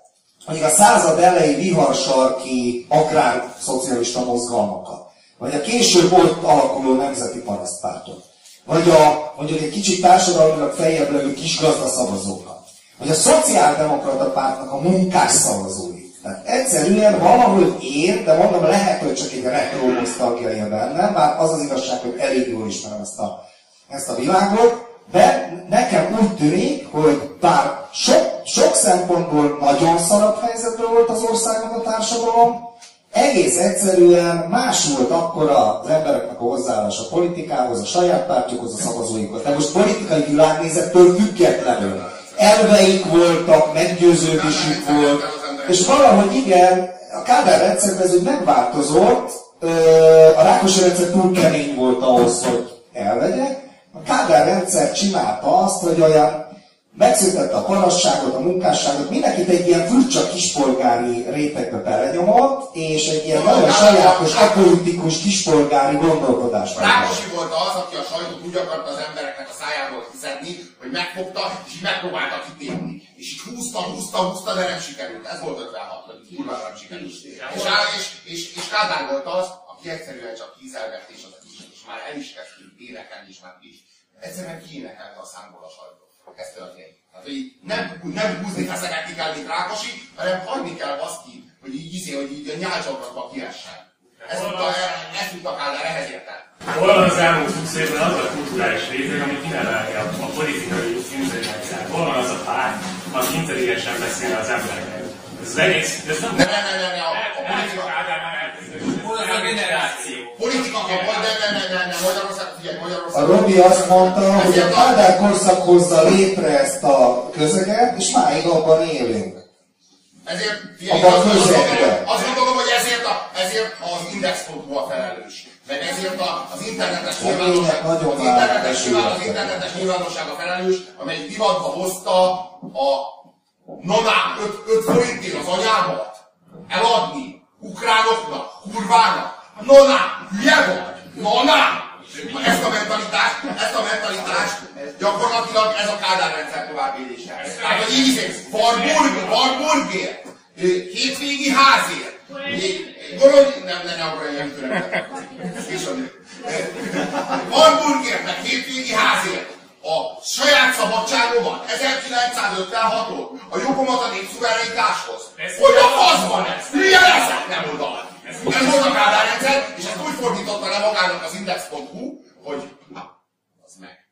[0.45, 5.04] mondjuk a század elejé viharsarki agrár szocialista mozgalmakat,
[5.37, 8.23] vagy a később ott alakuló nemzeti parasztpártot,
[8.65, 12.59] vagy a mondjuk egy kicsit társadalmilag feljebb levő kisgazda szavazókat,
[12.97, 16.05] vagy a szociáldemokrata pártnak a munkás szavazóit.
[16.23, 21.51] Tehát egyszerűen valahogy én, de mondom, lehet, hogy csak egy retro nosztalgia bennem, bár az
[21.51, 23.43] az igazság, hogy elég jól ismerem ezt a,
[23.89, 30.91] ezt a világot, de nekem úgy tűnik, hogy bár sok, sok szempontból nagyon szarabb helyzetben
[30.91, 32.74] volt az országnak a társadalom,
[33.15, 38.81] egész egyszerűen más volt akkor az embereknek a hozzáállás a politikához, a saját pártjukhoz, a
[38.81, 39.41] szavazóikhoz.
[39.41, 42.01] De most politikai világnézettől függetlenül.
[42.37, 45.21] Elveik voltak, meggyőződésük volt,
[45.67, 46.89] és valahogy igen,
[47.19, 49.31] a Kádár rendszerben ez megváltozott,
[50.37, 53.63] a Rákosi rendszer túl kemény volt ahhoz, hogy elvegyek.
[53.93, 56.44] A Kádár rendszer csinálta azt, hogy olyan
[56.97, 63.43] megszüntette a parasságot, a munkásságot, mindenkit egy ilyen furcsa kispolgári rétegbe belenyomott, és egy ilyen
[63.43, 66.75] nagyon sajátos, apolitikus kispolgári gondolkodás.
[66.75, 71.43] Rákosi volt az, aki a sajtót úgy akarta az embereknek a szájából kiszedni, hogy megfogta,
[71.65, 72.93] és így megpróbálta kitépni.
[73.15, 75.25] És így húzta, húzta, húzta, de nem sikerült.
[75.25, 77.11] Ez volt 56 hogy kurva nem sikerült.
[77.11, 77.63] És,
[77.97, 81.33] és, és, és Kádár volt az, aki egyszerűen csak kízelgett, és az
[81.75, 83.77] és már el is kezdtünk énekelni, és már is.
[84.25, 86.04] Egyszerűen kiénekelte a számból a sajtó
[86.43, 86.95] ez történik.
[87.11, 87.39] Tehát, hogy
[87.71, 87.81] nem,
[88.19, 92.11] nem húzni feszeket ki kell, mint Rákosi, hanem hagyni kell azt ki, hogy így izé,
[92.15, 93.77] hogy így a nyálcsapatba kiessen.
[94.29, 94.67] Ez tudta,
[95.21, 96.39] ez tudta Kádár, ehhez értem.
[96.79, 100.95] Hol van az elmúlt 20 évben az a kulturális réteg, ami kinevelni a, a politikai
[101.19, 101.89] intelligenciát?
[101.89, 105.03] Hol van az a párt, aki intelligensen beszél az embereknek?
[105.41, 106.35] Ez az egész, ez nem...
[106.35, 107.83] Ne, ne, ne, ne, ne, a, a politika...
[109.03, 110.14] Hol az a generáció?
[110.37, 113.23] Politika, a, ne, ne, ne, ne, ne, Magyarország, figyelj, Magyarország...
[113.23, 118.45] A Robi azt mondta, hogy a Kádár korszak hozza létre ezt a közeget, és máig
[118.45, 119.43] abban élünk.
[120.25, 122.03] Ezért, figyelj, Abban a azt, azt, közegben.
[122.05, 125.47] azt gondolom, hogy ezért, a, ezért az Index.hu a felelős.
[125.67, 130.77] Meg ezért a, az internetes nyilvánosság, az internetes, már nyilván, az internetes nyilvánosság a felelős,
[131.01, 132.31] amely divatba hozta
[132.85, 132.89] a
[133.81, 134.19] noná
[134.67, 136.15] 5 forintért az anyámat
[136.67, 139.44] eladni ukránoknak, kurvának.
[139.61, 141.23] Noná, hülye vagy?
[141.23, 141.83] Noná!
[142.45, 144.57] Ezt a mentalitást, ezt a mentalitást
[144.99, 147.41] gyakorlatilag ez a Kádár rendszer továbbélése.
[147.61, 148.21] Tehát, hogy így is,
[148.51, 150.25] Warburg, Warburgért,
[150.93, 152.13] hétvégi házért,
[153.19, 154.53] Gondolj, nem, nem, nem, akkor ilyen
[157.49, 165.21] Warburgért, meg hétvégi házért, a saját szabadságomat, 1956-ot, a jogomat a népszuverenitáshoz.
[165.59, 166.65] Hogy a faszban ez?
[166.71, 168.13] Hülye leszek, nem oda.
[168.27, 173.23] Ez volt a Kádár rendszer, és ezt úgy fordította le magának az Index.hu, hogy na,
[173.65, 174.07] az meg.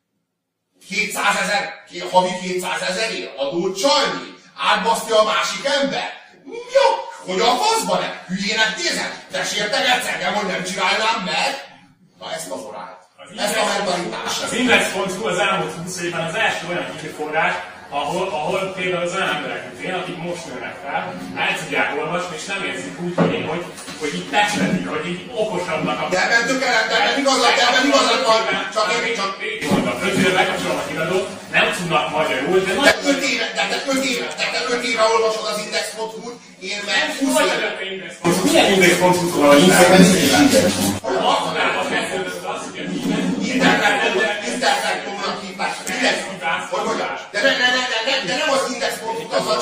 [0.88, 6.12] 200 ezer, havi 200 ezerért adót csalni, átbasztja a másik ember.
[6.46, 6.88] Jó,
[7.26, 8.10] hogy a faszban ne?
[8.26, 9.12] Hülyének nézem?
[9.30, 11.50] Te sértegetsz engem, hogy nem csinálnám meg?
[12.18, 13.02] Na ezt a morált.
[13.36, 14.42] Ezt a mentalitást.
[14.42, 17.54] Az Index.hu az elmúlt 20 évben az első olyan hírforrás,
[18.00, 21.02] ahol, ahol például az olyan emberek, mint én, akik most nőnek fel,
[21.42, 23.64] el tudják olvasni, és nem érzik úgy, hogy, én, hogy,
[24.00, 26.04] hogy így testetik, hogy így okosabbnak a...
[26.14, 28.42] De ebben tökéletes, de ebben igazad, de ebben igazad van,
[28.74, 29.30] csak én csak...
[29.70, 31.26] Mondom, öt éve bekapcsolom a híradót,
[31.56, 32.72] nem tudnak magyarul, de...
[32.88, 36.36] De öt éve, de te öt éve, de te öt éve olvasod az Index.hu-t,
[36.70, 37.68] én meg 20 éve.
[38.44, 39.32] Milyen Index.hu-t
[41.02, 43.24] van a Mostanában kezdődött az, hogy a hímek
[44.52, 45.72] Internet.hu-nak hívták.
[46.70, 46.96] Hogy hogy?
[47.32, 49.56] De, ne, ne, ne, ne, ne, de nem az Index.hu-t, azzal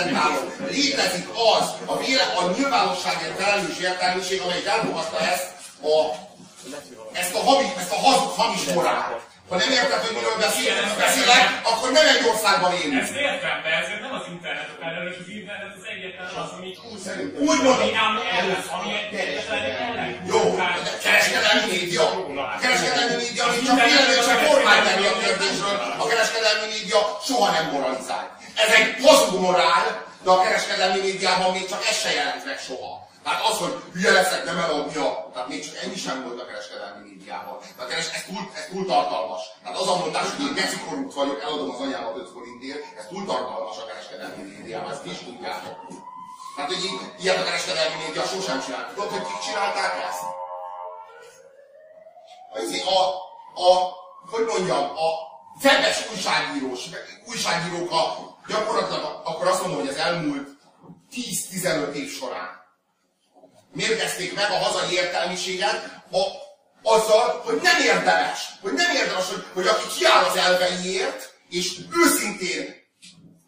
[0.00, 0.66] csak reprezentálom.
[0.70, 5.46] Létezik az, a, véle, a nyilvánosságért felelős értelmiség, amelyik elfogadta ezt
[5.82, 5.96] a,
[7.12, 9.28] ezt a, hamis, ezt a hazug, hamis morált.
[9.50, 10.74] Ha nem érted, hogy miről beszél,
[11.04, 13.02] beszélek, akkor nem egy országban élünk.
[13.02, 16.70] Ezt értem, de ezért nem az internet a felelős, az internet az egyetlen az, ami
[17.48, 17.88] Úgy mondom.
[18.76, 18.90] ami.
[20.32, 20.42] Jó,
[20.86, 22.04] de kereskedelmi média.
[22.56, 24.82] A kereskedelmi média, ami csak vélemény, csak kormány
[25.14, 25.76] a kérdésről.
[26.02, 28.39] A kereskedelmi média soha nem moralizál.
[28.66, 33.08] Ez egy hazug morál, de a kereskedelmi médiában még csak ez se jelent meg soha.
[33.24, 37.08] Tehát az, hogy hülye leszek, nem eladja, tehát még csak ennyi sem volt a kereskedelmi
[37.08, 37.58] médiában.
[37.76, 39.42] Tehát keres, ez, túl, ez túl tartalmas.
[39.62, 43.06] Tehát az a mondás, hogy én geci korrupt vagyok, eladom az anyámat 5 forintért, ez
[43.08, 45.76] túl tartalmas a kereskedelmi médiában, ezt is tudjátok.
[46.56, 46.84] Tehát, hogy
[47.22, 48.88] ilyet a kereskedelmi média sosem csinált.
[48.88, 50.24] Tudod, hogy kik csinálták ezt?
[52.64, 53.00] Izé, A,
[53.68, 53.70] a,
[54.30, 55.08] hogy mondjam, a
[55.62, 56.80] webes újságírós,
[57.26, 60.48] újságírók a, gyakorlatilag akkor azt mondom, hogy az elmúlt
[61.12, 62.60] 10-15 év során
[63.72, 66.22] mérgezték meg a hazai értelmiséget a,
[66.82, 72.74] azzal, hogy nem érdemes, hogy nem érdemes, hogy, hogy aki kiáll az elveiért, és őszintén,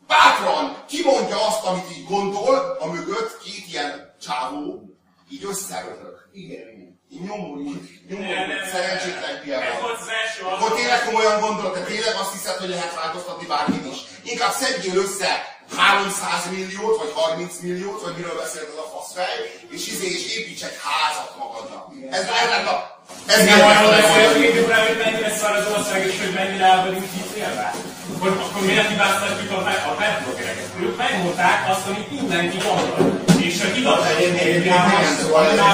[0.07, 4.83] bátran kimondja azt, amit így gondol, a mögött két ilyen csávó
[5.31, 6.29] így összeröhög.
[6.33, 6.92] Igen, így
[7.27, 8.27] nyomul, így nyomul,
[8.73, 12.69] szerencsétlen hülye Ez volt az első Akkor tényleg komolyan gondolod, te tényleg azt hiszed, hogy
[12.69, 13.99] lehet változtatni bármit is.
[14.33, 15.31] Inkább szedjél össze
[15.77, 19.35] 300 milliót, vagy 30 milliót, vagy miről beszélt az a faszfej,
[19.75, 21.85] és izé, és építs egy házat magadnak.
[22.11, 22.77] Ez, lett a...
[23.27, 27.75] Ez nem arról beszélünk, hogy mennyire szar az ország, és hogy mennyire el vagyunk hitélve?
[28.25, 29.59] Akkor, akkor miért hibáztatjuk a,
[29.91, 30.69] a petbloggereket?
[30.83, 32.99] Ők megmondták azt, amit mindenki gondol.
[33.47, 34.15] És a hivatal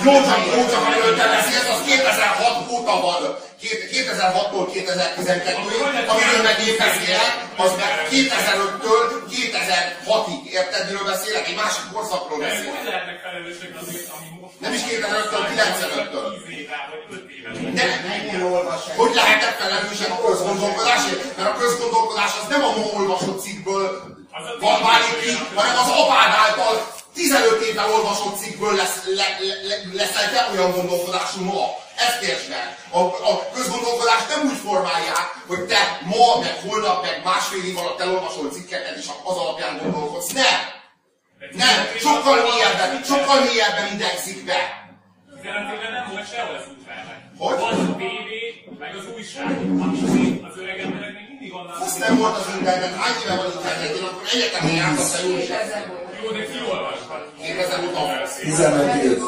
[0.08, 3.36] Jó csak, jó csak, amiről te beszélsz, az 2006 óta van.
[3.60, 9.02] Két- 2006-tól 2012-ig, amiről meg én beszélek, az meg 2005-től
[9.34, 10.42] 2006-ig.
[10.58, 11.48] Érted, miről beszélek?
[11.48, 12.74] Egy másik korszakról beszélek.
[12.76, 14.54] hogy lehetnek felelősek azért, ami most...
[14.64, 16.26] Nem is 2005-től, 95-től.
[16.46, 17.48] 10 éve, vagy 5 éve.
[17.78, 17.84] De
[18.96, 21.36] hogy lehetnek felelősek a közgondolkodásért?
[21.36, 24.16] Mert a közgondolkodás az nem a ma olvasott cikkből
[24.60, 26.74] van válik ki, hanem az apád által
[27.18, 31.64] 15 éve olvasott cikkből lesz, le, le, le, leszel te olyan gondolkodású ma.
[32.06, 32.66] Ezt értsd meg.
[32.90, 33.00] A,
[33.30, 38.50] a közgondolkodást nem úgy formálják, hogy te ma, meg holnap, meg másfél év alatt elolvasol
[38.50, 40.32] cikkeket, és az alapján gondolkodsz.
[40.32, 40.58] Nem!
[41.62, 41.76] Nem!
[41.98, 44.60] Sokkal mélyebben, sokkal mélyebben indexik be.
[45.42, 47.18] 15 éve nem volt sehol ez útfelnek.
[47.38, 47.58] Hogy?
[47.58, 48.40] Volt a tévé,
[48.78, 49.50] meg az újság,
[49.84, 49.98] ami
[50.48, 51.80] az öreg emberek még mindig onnan...
[51.86, 55.36] Azt nem volt az internet, hány éve van internet, én akkor egyetemen jártam te jó
[56.28, 57.22] Jó, de ki olvashat?
[57.42, 58.00] 2000 óta
[58.40, 59.18] 15 év.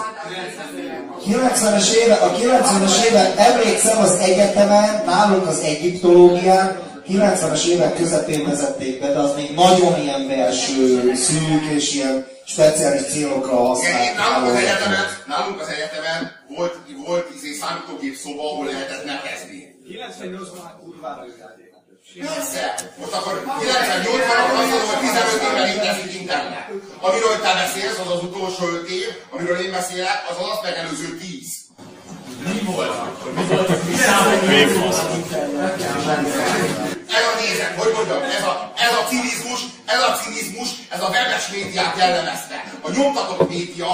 [1.26, 6.78] 90-es éve, a 90-es évek, emlékszem az egyetemen, nálunk az egyiptológián,
[7.08, 13.02] 90-es évek közepén vezették be, de az még nagyon ilyen belső, szűk és ilyen speciális
[13.02, 14.62] célokra Igen, én nálunk az használták.
[14.62, 19.74] egyetemen, nálunk az egyetemen volt, volt izé számítógép szoba, ahol lehetett nekezni.
[19.88, 21.69] 98-ban már kurvára jöttél.
[22.18, 22.74] Persze!
[23.00, 26.68] Most akkor 98-ban akkor azt mondom, hogy 15 éve létezik internet.
[27.00, 31.16] Amiről te beszélsz, az az utolsó 5 év, amiről én beszélek, az az azt megelőző
[31.16, 31.60] 10.
[32.44, 32.94] Mi volt?
[33.34, 34.94] Mi volt mi számomra mi volt?
[37.16, 41.08] Ez a nézet, hogy mondjam, ez a, ez a cinizmus, ez a cinizmus, ez a
[41.08, 42.64] webes médiát jellemezte.
[42.80, 43.90] A nyomtatott média,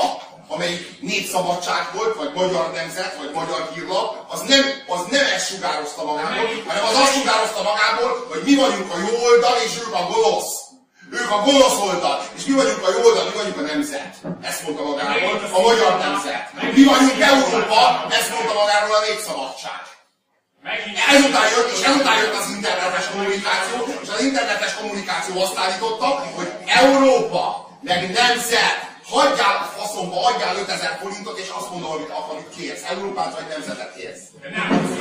[0.48, 6.04] amelyik népszabadság volt, vagy magyar nemzet, vagy magyar hírlap, az nem, az nem ezt sugározta
[6.04, 10.06] magából, hanem az azt sugározta magából, hogy mi vagyunk a jó oldal, és ők a
[10.12, 10.54] gonosz.
[11.10, 14.14] Ők a gonosz oldal, és mi vagyunk a jó oldal, mi vagyunk a nemzet.
[14.42, 16.44] Ezt mondta magáról a magyar nemzet.
[16.76, 19.82] Mi vagyunk Európa, ezt mondta magáról a népszabadság.
[21.14, 26.06] Ezután jött, és ezután jött az internetes kommunikáció, és az internetes kommunikáció azt állította,
[26.36, 32.48] hogy Európa, meg nemzet Hagyjál a faszomba, adjál 5000 forintot, és azt mondom, amit, amit
[32.56, 32.84] kérsz.
[32.92, 34.24] Európát vagy nemzetet kérsz.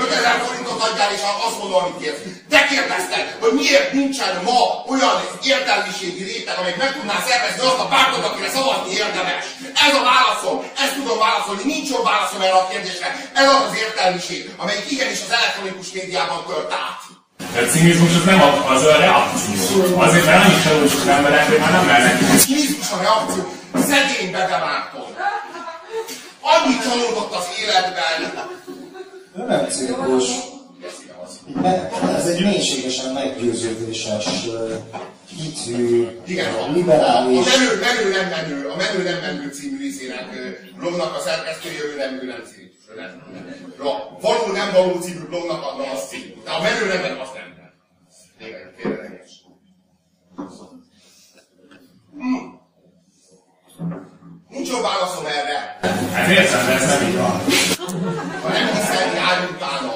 [0.03, 2.21] 5000 forintot adjál, és azt mondom, amit kérsz.
[2.53, 4.59] Te kérdezted, hogy miért nincsen ma
[4.93, 5.17] olyan
[5.53, 9.43] értelmiségi réteg, amelyik meg tudná szervezni azt a pártot, akire szavazni érdemes.
[9.87, 13.07] Ez a válaszom, ezt tudom válaszolni, nincs jobb válaszom erre a kérdésre.
[13.41, 17.01] Ez az az értelmiség, amelyik igenis az elektronikus médiában tört át.
[17.53, 18.41] De cinizmus az nem
[18.73, 19.99] az a reakció.
[20.05, 22.15] Azért, mert annyit csalódott emberek, hogy már nem mernek.
[22.35, 23.43] A cinizmus a reakció.
[23.95, 25.07] Szegény Bege Márton.
[26.41, 28.49] Annyit csalódott az életben.
[29.47, 30.23] Nem cirkus.
[32.17, 34.25] Ez egy mélységesen meggyőződéses,
[35.37, 37.45] hitű, Igen, a, a, a liberális...
[37.45, 40.25] menő, menő nem menő, a menő nem menő című izének,
[40.77, 42.83] blognak a szerkesztője, ő nem, ő nem cinizmus.
[42.89, 43.23] Ő nem.
[43.79, 46.41] A való nem való című blognak a, az cím.
[46.43, 47.43] De a menő nem menő, azt nem.
[48.39, 48.49] Nem
[49.11, 49.31] érts.
[52.13, 52.54] Hmm.
[54.49, 55.79] Nincs jobb válaszom erre.
[56.13, 57.41] Hát értem, de ez nem így van.
[58.41, 59.93] Ha nem hiszel, járj utána.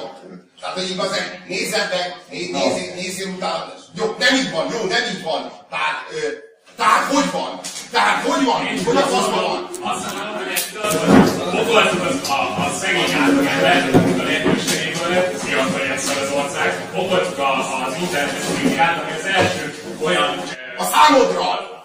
[0.60, 3.74] Tehát, hogy igazán nézzed meg, néz, nézzél, nézzél utána.
[3.96, 5.42] Jó, nem így van, jó, nem így van.
[5.70, 6.28] Tehát, ö,
[6.78, 7.60] tehát hogy van?
[7.92, 8.62] Tehát hogy van?
[8.86, 9.70] Hogy a faszban van?
[9.92, 10.70] Azt mondom, hogy ezt
[11.62, 13.90] okoltuk az, a, a szegény átlagember,
[14.20, 17.40] a lehetőségéből, sziasztok egyszer az ország, okoltuk
[17.90, 19.64] az internetes médiát, ami az első
[20.04, 20.44] olyan...
[20.78, 21.79] A számodra!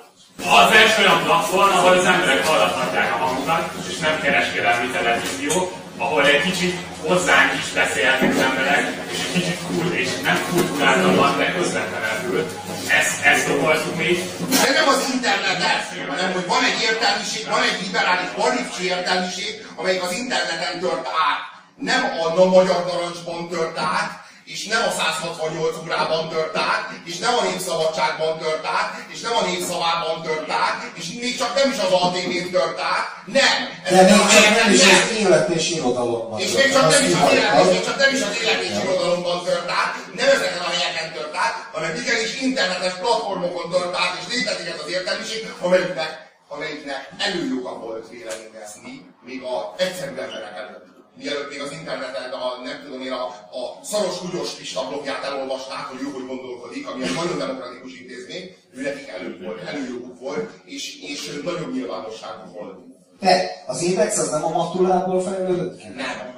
[0.46, 6.26] Az első olyan platform, ahol az emberek hallathatják a hangukat, és nem kereskedelmi televízió, ahol
[6.26, 6.76] egy kicsit
[7.06, 12.46] hozzánk is beszélhetnek az emberek, és egy kicsit kul, és nem kulturáltabban, de közvetlenül.
[12.88, 14.18] Ezt, ezt okoltuk mi.
[14.62, 20.02] De nem az internetet, hanem hogy van egy értelmiség, van egy liberális, marifcsi értelmiség, amelyik
[20.02, 21.40] az interneten tört át.
[21.76, 22.02] Nem
[22.38, 27.42] a magyar narancsban tört át, és nem a 168 órában tört át, és nem a
[27.42, 31.92] népszabadságban tört át, és nem a népszavában tört át, és még csak nem is az
[31.92, 33.06] ATV-n tört át.
[33.24, 33.58] Nem!
[33.90, 36.40] De még csak nem is az élet és irodalomban.
[36.40, 39.44] És még csak nem is az élet, és csak nem is az élet és irodalomban
[39.44, 44.34] tört át, nem ezeken a helyeken tört át, hanem igenis internetes platformokon tört át, és
[44.34, 46.10] létezik ez az értelmiség, amelyiknek,
[46.48, 48.94] amelyiknek előjoga volt véleményezni,
[49.26, 53.24] még a egyszerű emberek előtt mielőtt még az interneten, a, nem tudom én, a,
[53.60, 58.56] a szaros húgyos Pista blogját elolvasták, hogy ő hogy gondolkodik, ami egy nagyon demokratikus intézmény,
[58.74, 62.76] ő nekik elő volt, előjoguk volt, és, és nagyobb nyilvánosságuk volt.
[63.20, 65.88] De az index az nem a matulából fejlődött ki?
[65.88, 66.32] Nem.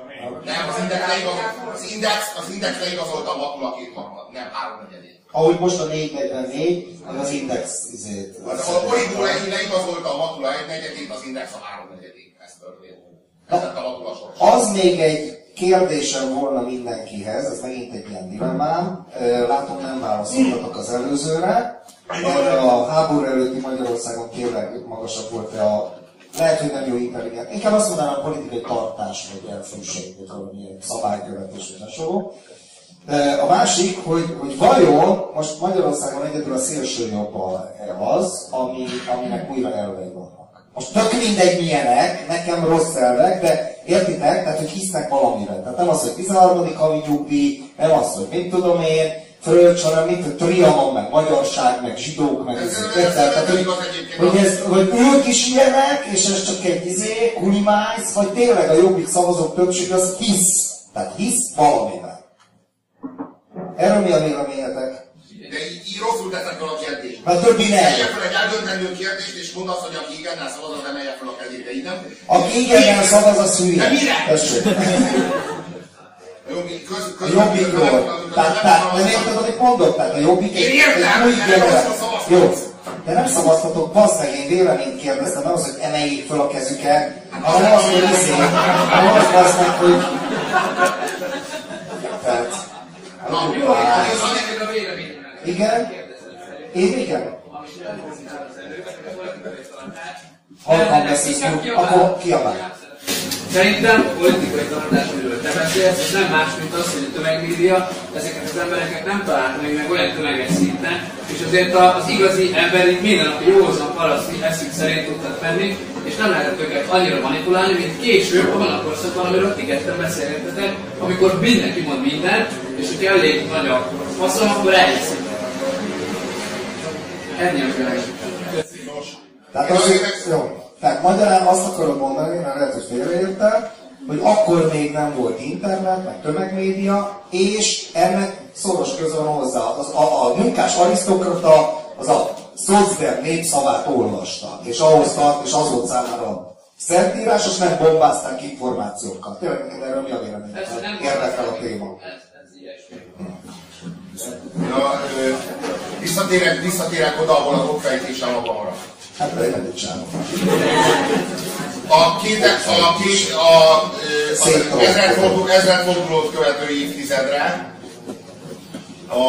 [0.45, 4.79] Nem, az index, leigazol, az index, az index leigazolta a matula két harmad, nem három
[4.85, 5.21] negyedét.
[5.33, 8.37] Ahogy most a 444, meg az index izét.
[8.45, 12.37] Az, a Politburo egy leigazolta a matula egy negyedét, az index a három negyedét.
[12.39, 12.97] Ez történt.
[12.97, 13.05] Ez lett a matula sors.
[13.05, 13.06] Az
[14.73, 19.07] még egy kérdésem volna mindenkihez, ez megint egy ilyen dilemmám.
[19.49, 21.83] Látom, nem válaszoltatok az előzőre.
[22.25, 25.95] Erre a háború előtti Magyarországon tényleg magasabb volt a
[26.39, 27.53] lehet, hogy nem jó intelligens.
[27.53, 32.33] Inkább azt mondanám, a politikai tartás, vagy elfűség, vagy valamilyen szabálykövetés, vagy hasonló.
[33.43, 37.35] A másik, hogy, hogy vajon most Magyarországon egyedül a szélső jobb
[38.01, 38.85] az, ami,
[39.17, 40.46] aminek újra elvei vannak.
[40.77, 45.63] Most tök mindegy milyenek, nekem rossz elvek, de értitek, tehát hogy hisznek valamiben.
[45.63, 46.75] Tehát nem az, hogy 13.
[46.77, 51.83] havi nyugdíj, nem az, hogy mit tudom én, fröccs, hanem mint, hogy trianon, meg magyarság,
[51.83, 53.67] meg zsidók, meg ez, ez, tehát, hogy,
[54.19, 58.75] hogy, ez, hogy ők is ilyenek, és ez csak egy izé, kulimájsz, vagy tényleg a
[58.75, 60.75] jobbik szavazók többség az hisz.
[60.93, 62.19] Tehát hisz valamiben.
[63.77, 65.06] Erről mi a véleményetek?
[65.57, 67.21] De így, így rosszul teszek fel a kérdést.
[67.25, 67.85] Mert többi nem.
[67.85, 71.29] Tegye fel egy eldöntendő kérdést, és mondd azt, hogy aki igennel szavaz, az emelje fel
[71.33, 71.99] a kezét, de így nem.
[72.37, 73.83] Aki igennel szavaz, az hülye.
[73.83, 74.17] De mire?
[74.29, 74.63] Tessék.
[76.49, 76.89] A jobbik
[77.35, 78.31] jobbikról.
[78.35, 79.97] Tehát, tehát nem érted, amit mondok?
[79.97, 82.39] Tehát a jobbik értem, egy új.
[82.39, 82.53] Jó.
[83.05, 87.23] De nem szavaztatok, bassz meg, én véleményt kérdeztem, nem az, hogy emeljék fel a kezüket,
[87.43, 88.31] hanem az, hogy izé,
[88.91, 90.05] hanem az bassz meg, hogy...
[92.23, 92.67] Tehát...
[93.31, 95.16] Na, Jó, neked a vélemény.
[95.47, 95.93] Igen?
[96.75, 97.35] Én igen?
[100.65, 101.43] Halkan beszélsz,
[101.77, 102.59] akkor kiabálj.
[103.53, 108.51] Szerintem politikai tartás, amiről te beszélsz, ez nem más, mint az, hogy a tömegmédia ezeket
[108.51, 110.97] az embereket nem találta még meg olyan tömeges szinten,
[111.35, 116.61] és azért az igazi emberi mindennapi józan paraszti eszük szerint tudtak venni, és nem lehetett
[116.61, 122.01] őket annyira manipulálni, mint később abban a korszakban, amiről ti ketten beszélgetetek, amikor mindenki mond
[122.01, 125.16] mindent, és hogyha elég nagy a faszom, akkor elhiszik.
[127.39, 127.61] Ennyi.
[129.53, 130.61] Tehát azért, jó.
[130.81, 133.69] Tehát magyarán azt akarom mondani, mert lehet, hogy félreértem,
[134.07, 139.61] hogy akkor még nem volt internet, meg tömegmédia, és ennek szoros köze van hozzá.
[139.61, 145.71] Az, a, a munkás arisztokrata az a Szocdem népszavát olvastak, és ahhoz tart, és az
[145.71, 149.37] volt számára szentírásos, nem bombázták információkkal.
[149.39, 151.97] Tényleg erről mi a nem Érdekel a téma.
[152.01, 152.97] Ez, ez ilyesmi.
[154.69, 155.33] Ja, ö,
[156.01, 158.79] visszatérek, visszatérek oda, ahol a okfejtése maga maradt.
[159.19, 160.07] Hát egy csánom.
[161.89, 163.83] A két, a két, a,
[164.33, 167.75] az ezredfordul- ezredfordulót követő évtizedre
[169.09, 169.23] a,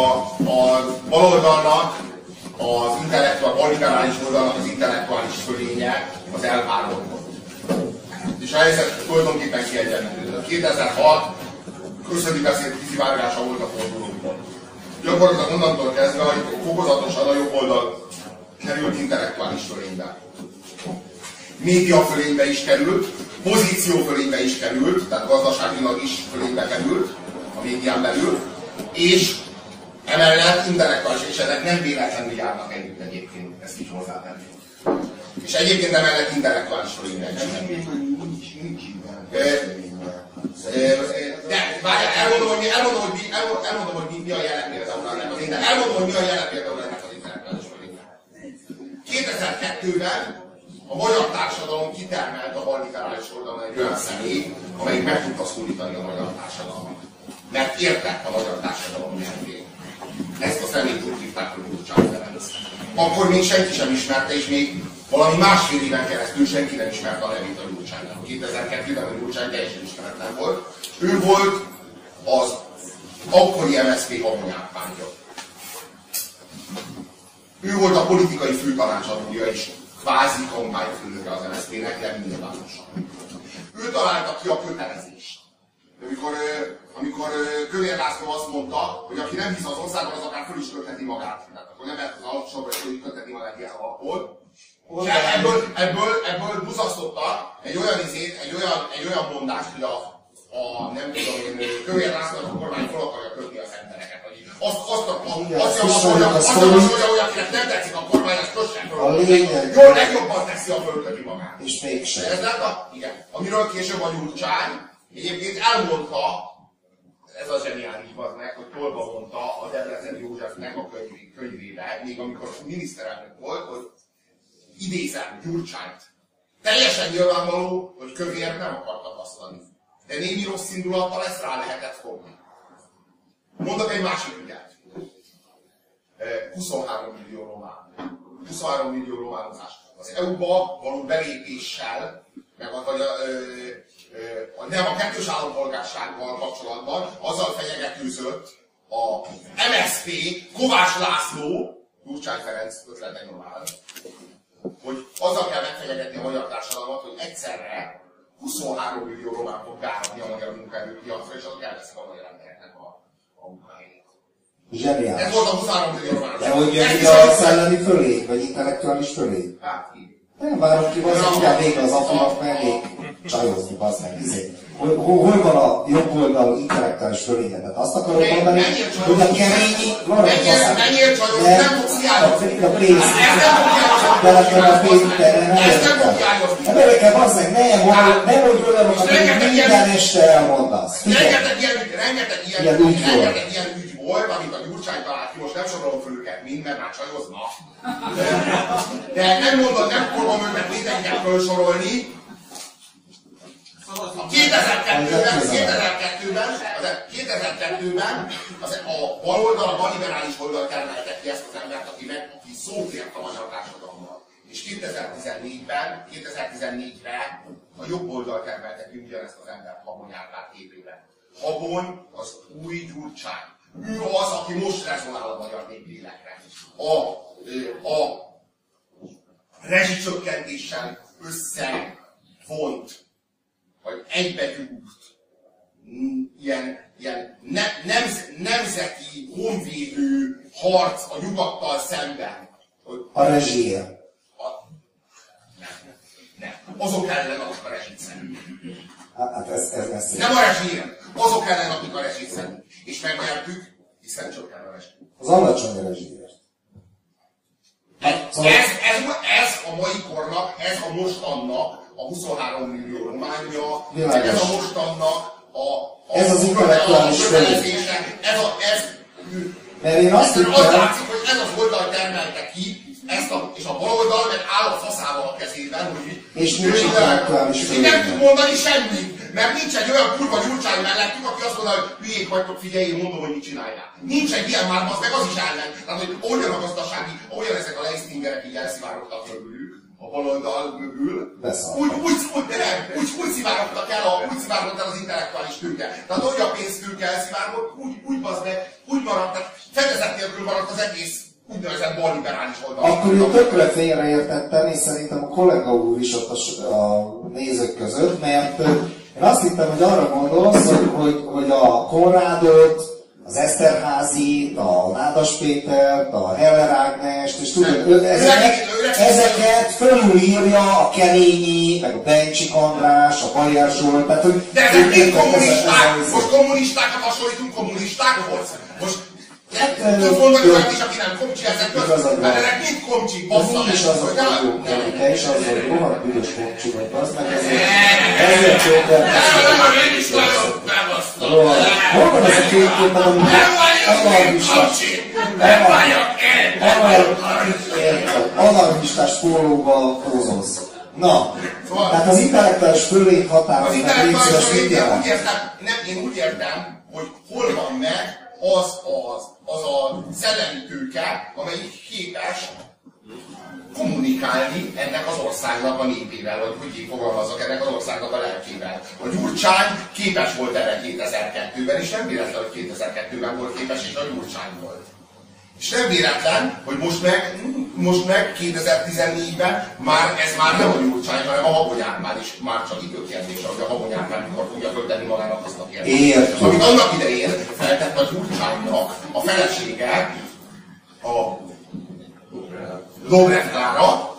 [0.50, 1.98] a baloldalnak,
[2.58, 7.30] az intellektuális, a liberális oldalnak az intellektuális fölénye az elvállódott.
[8.40, 10.48] És a helyzet tulajdonképpen kiegyenlítődött.
[10.48, 11.36] 2006
[12.10, 14.57] közödi beszéd kiszivárgása volt a fordulópont.
[15.08, 18.08] Gyakorlatilag onnantól kezdve, hogy fokozatosan a jobb oldal
[18.66, 20.18] került intellektuális fölénybe.
[21.58, 23.08] Média fölénybe is került,
[23.44, 27.16] pozíció fölénybe is került, tehát gazdaságilag is fölénybe került
[27.60, 28.40] a médián belül,
[28.94, 29.36] és
[30.06, 34.44] emellett intellektuális, és ezek nem véletlenül járnak együtt egyébként, ezt is hozzátenni.
[35.44, 37.42] És egyébként emellett intellektuális fölénybe is
[41.48, 43.26] De várjál, elmondom, hogy mi, elmondom, hogy mi,
[43.70, 45.64] elmondom, hogy mi, mi a jelen például ennek.
[45.70, 48.08] Elmondom, hogy mi a jelen például ennek az fölénynek.
[49.14, 50.46] 2002-ben
[50.88, 56.02] a magyar társadalom kitermelt a balliberális oldalon egy olyan személy, amelyik meg tudta szólítani a
[56.02, 57.00] magyar társadalmat.
[57.52, 59.66] Mert értett a magyar társadalom nyelvén.
[60.40, 62.44] Ezt a személyt úgy hívták, hogy Gyurcsány Ferenc.
[62.96, 67.32] Akkor még senki sem ismerte, és még valami másfél éven keresztül senki nem ismerte a
[67.32, 68.26] nevét a Gyurcsánynak.
[68.28, 70.68] 2002-ben a Gyurcsány teljesen ismeretlen volt.
[71.00, 71.66] Ő volt
[72.26, 72.54] az
[73.30, 75.06] akkori MSZP havonyárpántja.
[77.62, 79.70] Ő volt a politikai főtanácsadója is,
[80.00, 82.86] kvázi kampányfőnöke az MSZP-nek, nem nyilvánosan.
[83.76, 85.40] Ő találta ki a kötelezést.
[86.06, 86.34] Amikor,
[86.94, 87.30] amikor
[87.70, 88.76] Kövér László azt mondta,
[89.08, 91.48] hogy aki nem hisz az országban, az akár föl is kötheti magát.
[91.54, 94.47] Tehát akkor nem lehet az alapsorba, hogy kötheti magát ilyen alapból.
[94.90, 99.96] És ebből, ebből, ebből buzasztotta egy olyan izét, egy olyan, egy olyan mondást, hogy a,
[100.58, 104.22] a nem tudom én, Kövér László a kormány fel akarja kötni az embereket.
[104.24, 108.00] Hogy azt, azt, a, Igen, azt javasolja, a azt javasolja, hogy akinek nem tetszik a
[108.12, 109.00] kormány, azt kössen föl.
[109.00, 111.60] A lényeg- Jól legjobban teszi a fölköti magát.
[111.64, 112.32] És mégsem.
[112.32, 113.26] Ez lett a, igen.
[113.32, 114.72] Amiről később a Gyurcsány
[115.16, 116.26] egyébként elmondta,
[117.42, 122.20] ez a zseniális az meg, hogy tolba mondta a Debrecen Józsefnek a könyv, könyvébe, még
[122.20, 123.90] amikor miniszterelnök volt, hogy
[124.80, 126.02] idézem Gyurcsányt.
[126.62, 129.60] Teljesen nyilvánvaló, hogy kövér nem akar tapasztalni.
[130.08, 132.38] De némi rossz indulattal ezt rá lehetett fogni.
[133.58, 134.78] Mondok egy másik ügyet.
[136.18, 137.88] Eh, 23 millió román.
[138.48, 139.72] 23 millió románozás.
[139.98, 142.26] Az EU-ba való belépéssel,
[142.58, 143.12] meg a, vagy a,
[144.62, 148.48] a, nem a kettős állampolgársággal kapcsolatban azzal fenyegetőzött
[148.90, 150.12] a MSZP
[150.54, 153.64] Kovács László, Gyurcsány Ferenc ötlete nyomán,
[154.84, 158.02] hogy azzal kell megfenyegetni a magyar társadalmat, hogy egyszerre
[158.40, 162.88] 23 millió román fog beállni a magyar munkaerőpiacra, és azok elveszik a magyar embereknek a,
[163.42, 164.08] a munkahelyét.
[164.72, 165.34] Ez Zseniális.
[165.34, 166.40] volt a 23 millió román.
[166.40, 169.58] De hogy jön is a szellemi fölé, vagy intellektuális fölé?
[169.62, 170.16] Hát, így.
[170.40, 172.82] Nem várom ki, az inkább még az apunak mellé
[173.26, 174.57] csajozni, bazd meg, izé.
[174.78, 177.60] Hol, hol, hol van a jobb oldal intellektuális fölénye?
[177.60, 178.62] Tehát azt akarod Mennyire mondani,
[179.06, 179.90] hogy a keményi...
[180.08, 181.50] Mennyire- mennyire csajozni?
[181.64, 182.66] Nem tudsz hiányozni.
[182.66, 183.04] A pénz.
[184.24, 186.16] Nekem a pénz, de nem érdekel.
[186.66, 188.62] Nem érdekel, bazd meg, nem, hogy- nem hogy
[188.98, 190.96] hogy rengeteg ilyen- minden este elmondasz.
[191.06, 195.68] Rengeteg ilyen, rengeteg ilyen, rengeteg ilyen ügy volt, amit a Gyurcsány talált ki, most nem
[195.72, 197.50] sorolom föl őket mind, mert már csajoznak.
[199.18, 201.94] De, nem mondom, nem fogom őket mindenket felsorolni.
[203.90, 206.62] A 2002-ben, 2002-ben, az,
[207.12, 208.28] 2002-ben
[208.60, 212.92] az, a baloldal, a balliberális oldal termelte ki ezt az embert, aki, meg, aki szót
[212.92, 214.26] ért a magyar társadalommal.
[214.48, 217.44] És 2014-ben, 2014-re
[217.78, 221.04] a jobb oldal termelte ki ugyanezt az embert Habony Árpád képében.
[221.42, 223.46] Habony az új gyurcsány.
[223.84, 226.42] Ő az, aki most rezonál a magyar néplélekre.
[226.78, 226.92] A,
[227.90, 228.26] a
[229.62, 233.07] rezsicsökkentéssel összevont,
[233.88, 235.02] vagy egybegyúrt,
[235.90, 242.50] mm, ilyen, ilyen ne, nemz, nemzeti honvédő harc a nyugattal szemben.
[243.14, 243.78] A rezsír.
[246.40, 246.76] nem.
[246.78, 248.38] Azok ellen, akik a rezsit szemük.
[249.16, 250.18] Hát ez, ez messze.
[250.18, 252.66] Nem a rezsír, azok ellen, akik a rezsit szemük.
[252.86, 254.96] És megnyertük, hiszen csökken a rezsit.
[255.18, 256.26] Az alacsony rezsír.
[258.00, 258.66] Ez, ez,
[259.42, 264.30] ez a mai kornak, ez a mostannak a 23 millió románja, Világos.
[264.30, 265.22] ez a mostannak
[265.52, 265.68] a,
[266.08, 268.82] a Ez az intellektuális a kötelezése, ez a, ez,
[269.82, 273.78] Mert én azt ez, az hittem, látszik, hogy ez az oldal termelte ki ezt a
[273.80, 276.06] baloldal meg áll a faszával a kezében, hogy.
[276.44, 281.26] És nincs intellektuális És nem tud mondani semmit, mert nincs egy olyan kurva gyurcsány mellettük,
[281.32, 283.90] aki azt mondja, hogy hülyék vagytok, figyelj, én mondom, hogy mit csinálják.
[284.14, 285.70] Nincs egy ilyen már, az meg az is ellen.
[285.86, 289.57] Tehát, hogy olyan a gazdasági, olyan ezek a leisztingerek így elszivárogtak mögülük,
[290.08, 291.82] a baloldal mögül, Beszartak.
[291.82, 295.88] úgy, úgy, úgy, nem, úgy, úgy szivárogtak el, a, úgy szivárogott el az intellektuális tőke.
[296.08, 298.58] Tehát hogy a pénztőke elszivárgott, úgy, úgy bazd meg,
[298.94, 301.16] úgy maradt, tehát fedezet nélkül maradt az egész
[301.54, 302.84] úgynevezett balliberális oldal.
[302.92, 306.30] Akkor én tökre félreértettem, és szerintem a kollega úr is ott
[306.60, 308.60] a, a nézők között, mert
[309.18, 312.97] én azt hittem, hogy arra gondolsz, hogy, hogy, hogy a Konrádot,
[313.28, 318.54] az Eszterházit, a Nádas Pétert, a Heller Ágnest, és tudod, ezeket,
[318.98, 324.44] ezeket fölülírja a Keményi, meg a Bencsik András, a Bajer Zsolt, tehát hogy...
[324.54, 326.12] De ezek mind ez- ez- kommunisták!
[326.14, 328.48] Most kommunistákat hasonlítunk kommunistákhoz?
[328.82, 328.98] Most
[329.60, 329.78] Hát,
[330.20, 332.04] mondani ö, olyat is, aki nem komcsi ezek között?
[332.04, 332.16] Van.
[332.20, 334.60] Mert ezek mind komcsik, De bassza is meg, azok hogy nem- vagyunk,
[335.00, 337.64] te is az vagy, rohadt büdös kopcsi vagy, az meg ezért,
[338.34, 338.86] ezért jók
[341.94, 343.22] Hol van az a két képed, ami
[343.88, 344.82] anarchistás,
[348.36, 350.60] anarchistás pólóba pózolsz?
[350.96, 351.34] Na,
[351.92, 355.00] tehát az intellektuális fölét Az határoz meg, légy intellektuális szíves, mit én jelent?
[355.02, 358.80] úgy értem, nem, én úgy értem, hogy hol van meg az
[359.16, 362.50] az, az a szellemi tőke, amelyik képes
[363.74, 368.82] kommunikálni ennek az országnak a népével, vagy hogy fogalmazok, ennek az országnak a lelkével.
[369.04, 374.04] A Gyurcsány képes volt erre 2002-ben, és nem véletlen, hogy 2002-ben volt képes, és a
[374.04, 374.86] Gyurcsány volt.
[375.60, 377.42] És nem véletlen, hogy most meg,
[377.76, 382.68] most meg 2014-ben már ez már nem a Gyurcsány, hanem a Habony Árpád is már
[382.70, 386.42] csak időkérdés, hogy a Habony Árpád mikor fogja föltenni magának azt a kérdést.
[386.42, 390.16] Amit annak idején feltett a Gyurcsánynak a felesége,
[391.04, 391.38] a
[393.10, 394.16] Dobrev Klára,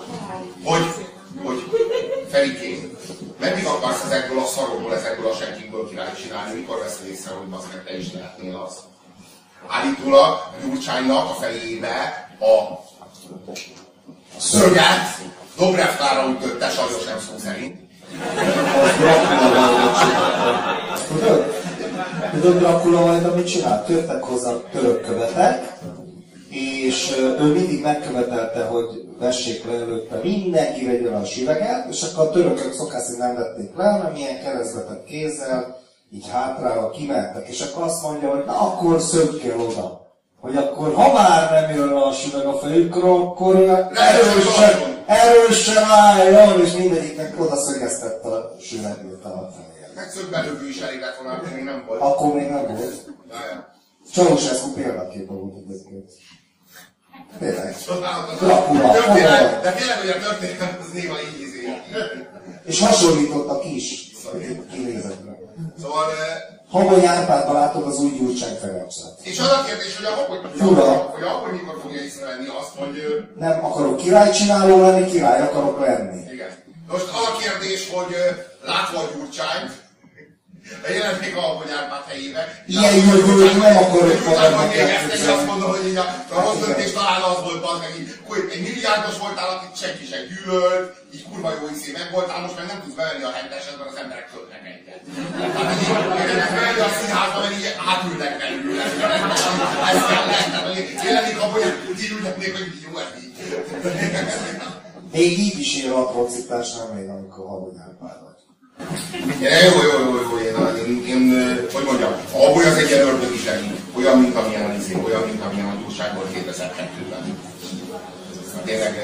[0.65, 0.85] hogy,
[1.43, 1.65] hogy
[2.31, 2.97] Ferikém,
[3.41, 7.85] meddig akarsz ezekből a szarokból, ezekből a senkikből király csinálni, mikor veszed észre, hogy meg
[7.85, 8.77] te is lehetnél az.
[9.67, 12.85] Állítólag Gyurcsánynak a fejébe a
[14.39, 15.19] szöget
[15.59, 17.77] Dobrev Klára ütötte, sajnos nem szó szerint.
[21.09, 21.45] Tudod?
[22.33, 23.89] Tudod, Dracula majd amit csinált?
[23.89, 25.73] Jöttek hozzá török követek,
[26.51, 28.87] és ő mindig megkövetelte, hogy
[29.19, 33.77] vessék le előtte mindenki vegyen a süveget, és akkor a törökök szokás szerint nem vették
[33.77, 35.81] le, hanem ilyen keresztbetett kézzel,
[36.11, 40.07] így hátrálva kimentek, és akkor azt mondja, hogy na akkor szökkel oda.
[40.41, 43.57] Hogy akkor, ha már nem jön le a süveg a fejükről, akkor
[43.95, 49.93] erősen, erősen álljon, és mindegyiknek oda szögeztette a süvegét a fejére.
[49.95, 52.01] Meg szögbelövő is elég lett volna, akkor még nem volt.
[52.01, 53.05] Akkor még nem volt.
[53.31, 53.73] Ja.
[54.13, 56.11] Ceausescu példaképpen volt egyébként.
[57.39, 57.77] Tényleg.
[58.39, 58.93] Dracula?
[59.63, 61.83] De tényleg, hogy a történet az néha így izé.
[62.65, 64.08] És hasonlítottak is.
[65.99, 66.15] Szóval,
[66.71, 69.19] Habony Árpádban látod az új Gyurcsány Ferencet.
[69.23, 70.41] és az a kérdés, hogy a hogy,
[71.13, 76.33] hogy akkor mikor fogja észrevenni azt, hogy Nem akarok királycsináló lenni, király akarok lenni.
[76.33, 76.49] igen.
[76.89, 78.15] Most az a kérdés, hogy
[78.65, 79.73] látva a gyurcsányt,
[81.39, 82.43] a Habony Árpád helyébe.
[82.67, 85.37] Ilyen jövőt nem akarok Gyurcsány magadnak majd végezte, és elképzelni.
[85.37, 88.43] azt mondom, hogy így a, a rossz döntés talán az volt, az meg így, hogy
[88.55, 92.67] egy milliárdos voltál, akit senki sem gyűlölt, így kurva jó izé meg voltál, most meg
[92.71, 95.01] nem tudsz bevenni a henteset, mert az emberek költnek egyet.
[95.55, 98.85] Tehát így, hogy nem tudsz bevenni a színházba, mert így átülnek belőle.
[99.93, 103.35] Ez kell lehet, tehát hogy jelenik a hogy úgy ültetnék, hogy így jó ez így.
[105.13, 108.28] Még így is ér atrocitás, nem még amikor Habony Árpád vagy.
[108.28, 108.28] Ja,
[109.41, 110.57] jó, jó, jó, jó, én,
[110.87, 111.21] én, én,
[111.73, 115.23] hogy mondjam, a Habony az egy ilyen ördögi zseni, olyan, mint amilyen a izé, olyan,
[115.29, 117.39] mint amilyen a túlság volt 2002-ben.
[118.55, 118.95] Hát Tényleg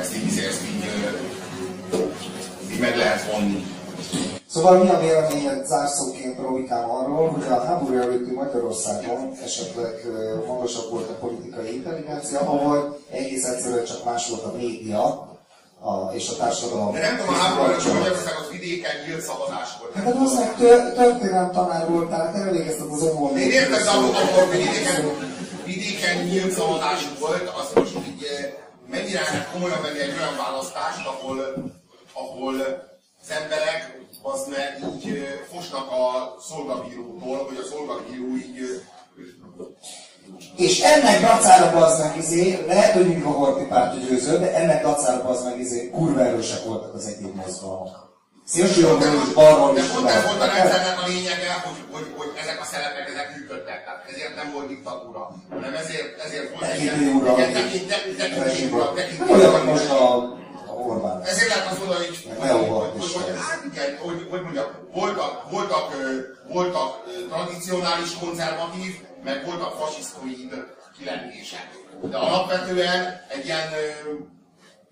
[0.00, 0.84] ezt így, izé, ezt így,
[2.72, 3.64] így meg lehet vonni.
[4.46, 9.94] Szóval mi a véleményed zárszóként Robikám arról, hogy a háború előtti Magyarországon esetleg
[10.46, 15.33] magasabb volt a politikai intelligencia, ahol egész egyszerűen csak más volt a média
[15.84, 16.92] a, és a társadalom.
[16.92, 19.94] De nem tudom, háború előtt Magyarország az vidéken nyílt szavazás volt.
[19.94, 23.00] Hát az tör- történelem tanár volt, tehát elvégezted az
[23.32, 25.16] De én értem, de akkor, akkor vidéken,
[25.64, 28.52] vidéken nyílt szavazás volt, az most így eh,
[28.90, 31.38] mennyire lehet komolyan venni egy olyan választást, ahol,
[32.12, 32.54] ahol
[33.22, 38.92] az emberek az meg így eh, fosnak a szolgabírótól, hogy a szolgabíró így eh,
[40.56, 44.82] És ennek dacára bazd meg izé, lehet, hogy mindig a Horti párt győző, de ennek
[44.82, 48.02] dacára bazd meg izé, kurva erősek voltak az egyéb mozgalmak.
[48.46, 49.86] Szélsőjobbról is, balról De is.
[49.86, 53.78] pont ez volt a rendszernek a lényege, hogy, hogy, hogy ezek a szerepek ezek működtek.
[53.84, 55.22] Tehát ezért nem volt diktatúra,
[55.54, 57.38] hanem ezért, ezért volt egy ilyen Tekintélyi uralom.
[57.38, 58.02] igen, tekint- te-
[58.40, 60.43] tekintély uralom,
[60.76, 61.22] Orbán.
[61.22, 63.40] Ezért lehet mondani, hogy, Meg hogy, hogy, hogy, is.
[63.48, 65.86] hát igen, hogy, hogy mondjam, voltak, voltak,
[66.52, 66.90] voltak
[67.28, 68.92] tradicionális konzervatív,
[69.24, 70.52] meg voltak fasisztoid
[70.98, 71.68] kilengések.
[72.10, 73.68] De alapvetően egy ilyen,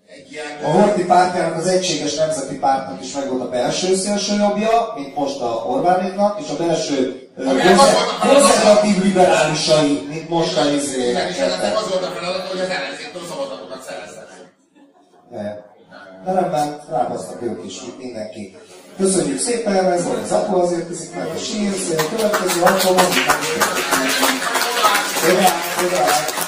[0.05, 0.63] egy ilyen...
[0.63, 5.41] A Horthy pártjának az egységes nemzeti pártnak is megvolt a belső szélső jobbja, mint most
[5.41, 11.09] a Orbánéknak, és a belső az konzervatív liberálisai, mint most a izé.
[11.09, 14.53] Igen, és ennek az volt a feladat, hogy az ellenzéktől szavazatokat szerezzenek.
[15.31, 15.72] De
[16.25, 18.55] de rendben, rábasztak ők is, mint mindenki.
[18.97, 21.71] Köszönjük szépen, ez volt az Apu, azért teszik meg a sír,
[22.15, 23.11] következő alkalommal.
[25.21, 26.42] Szépen, szépen.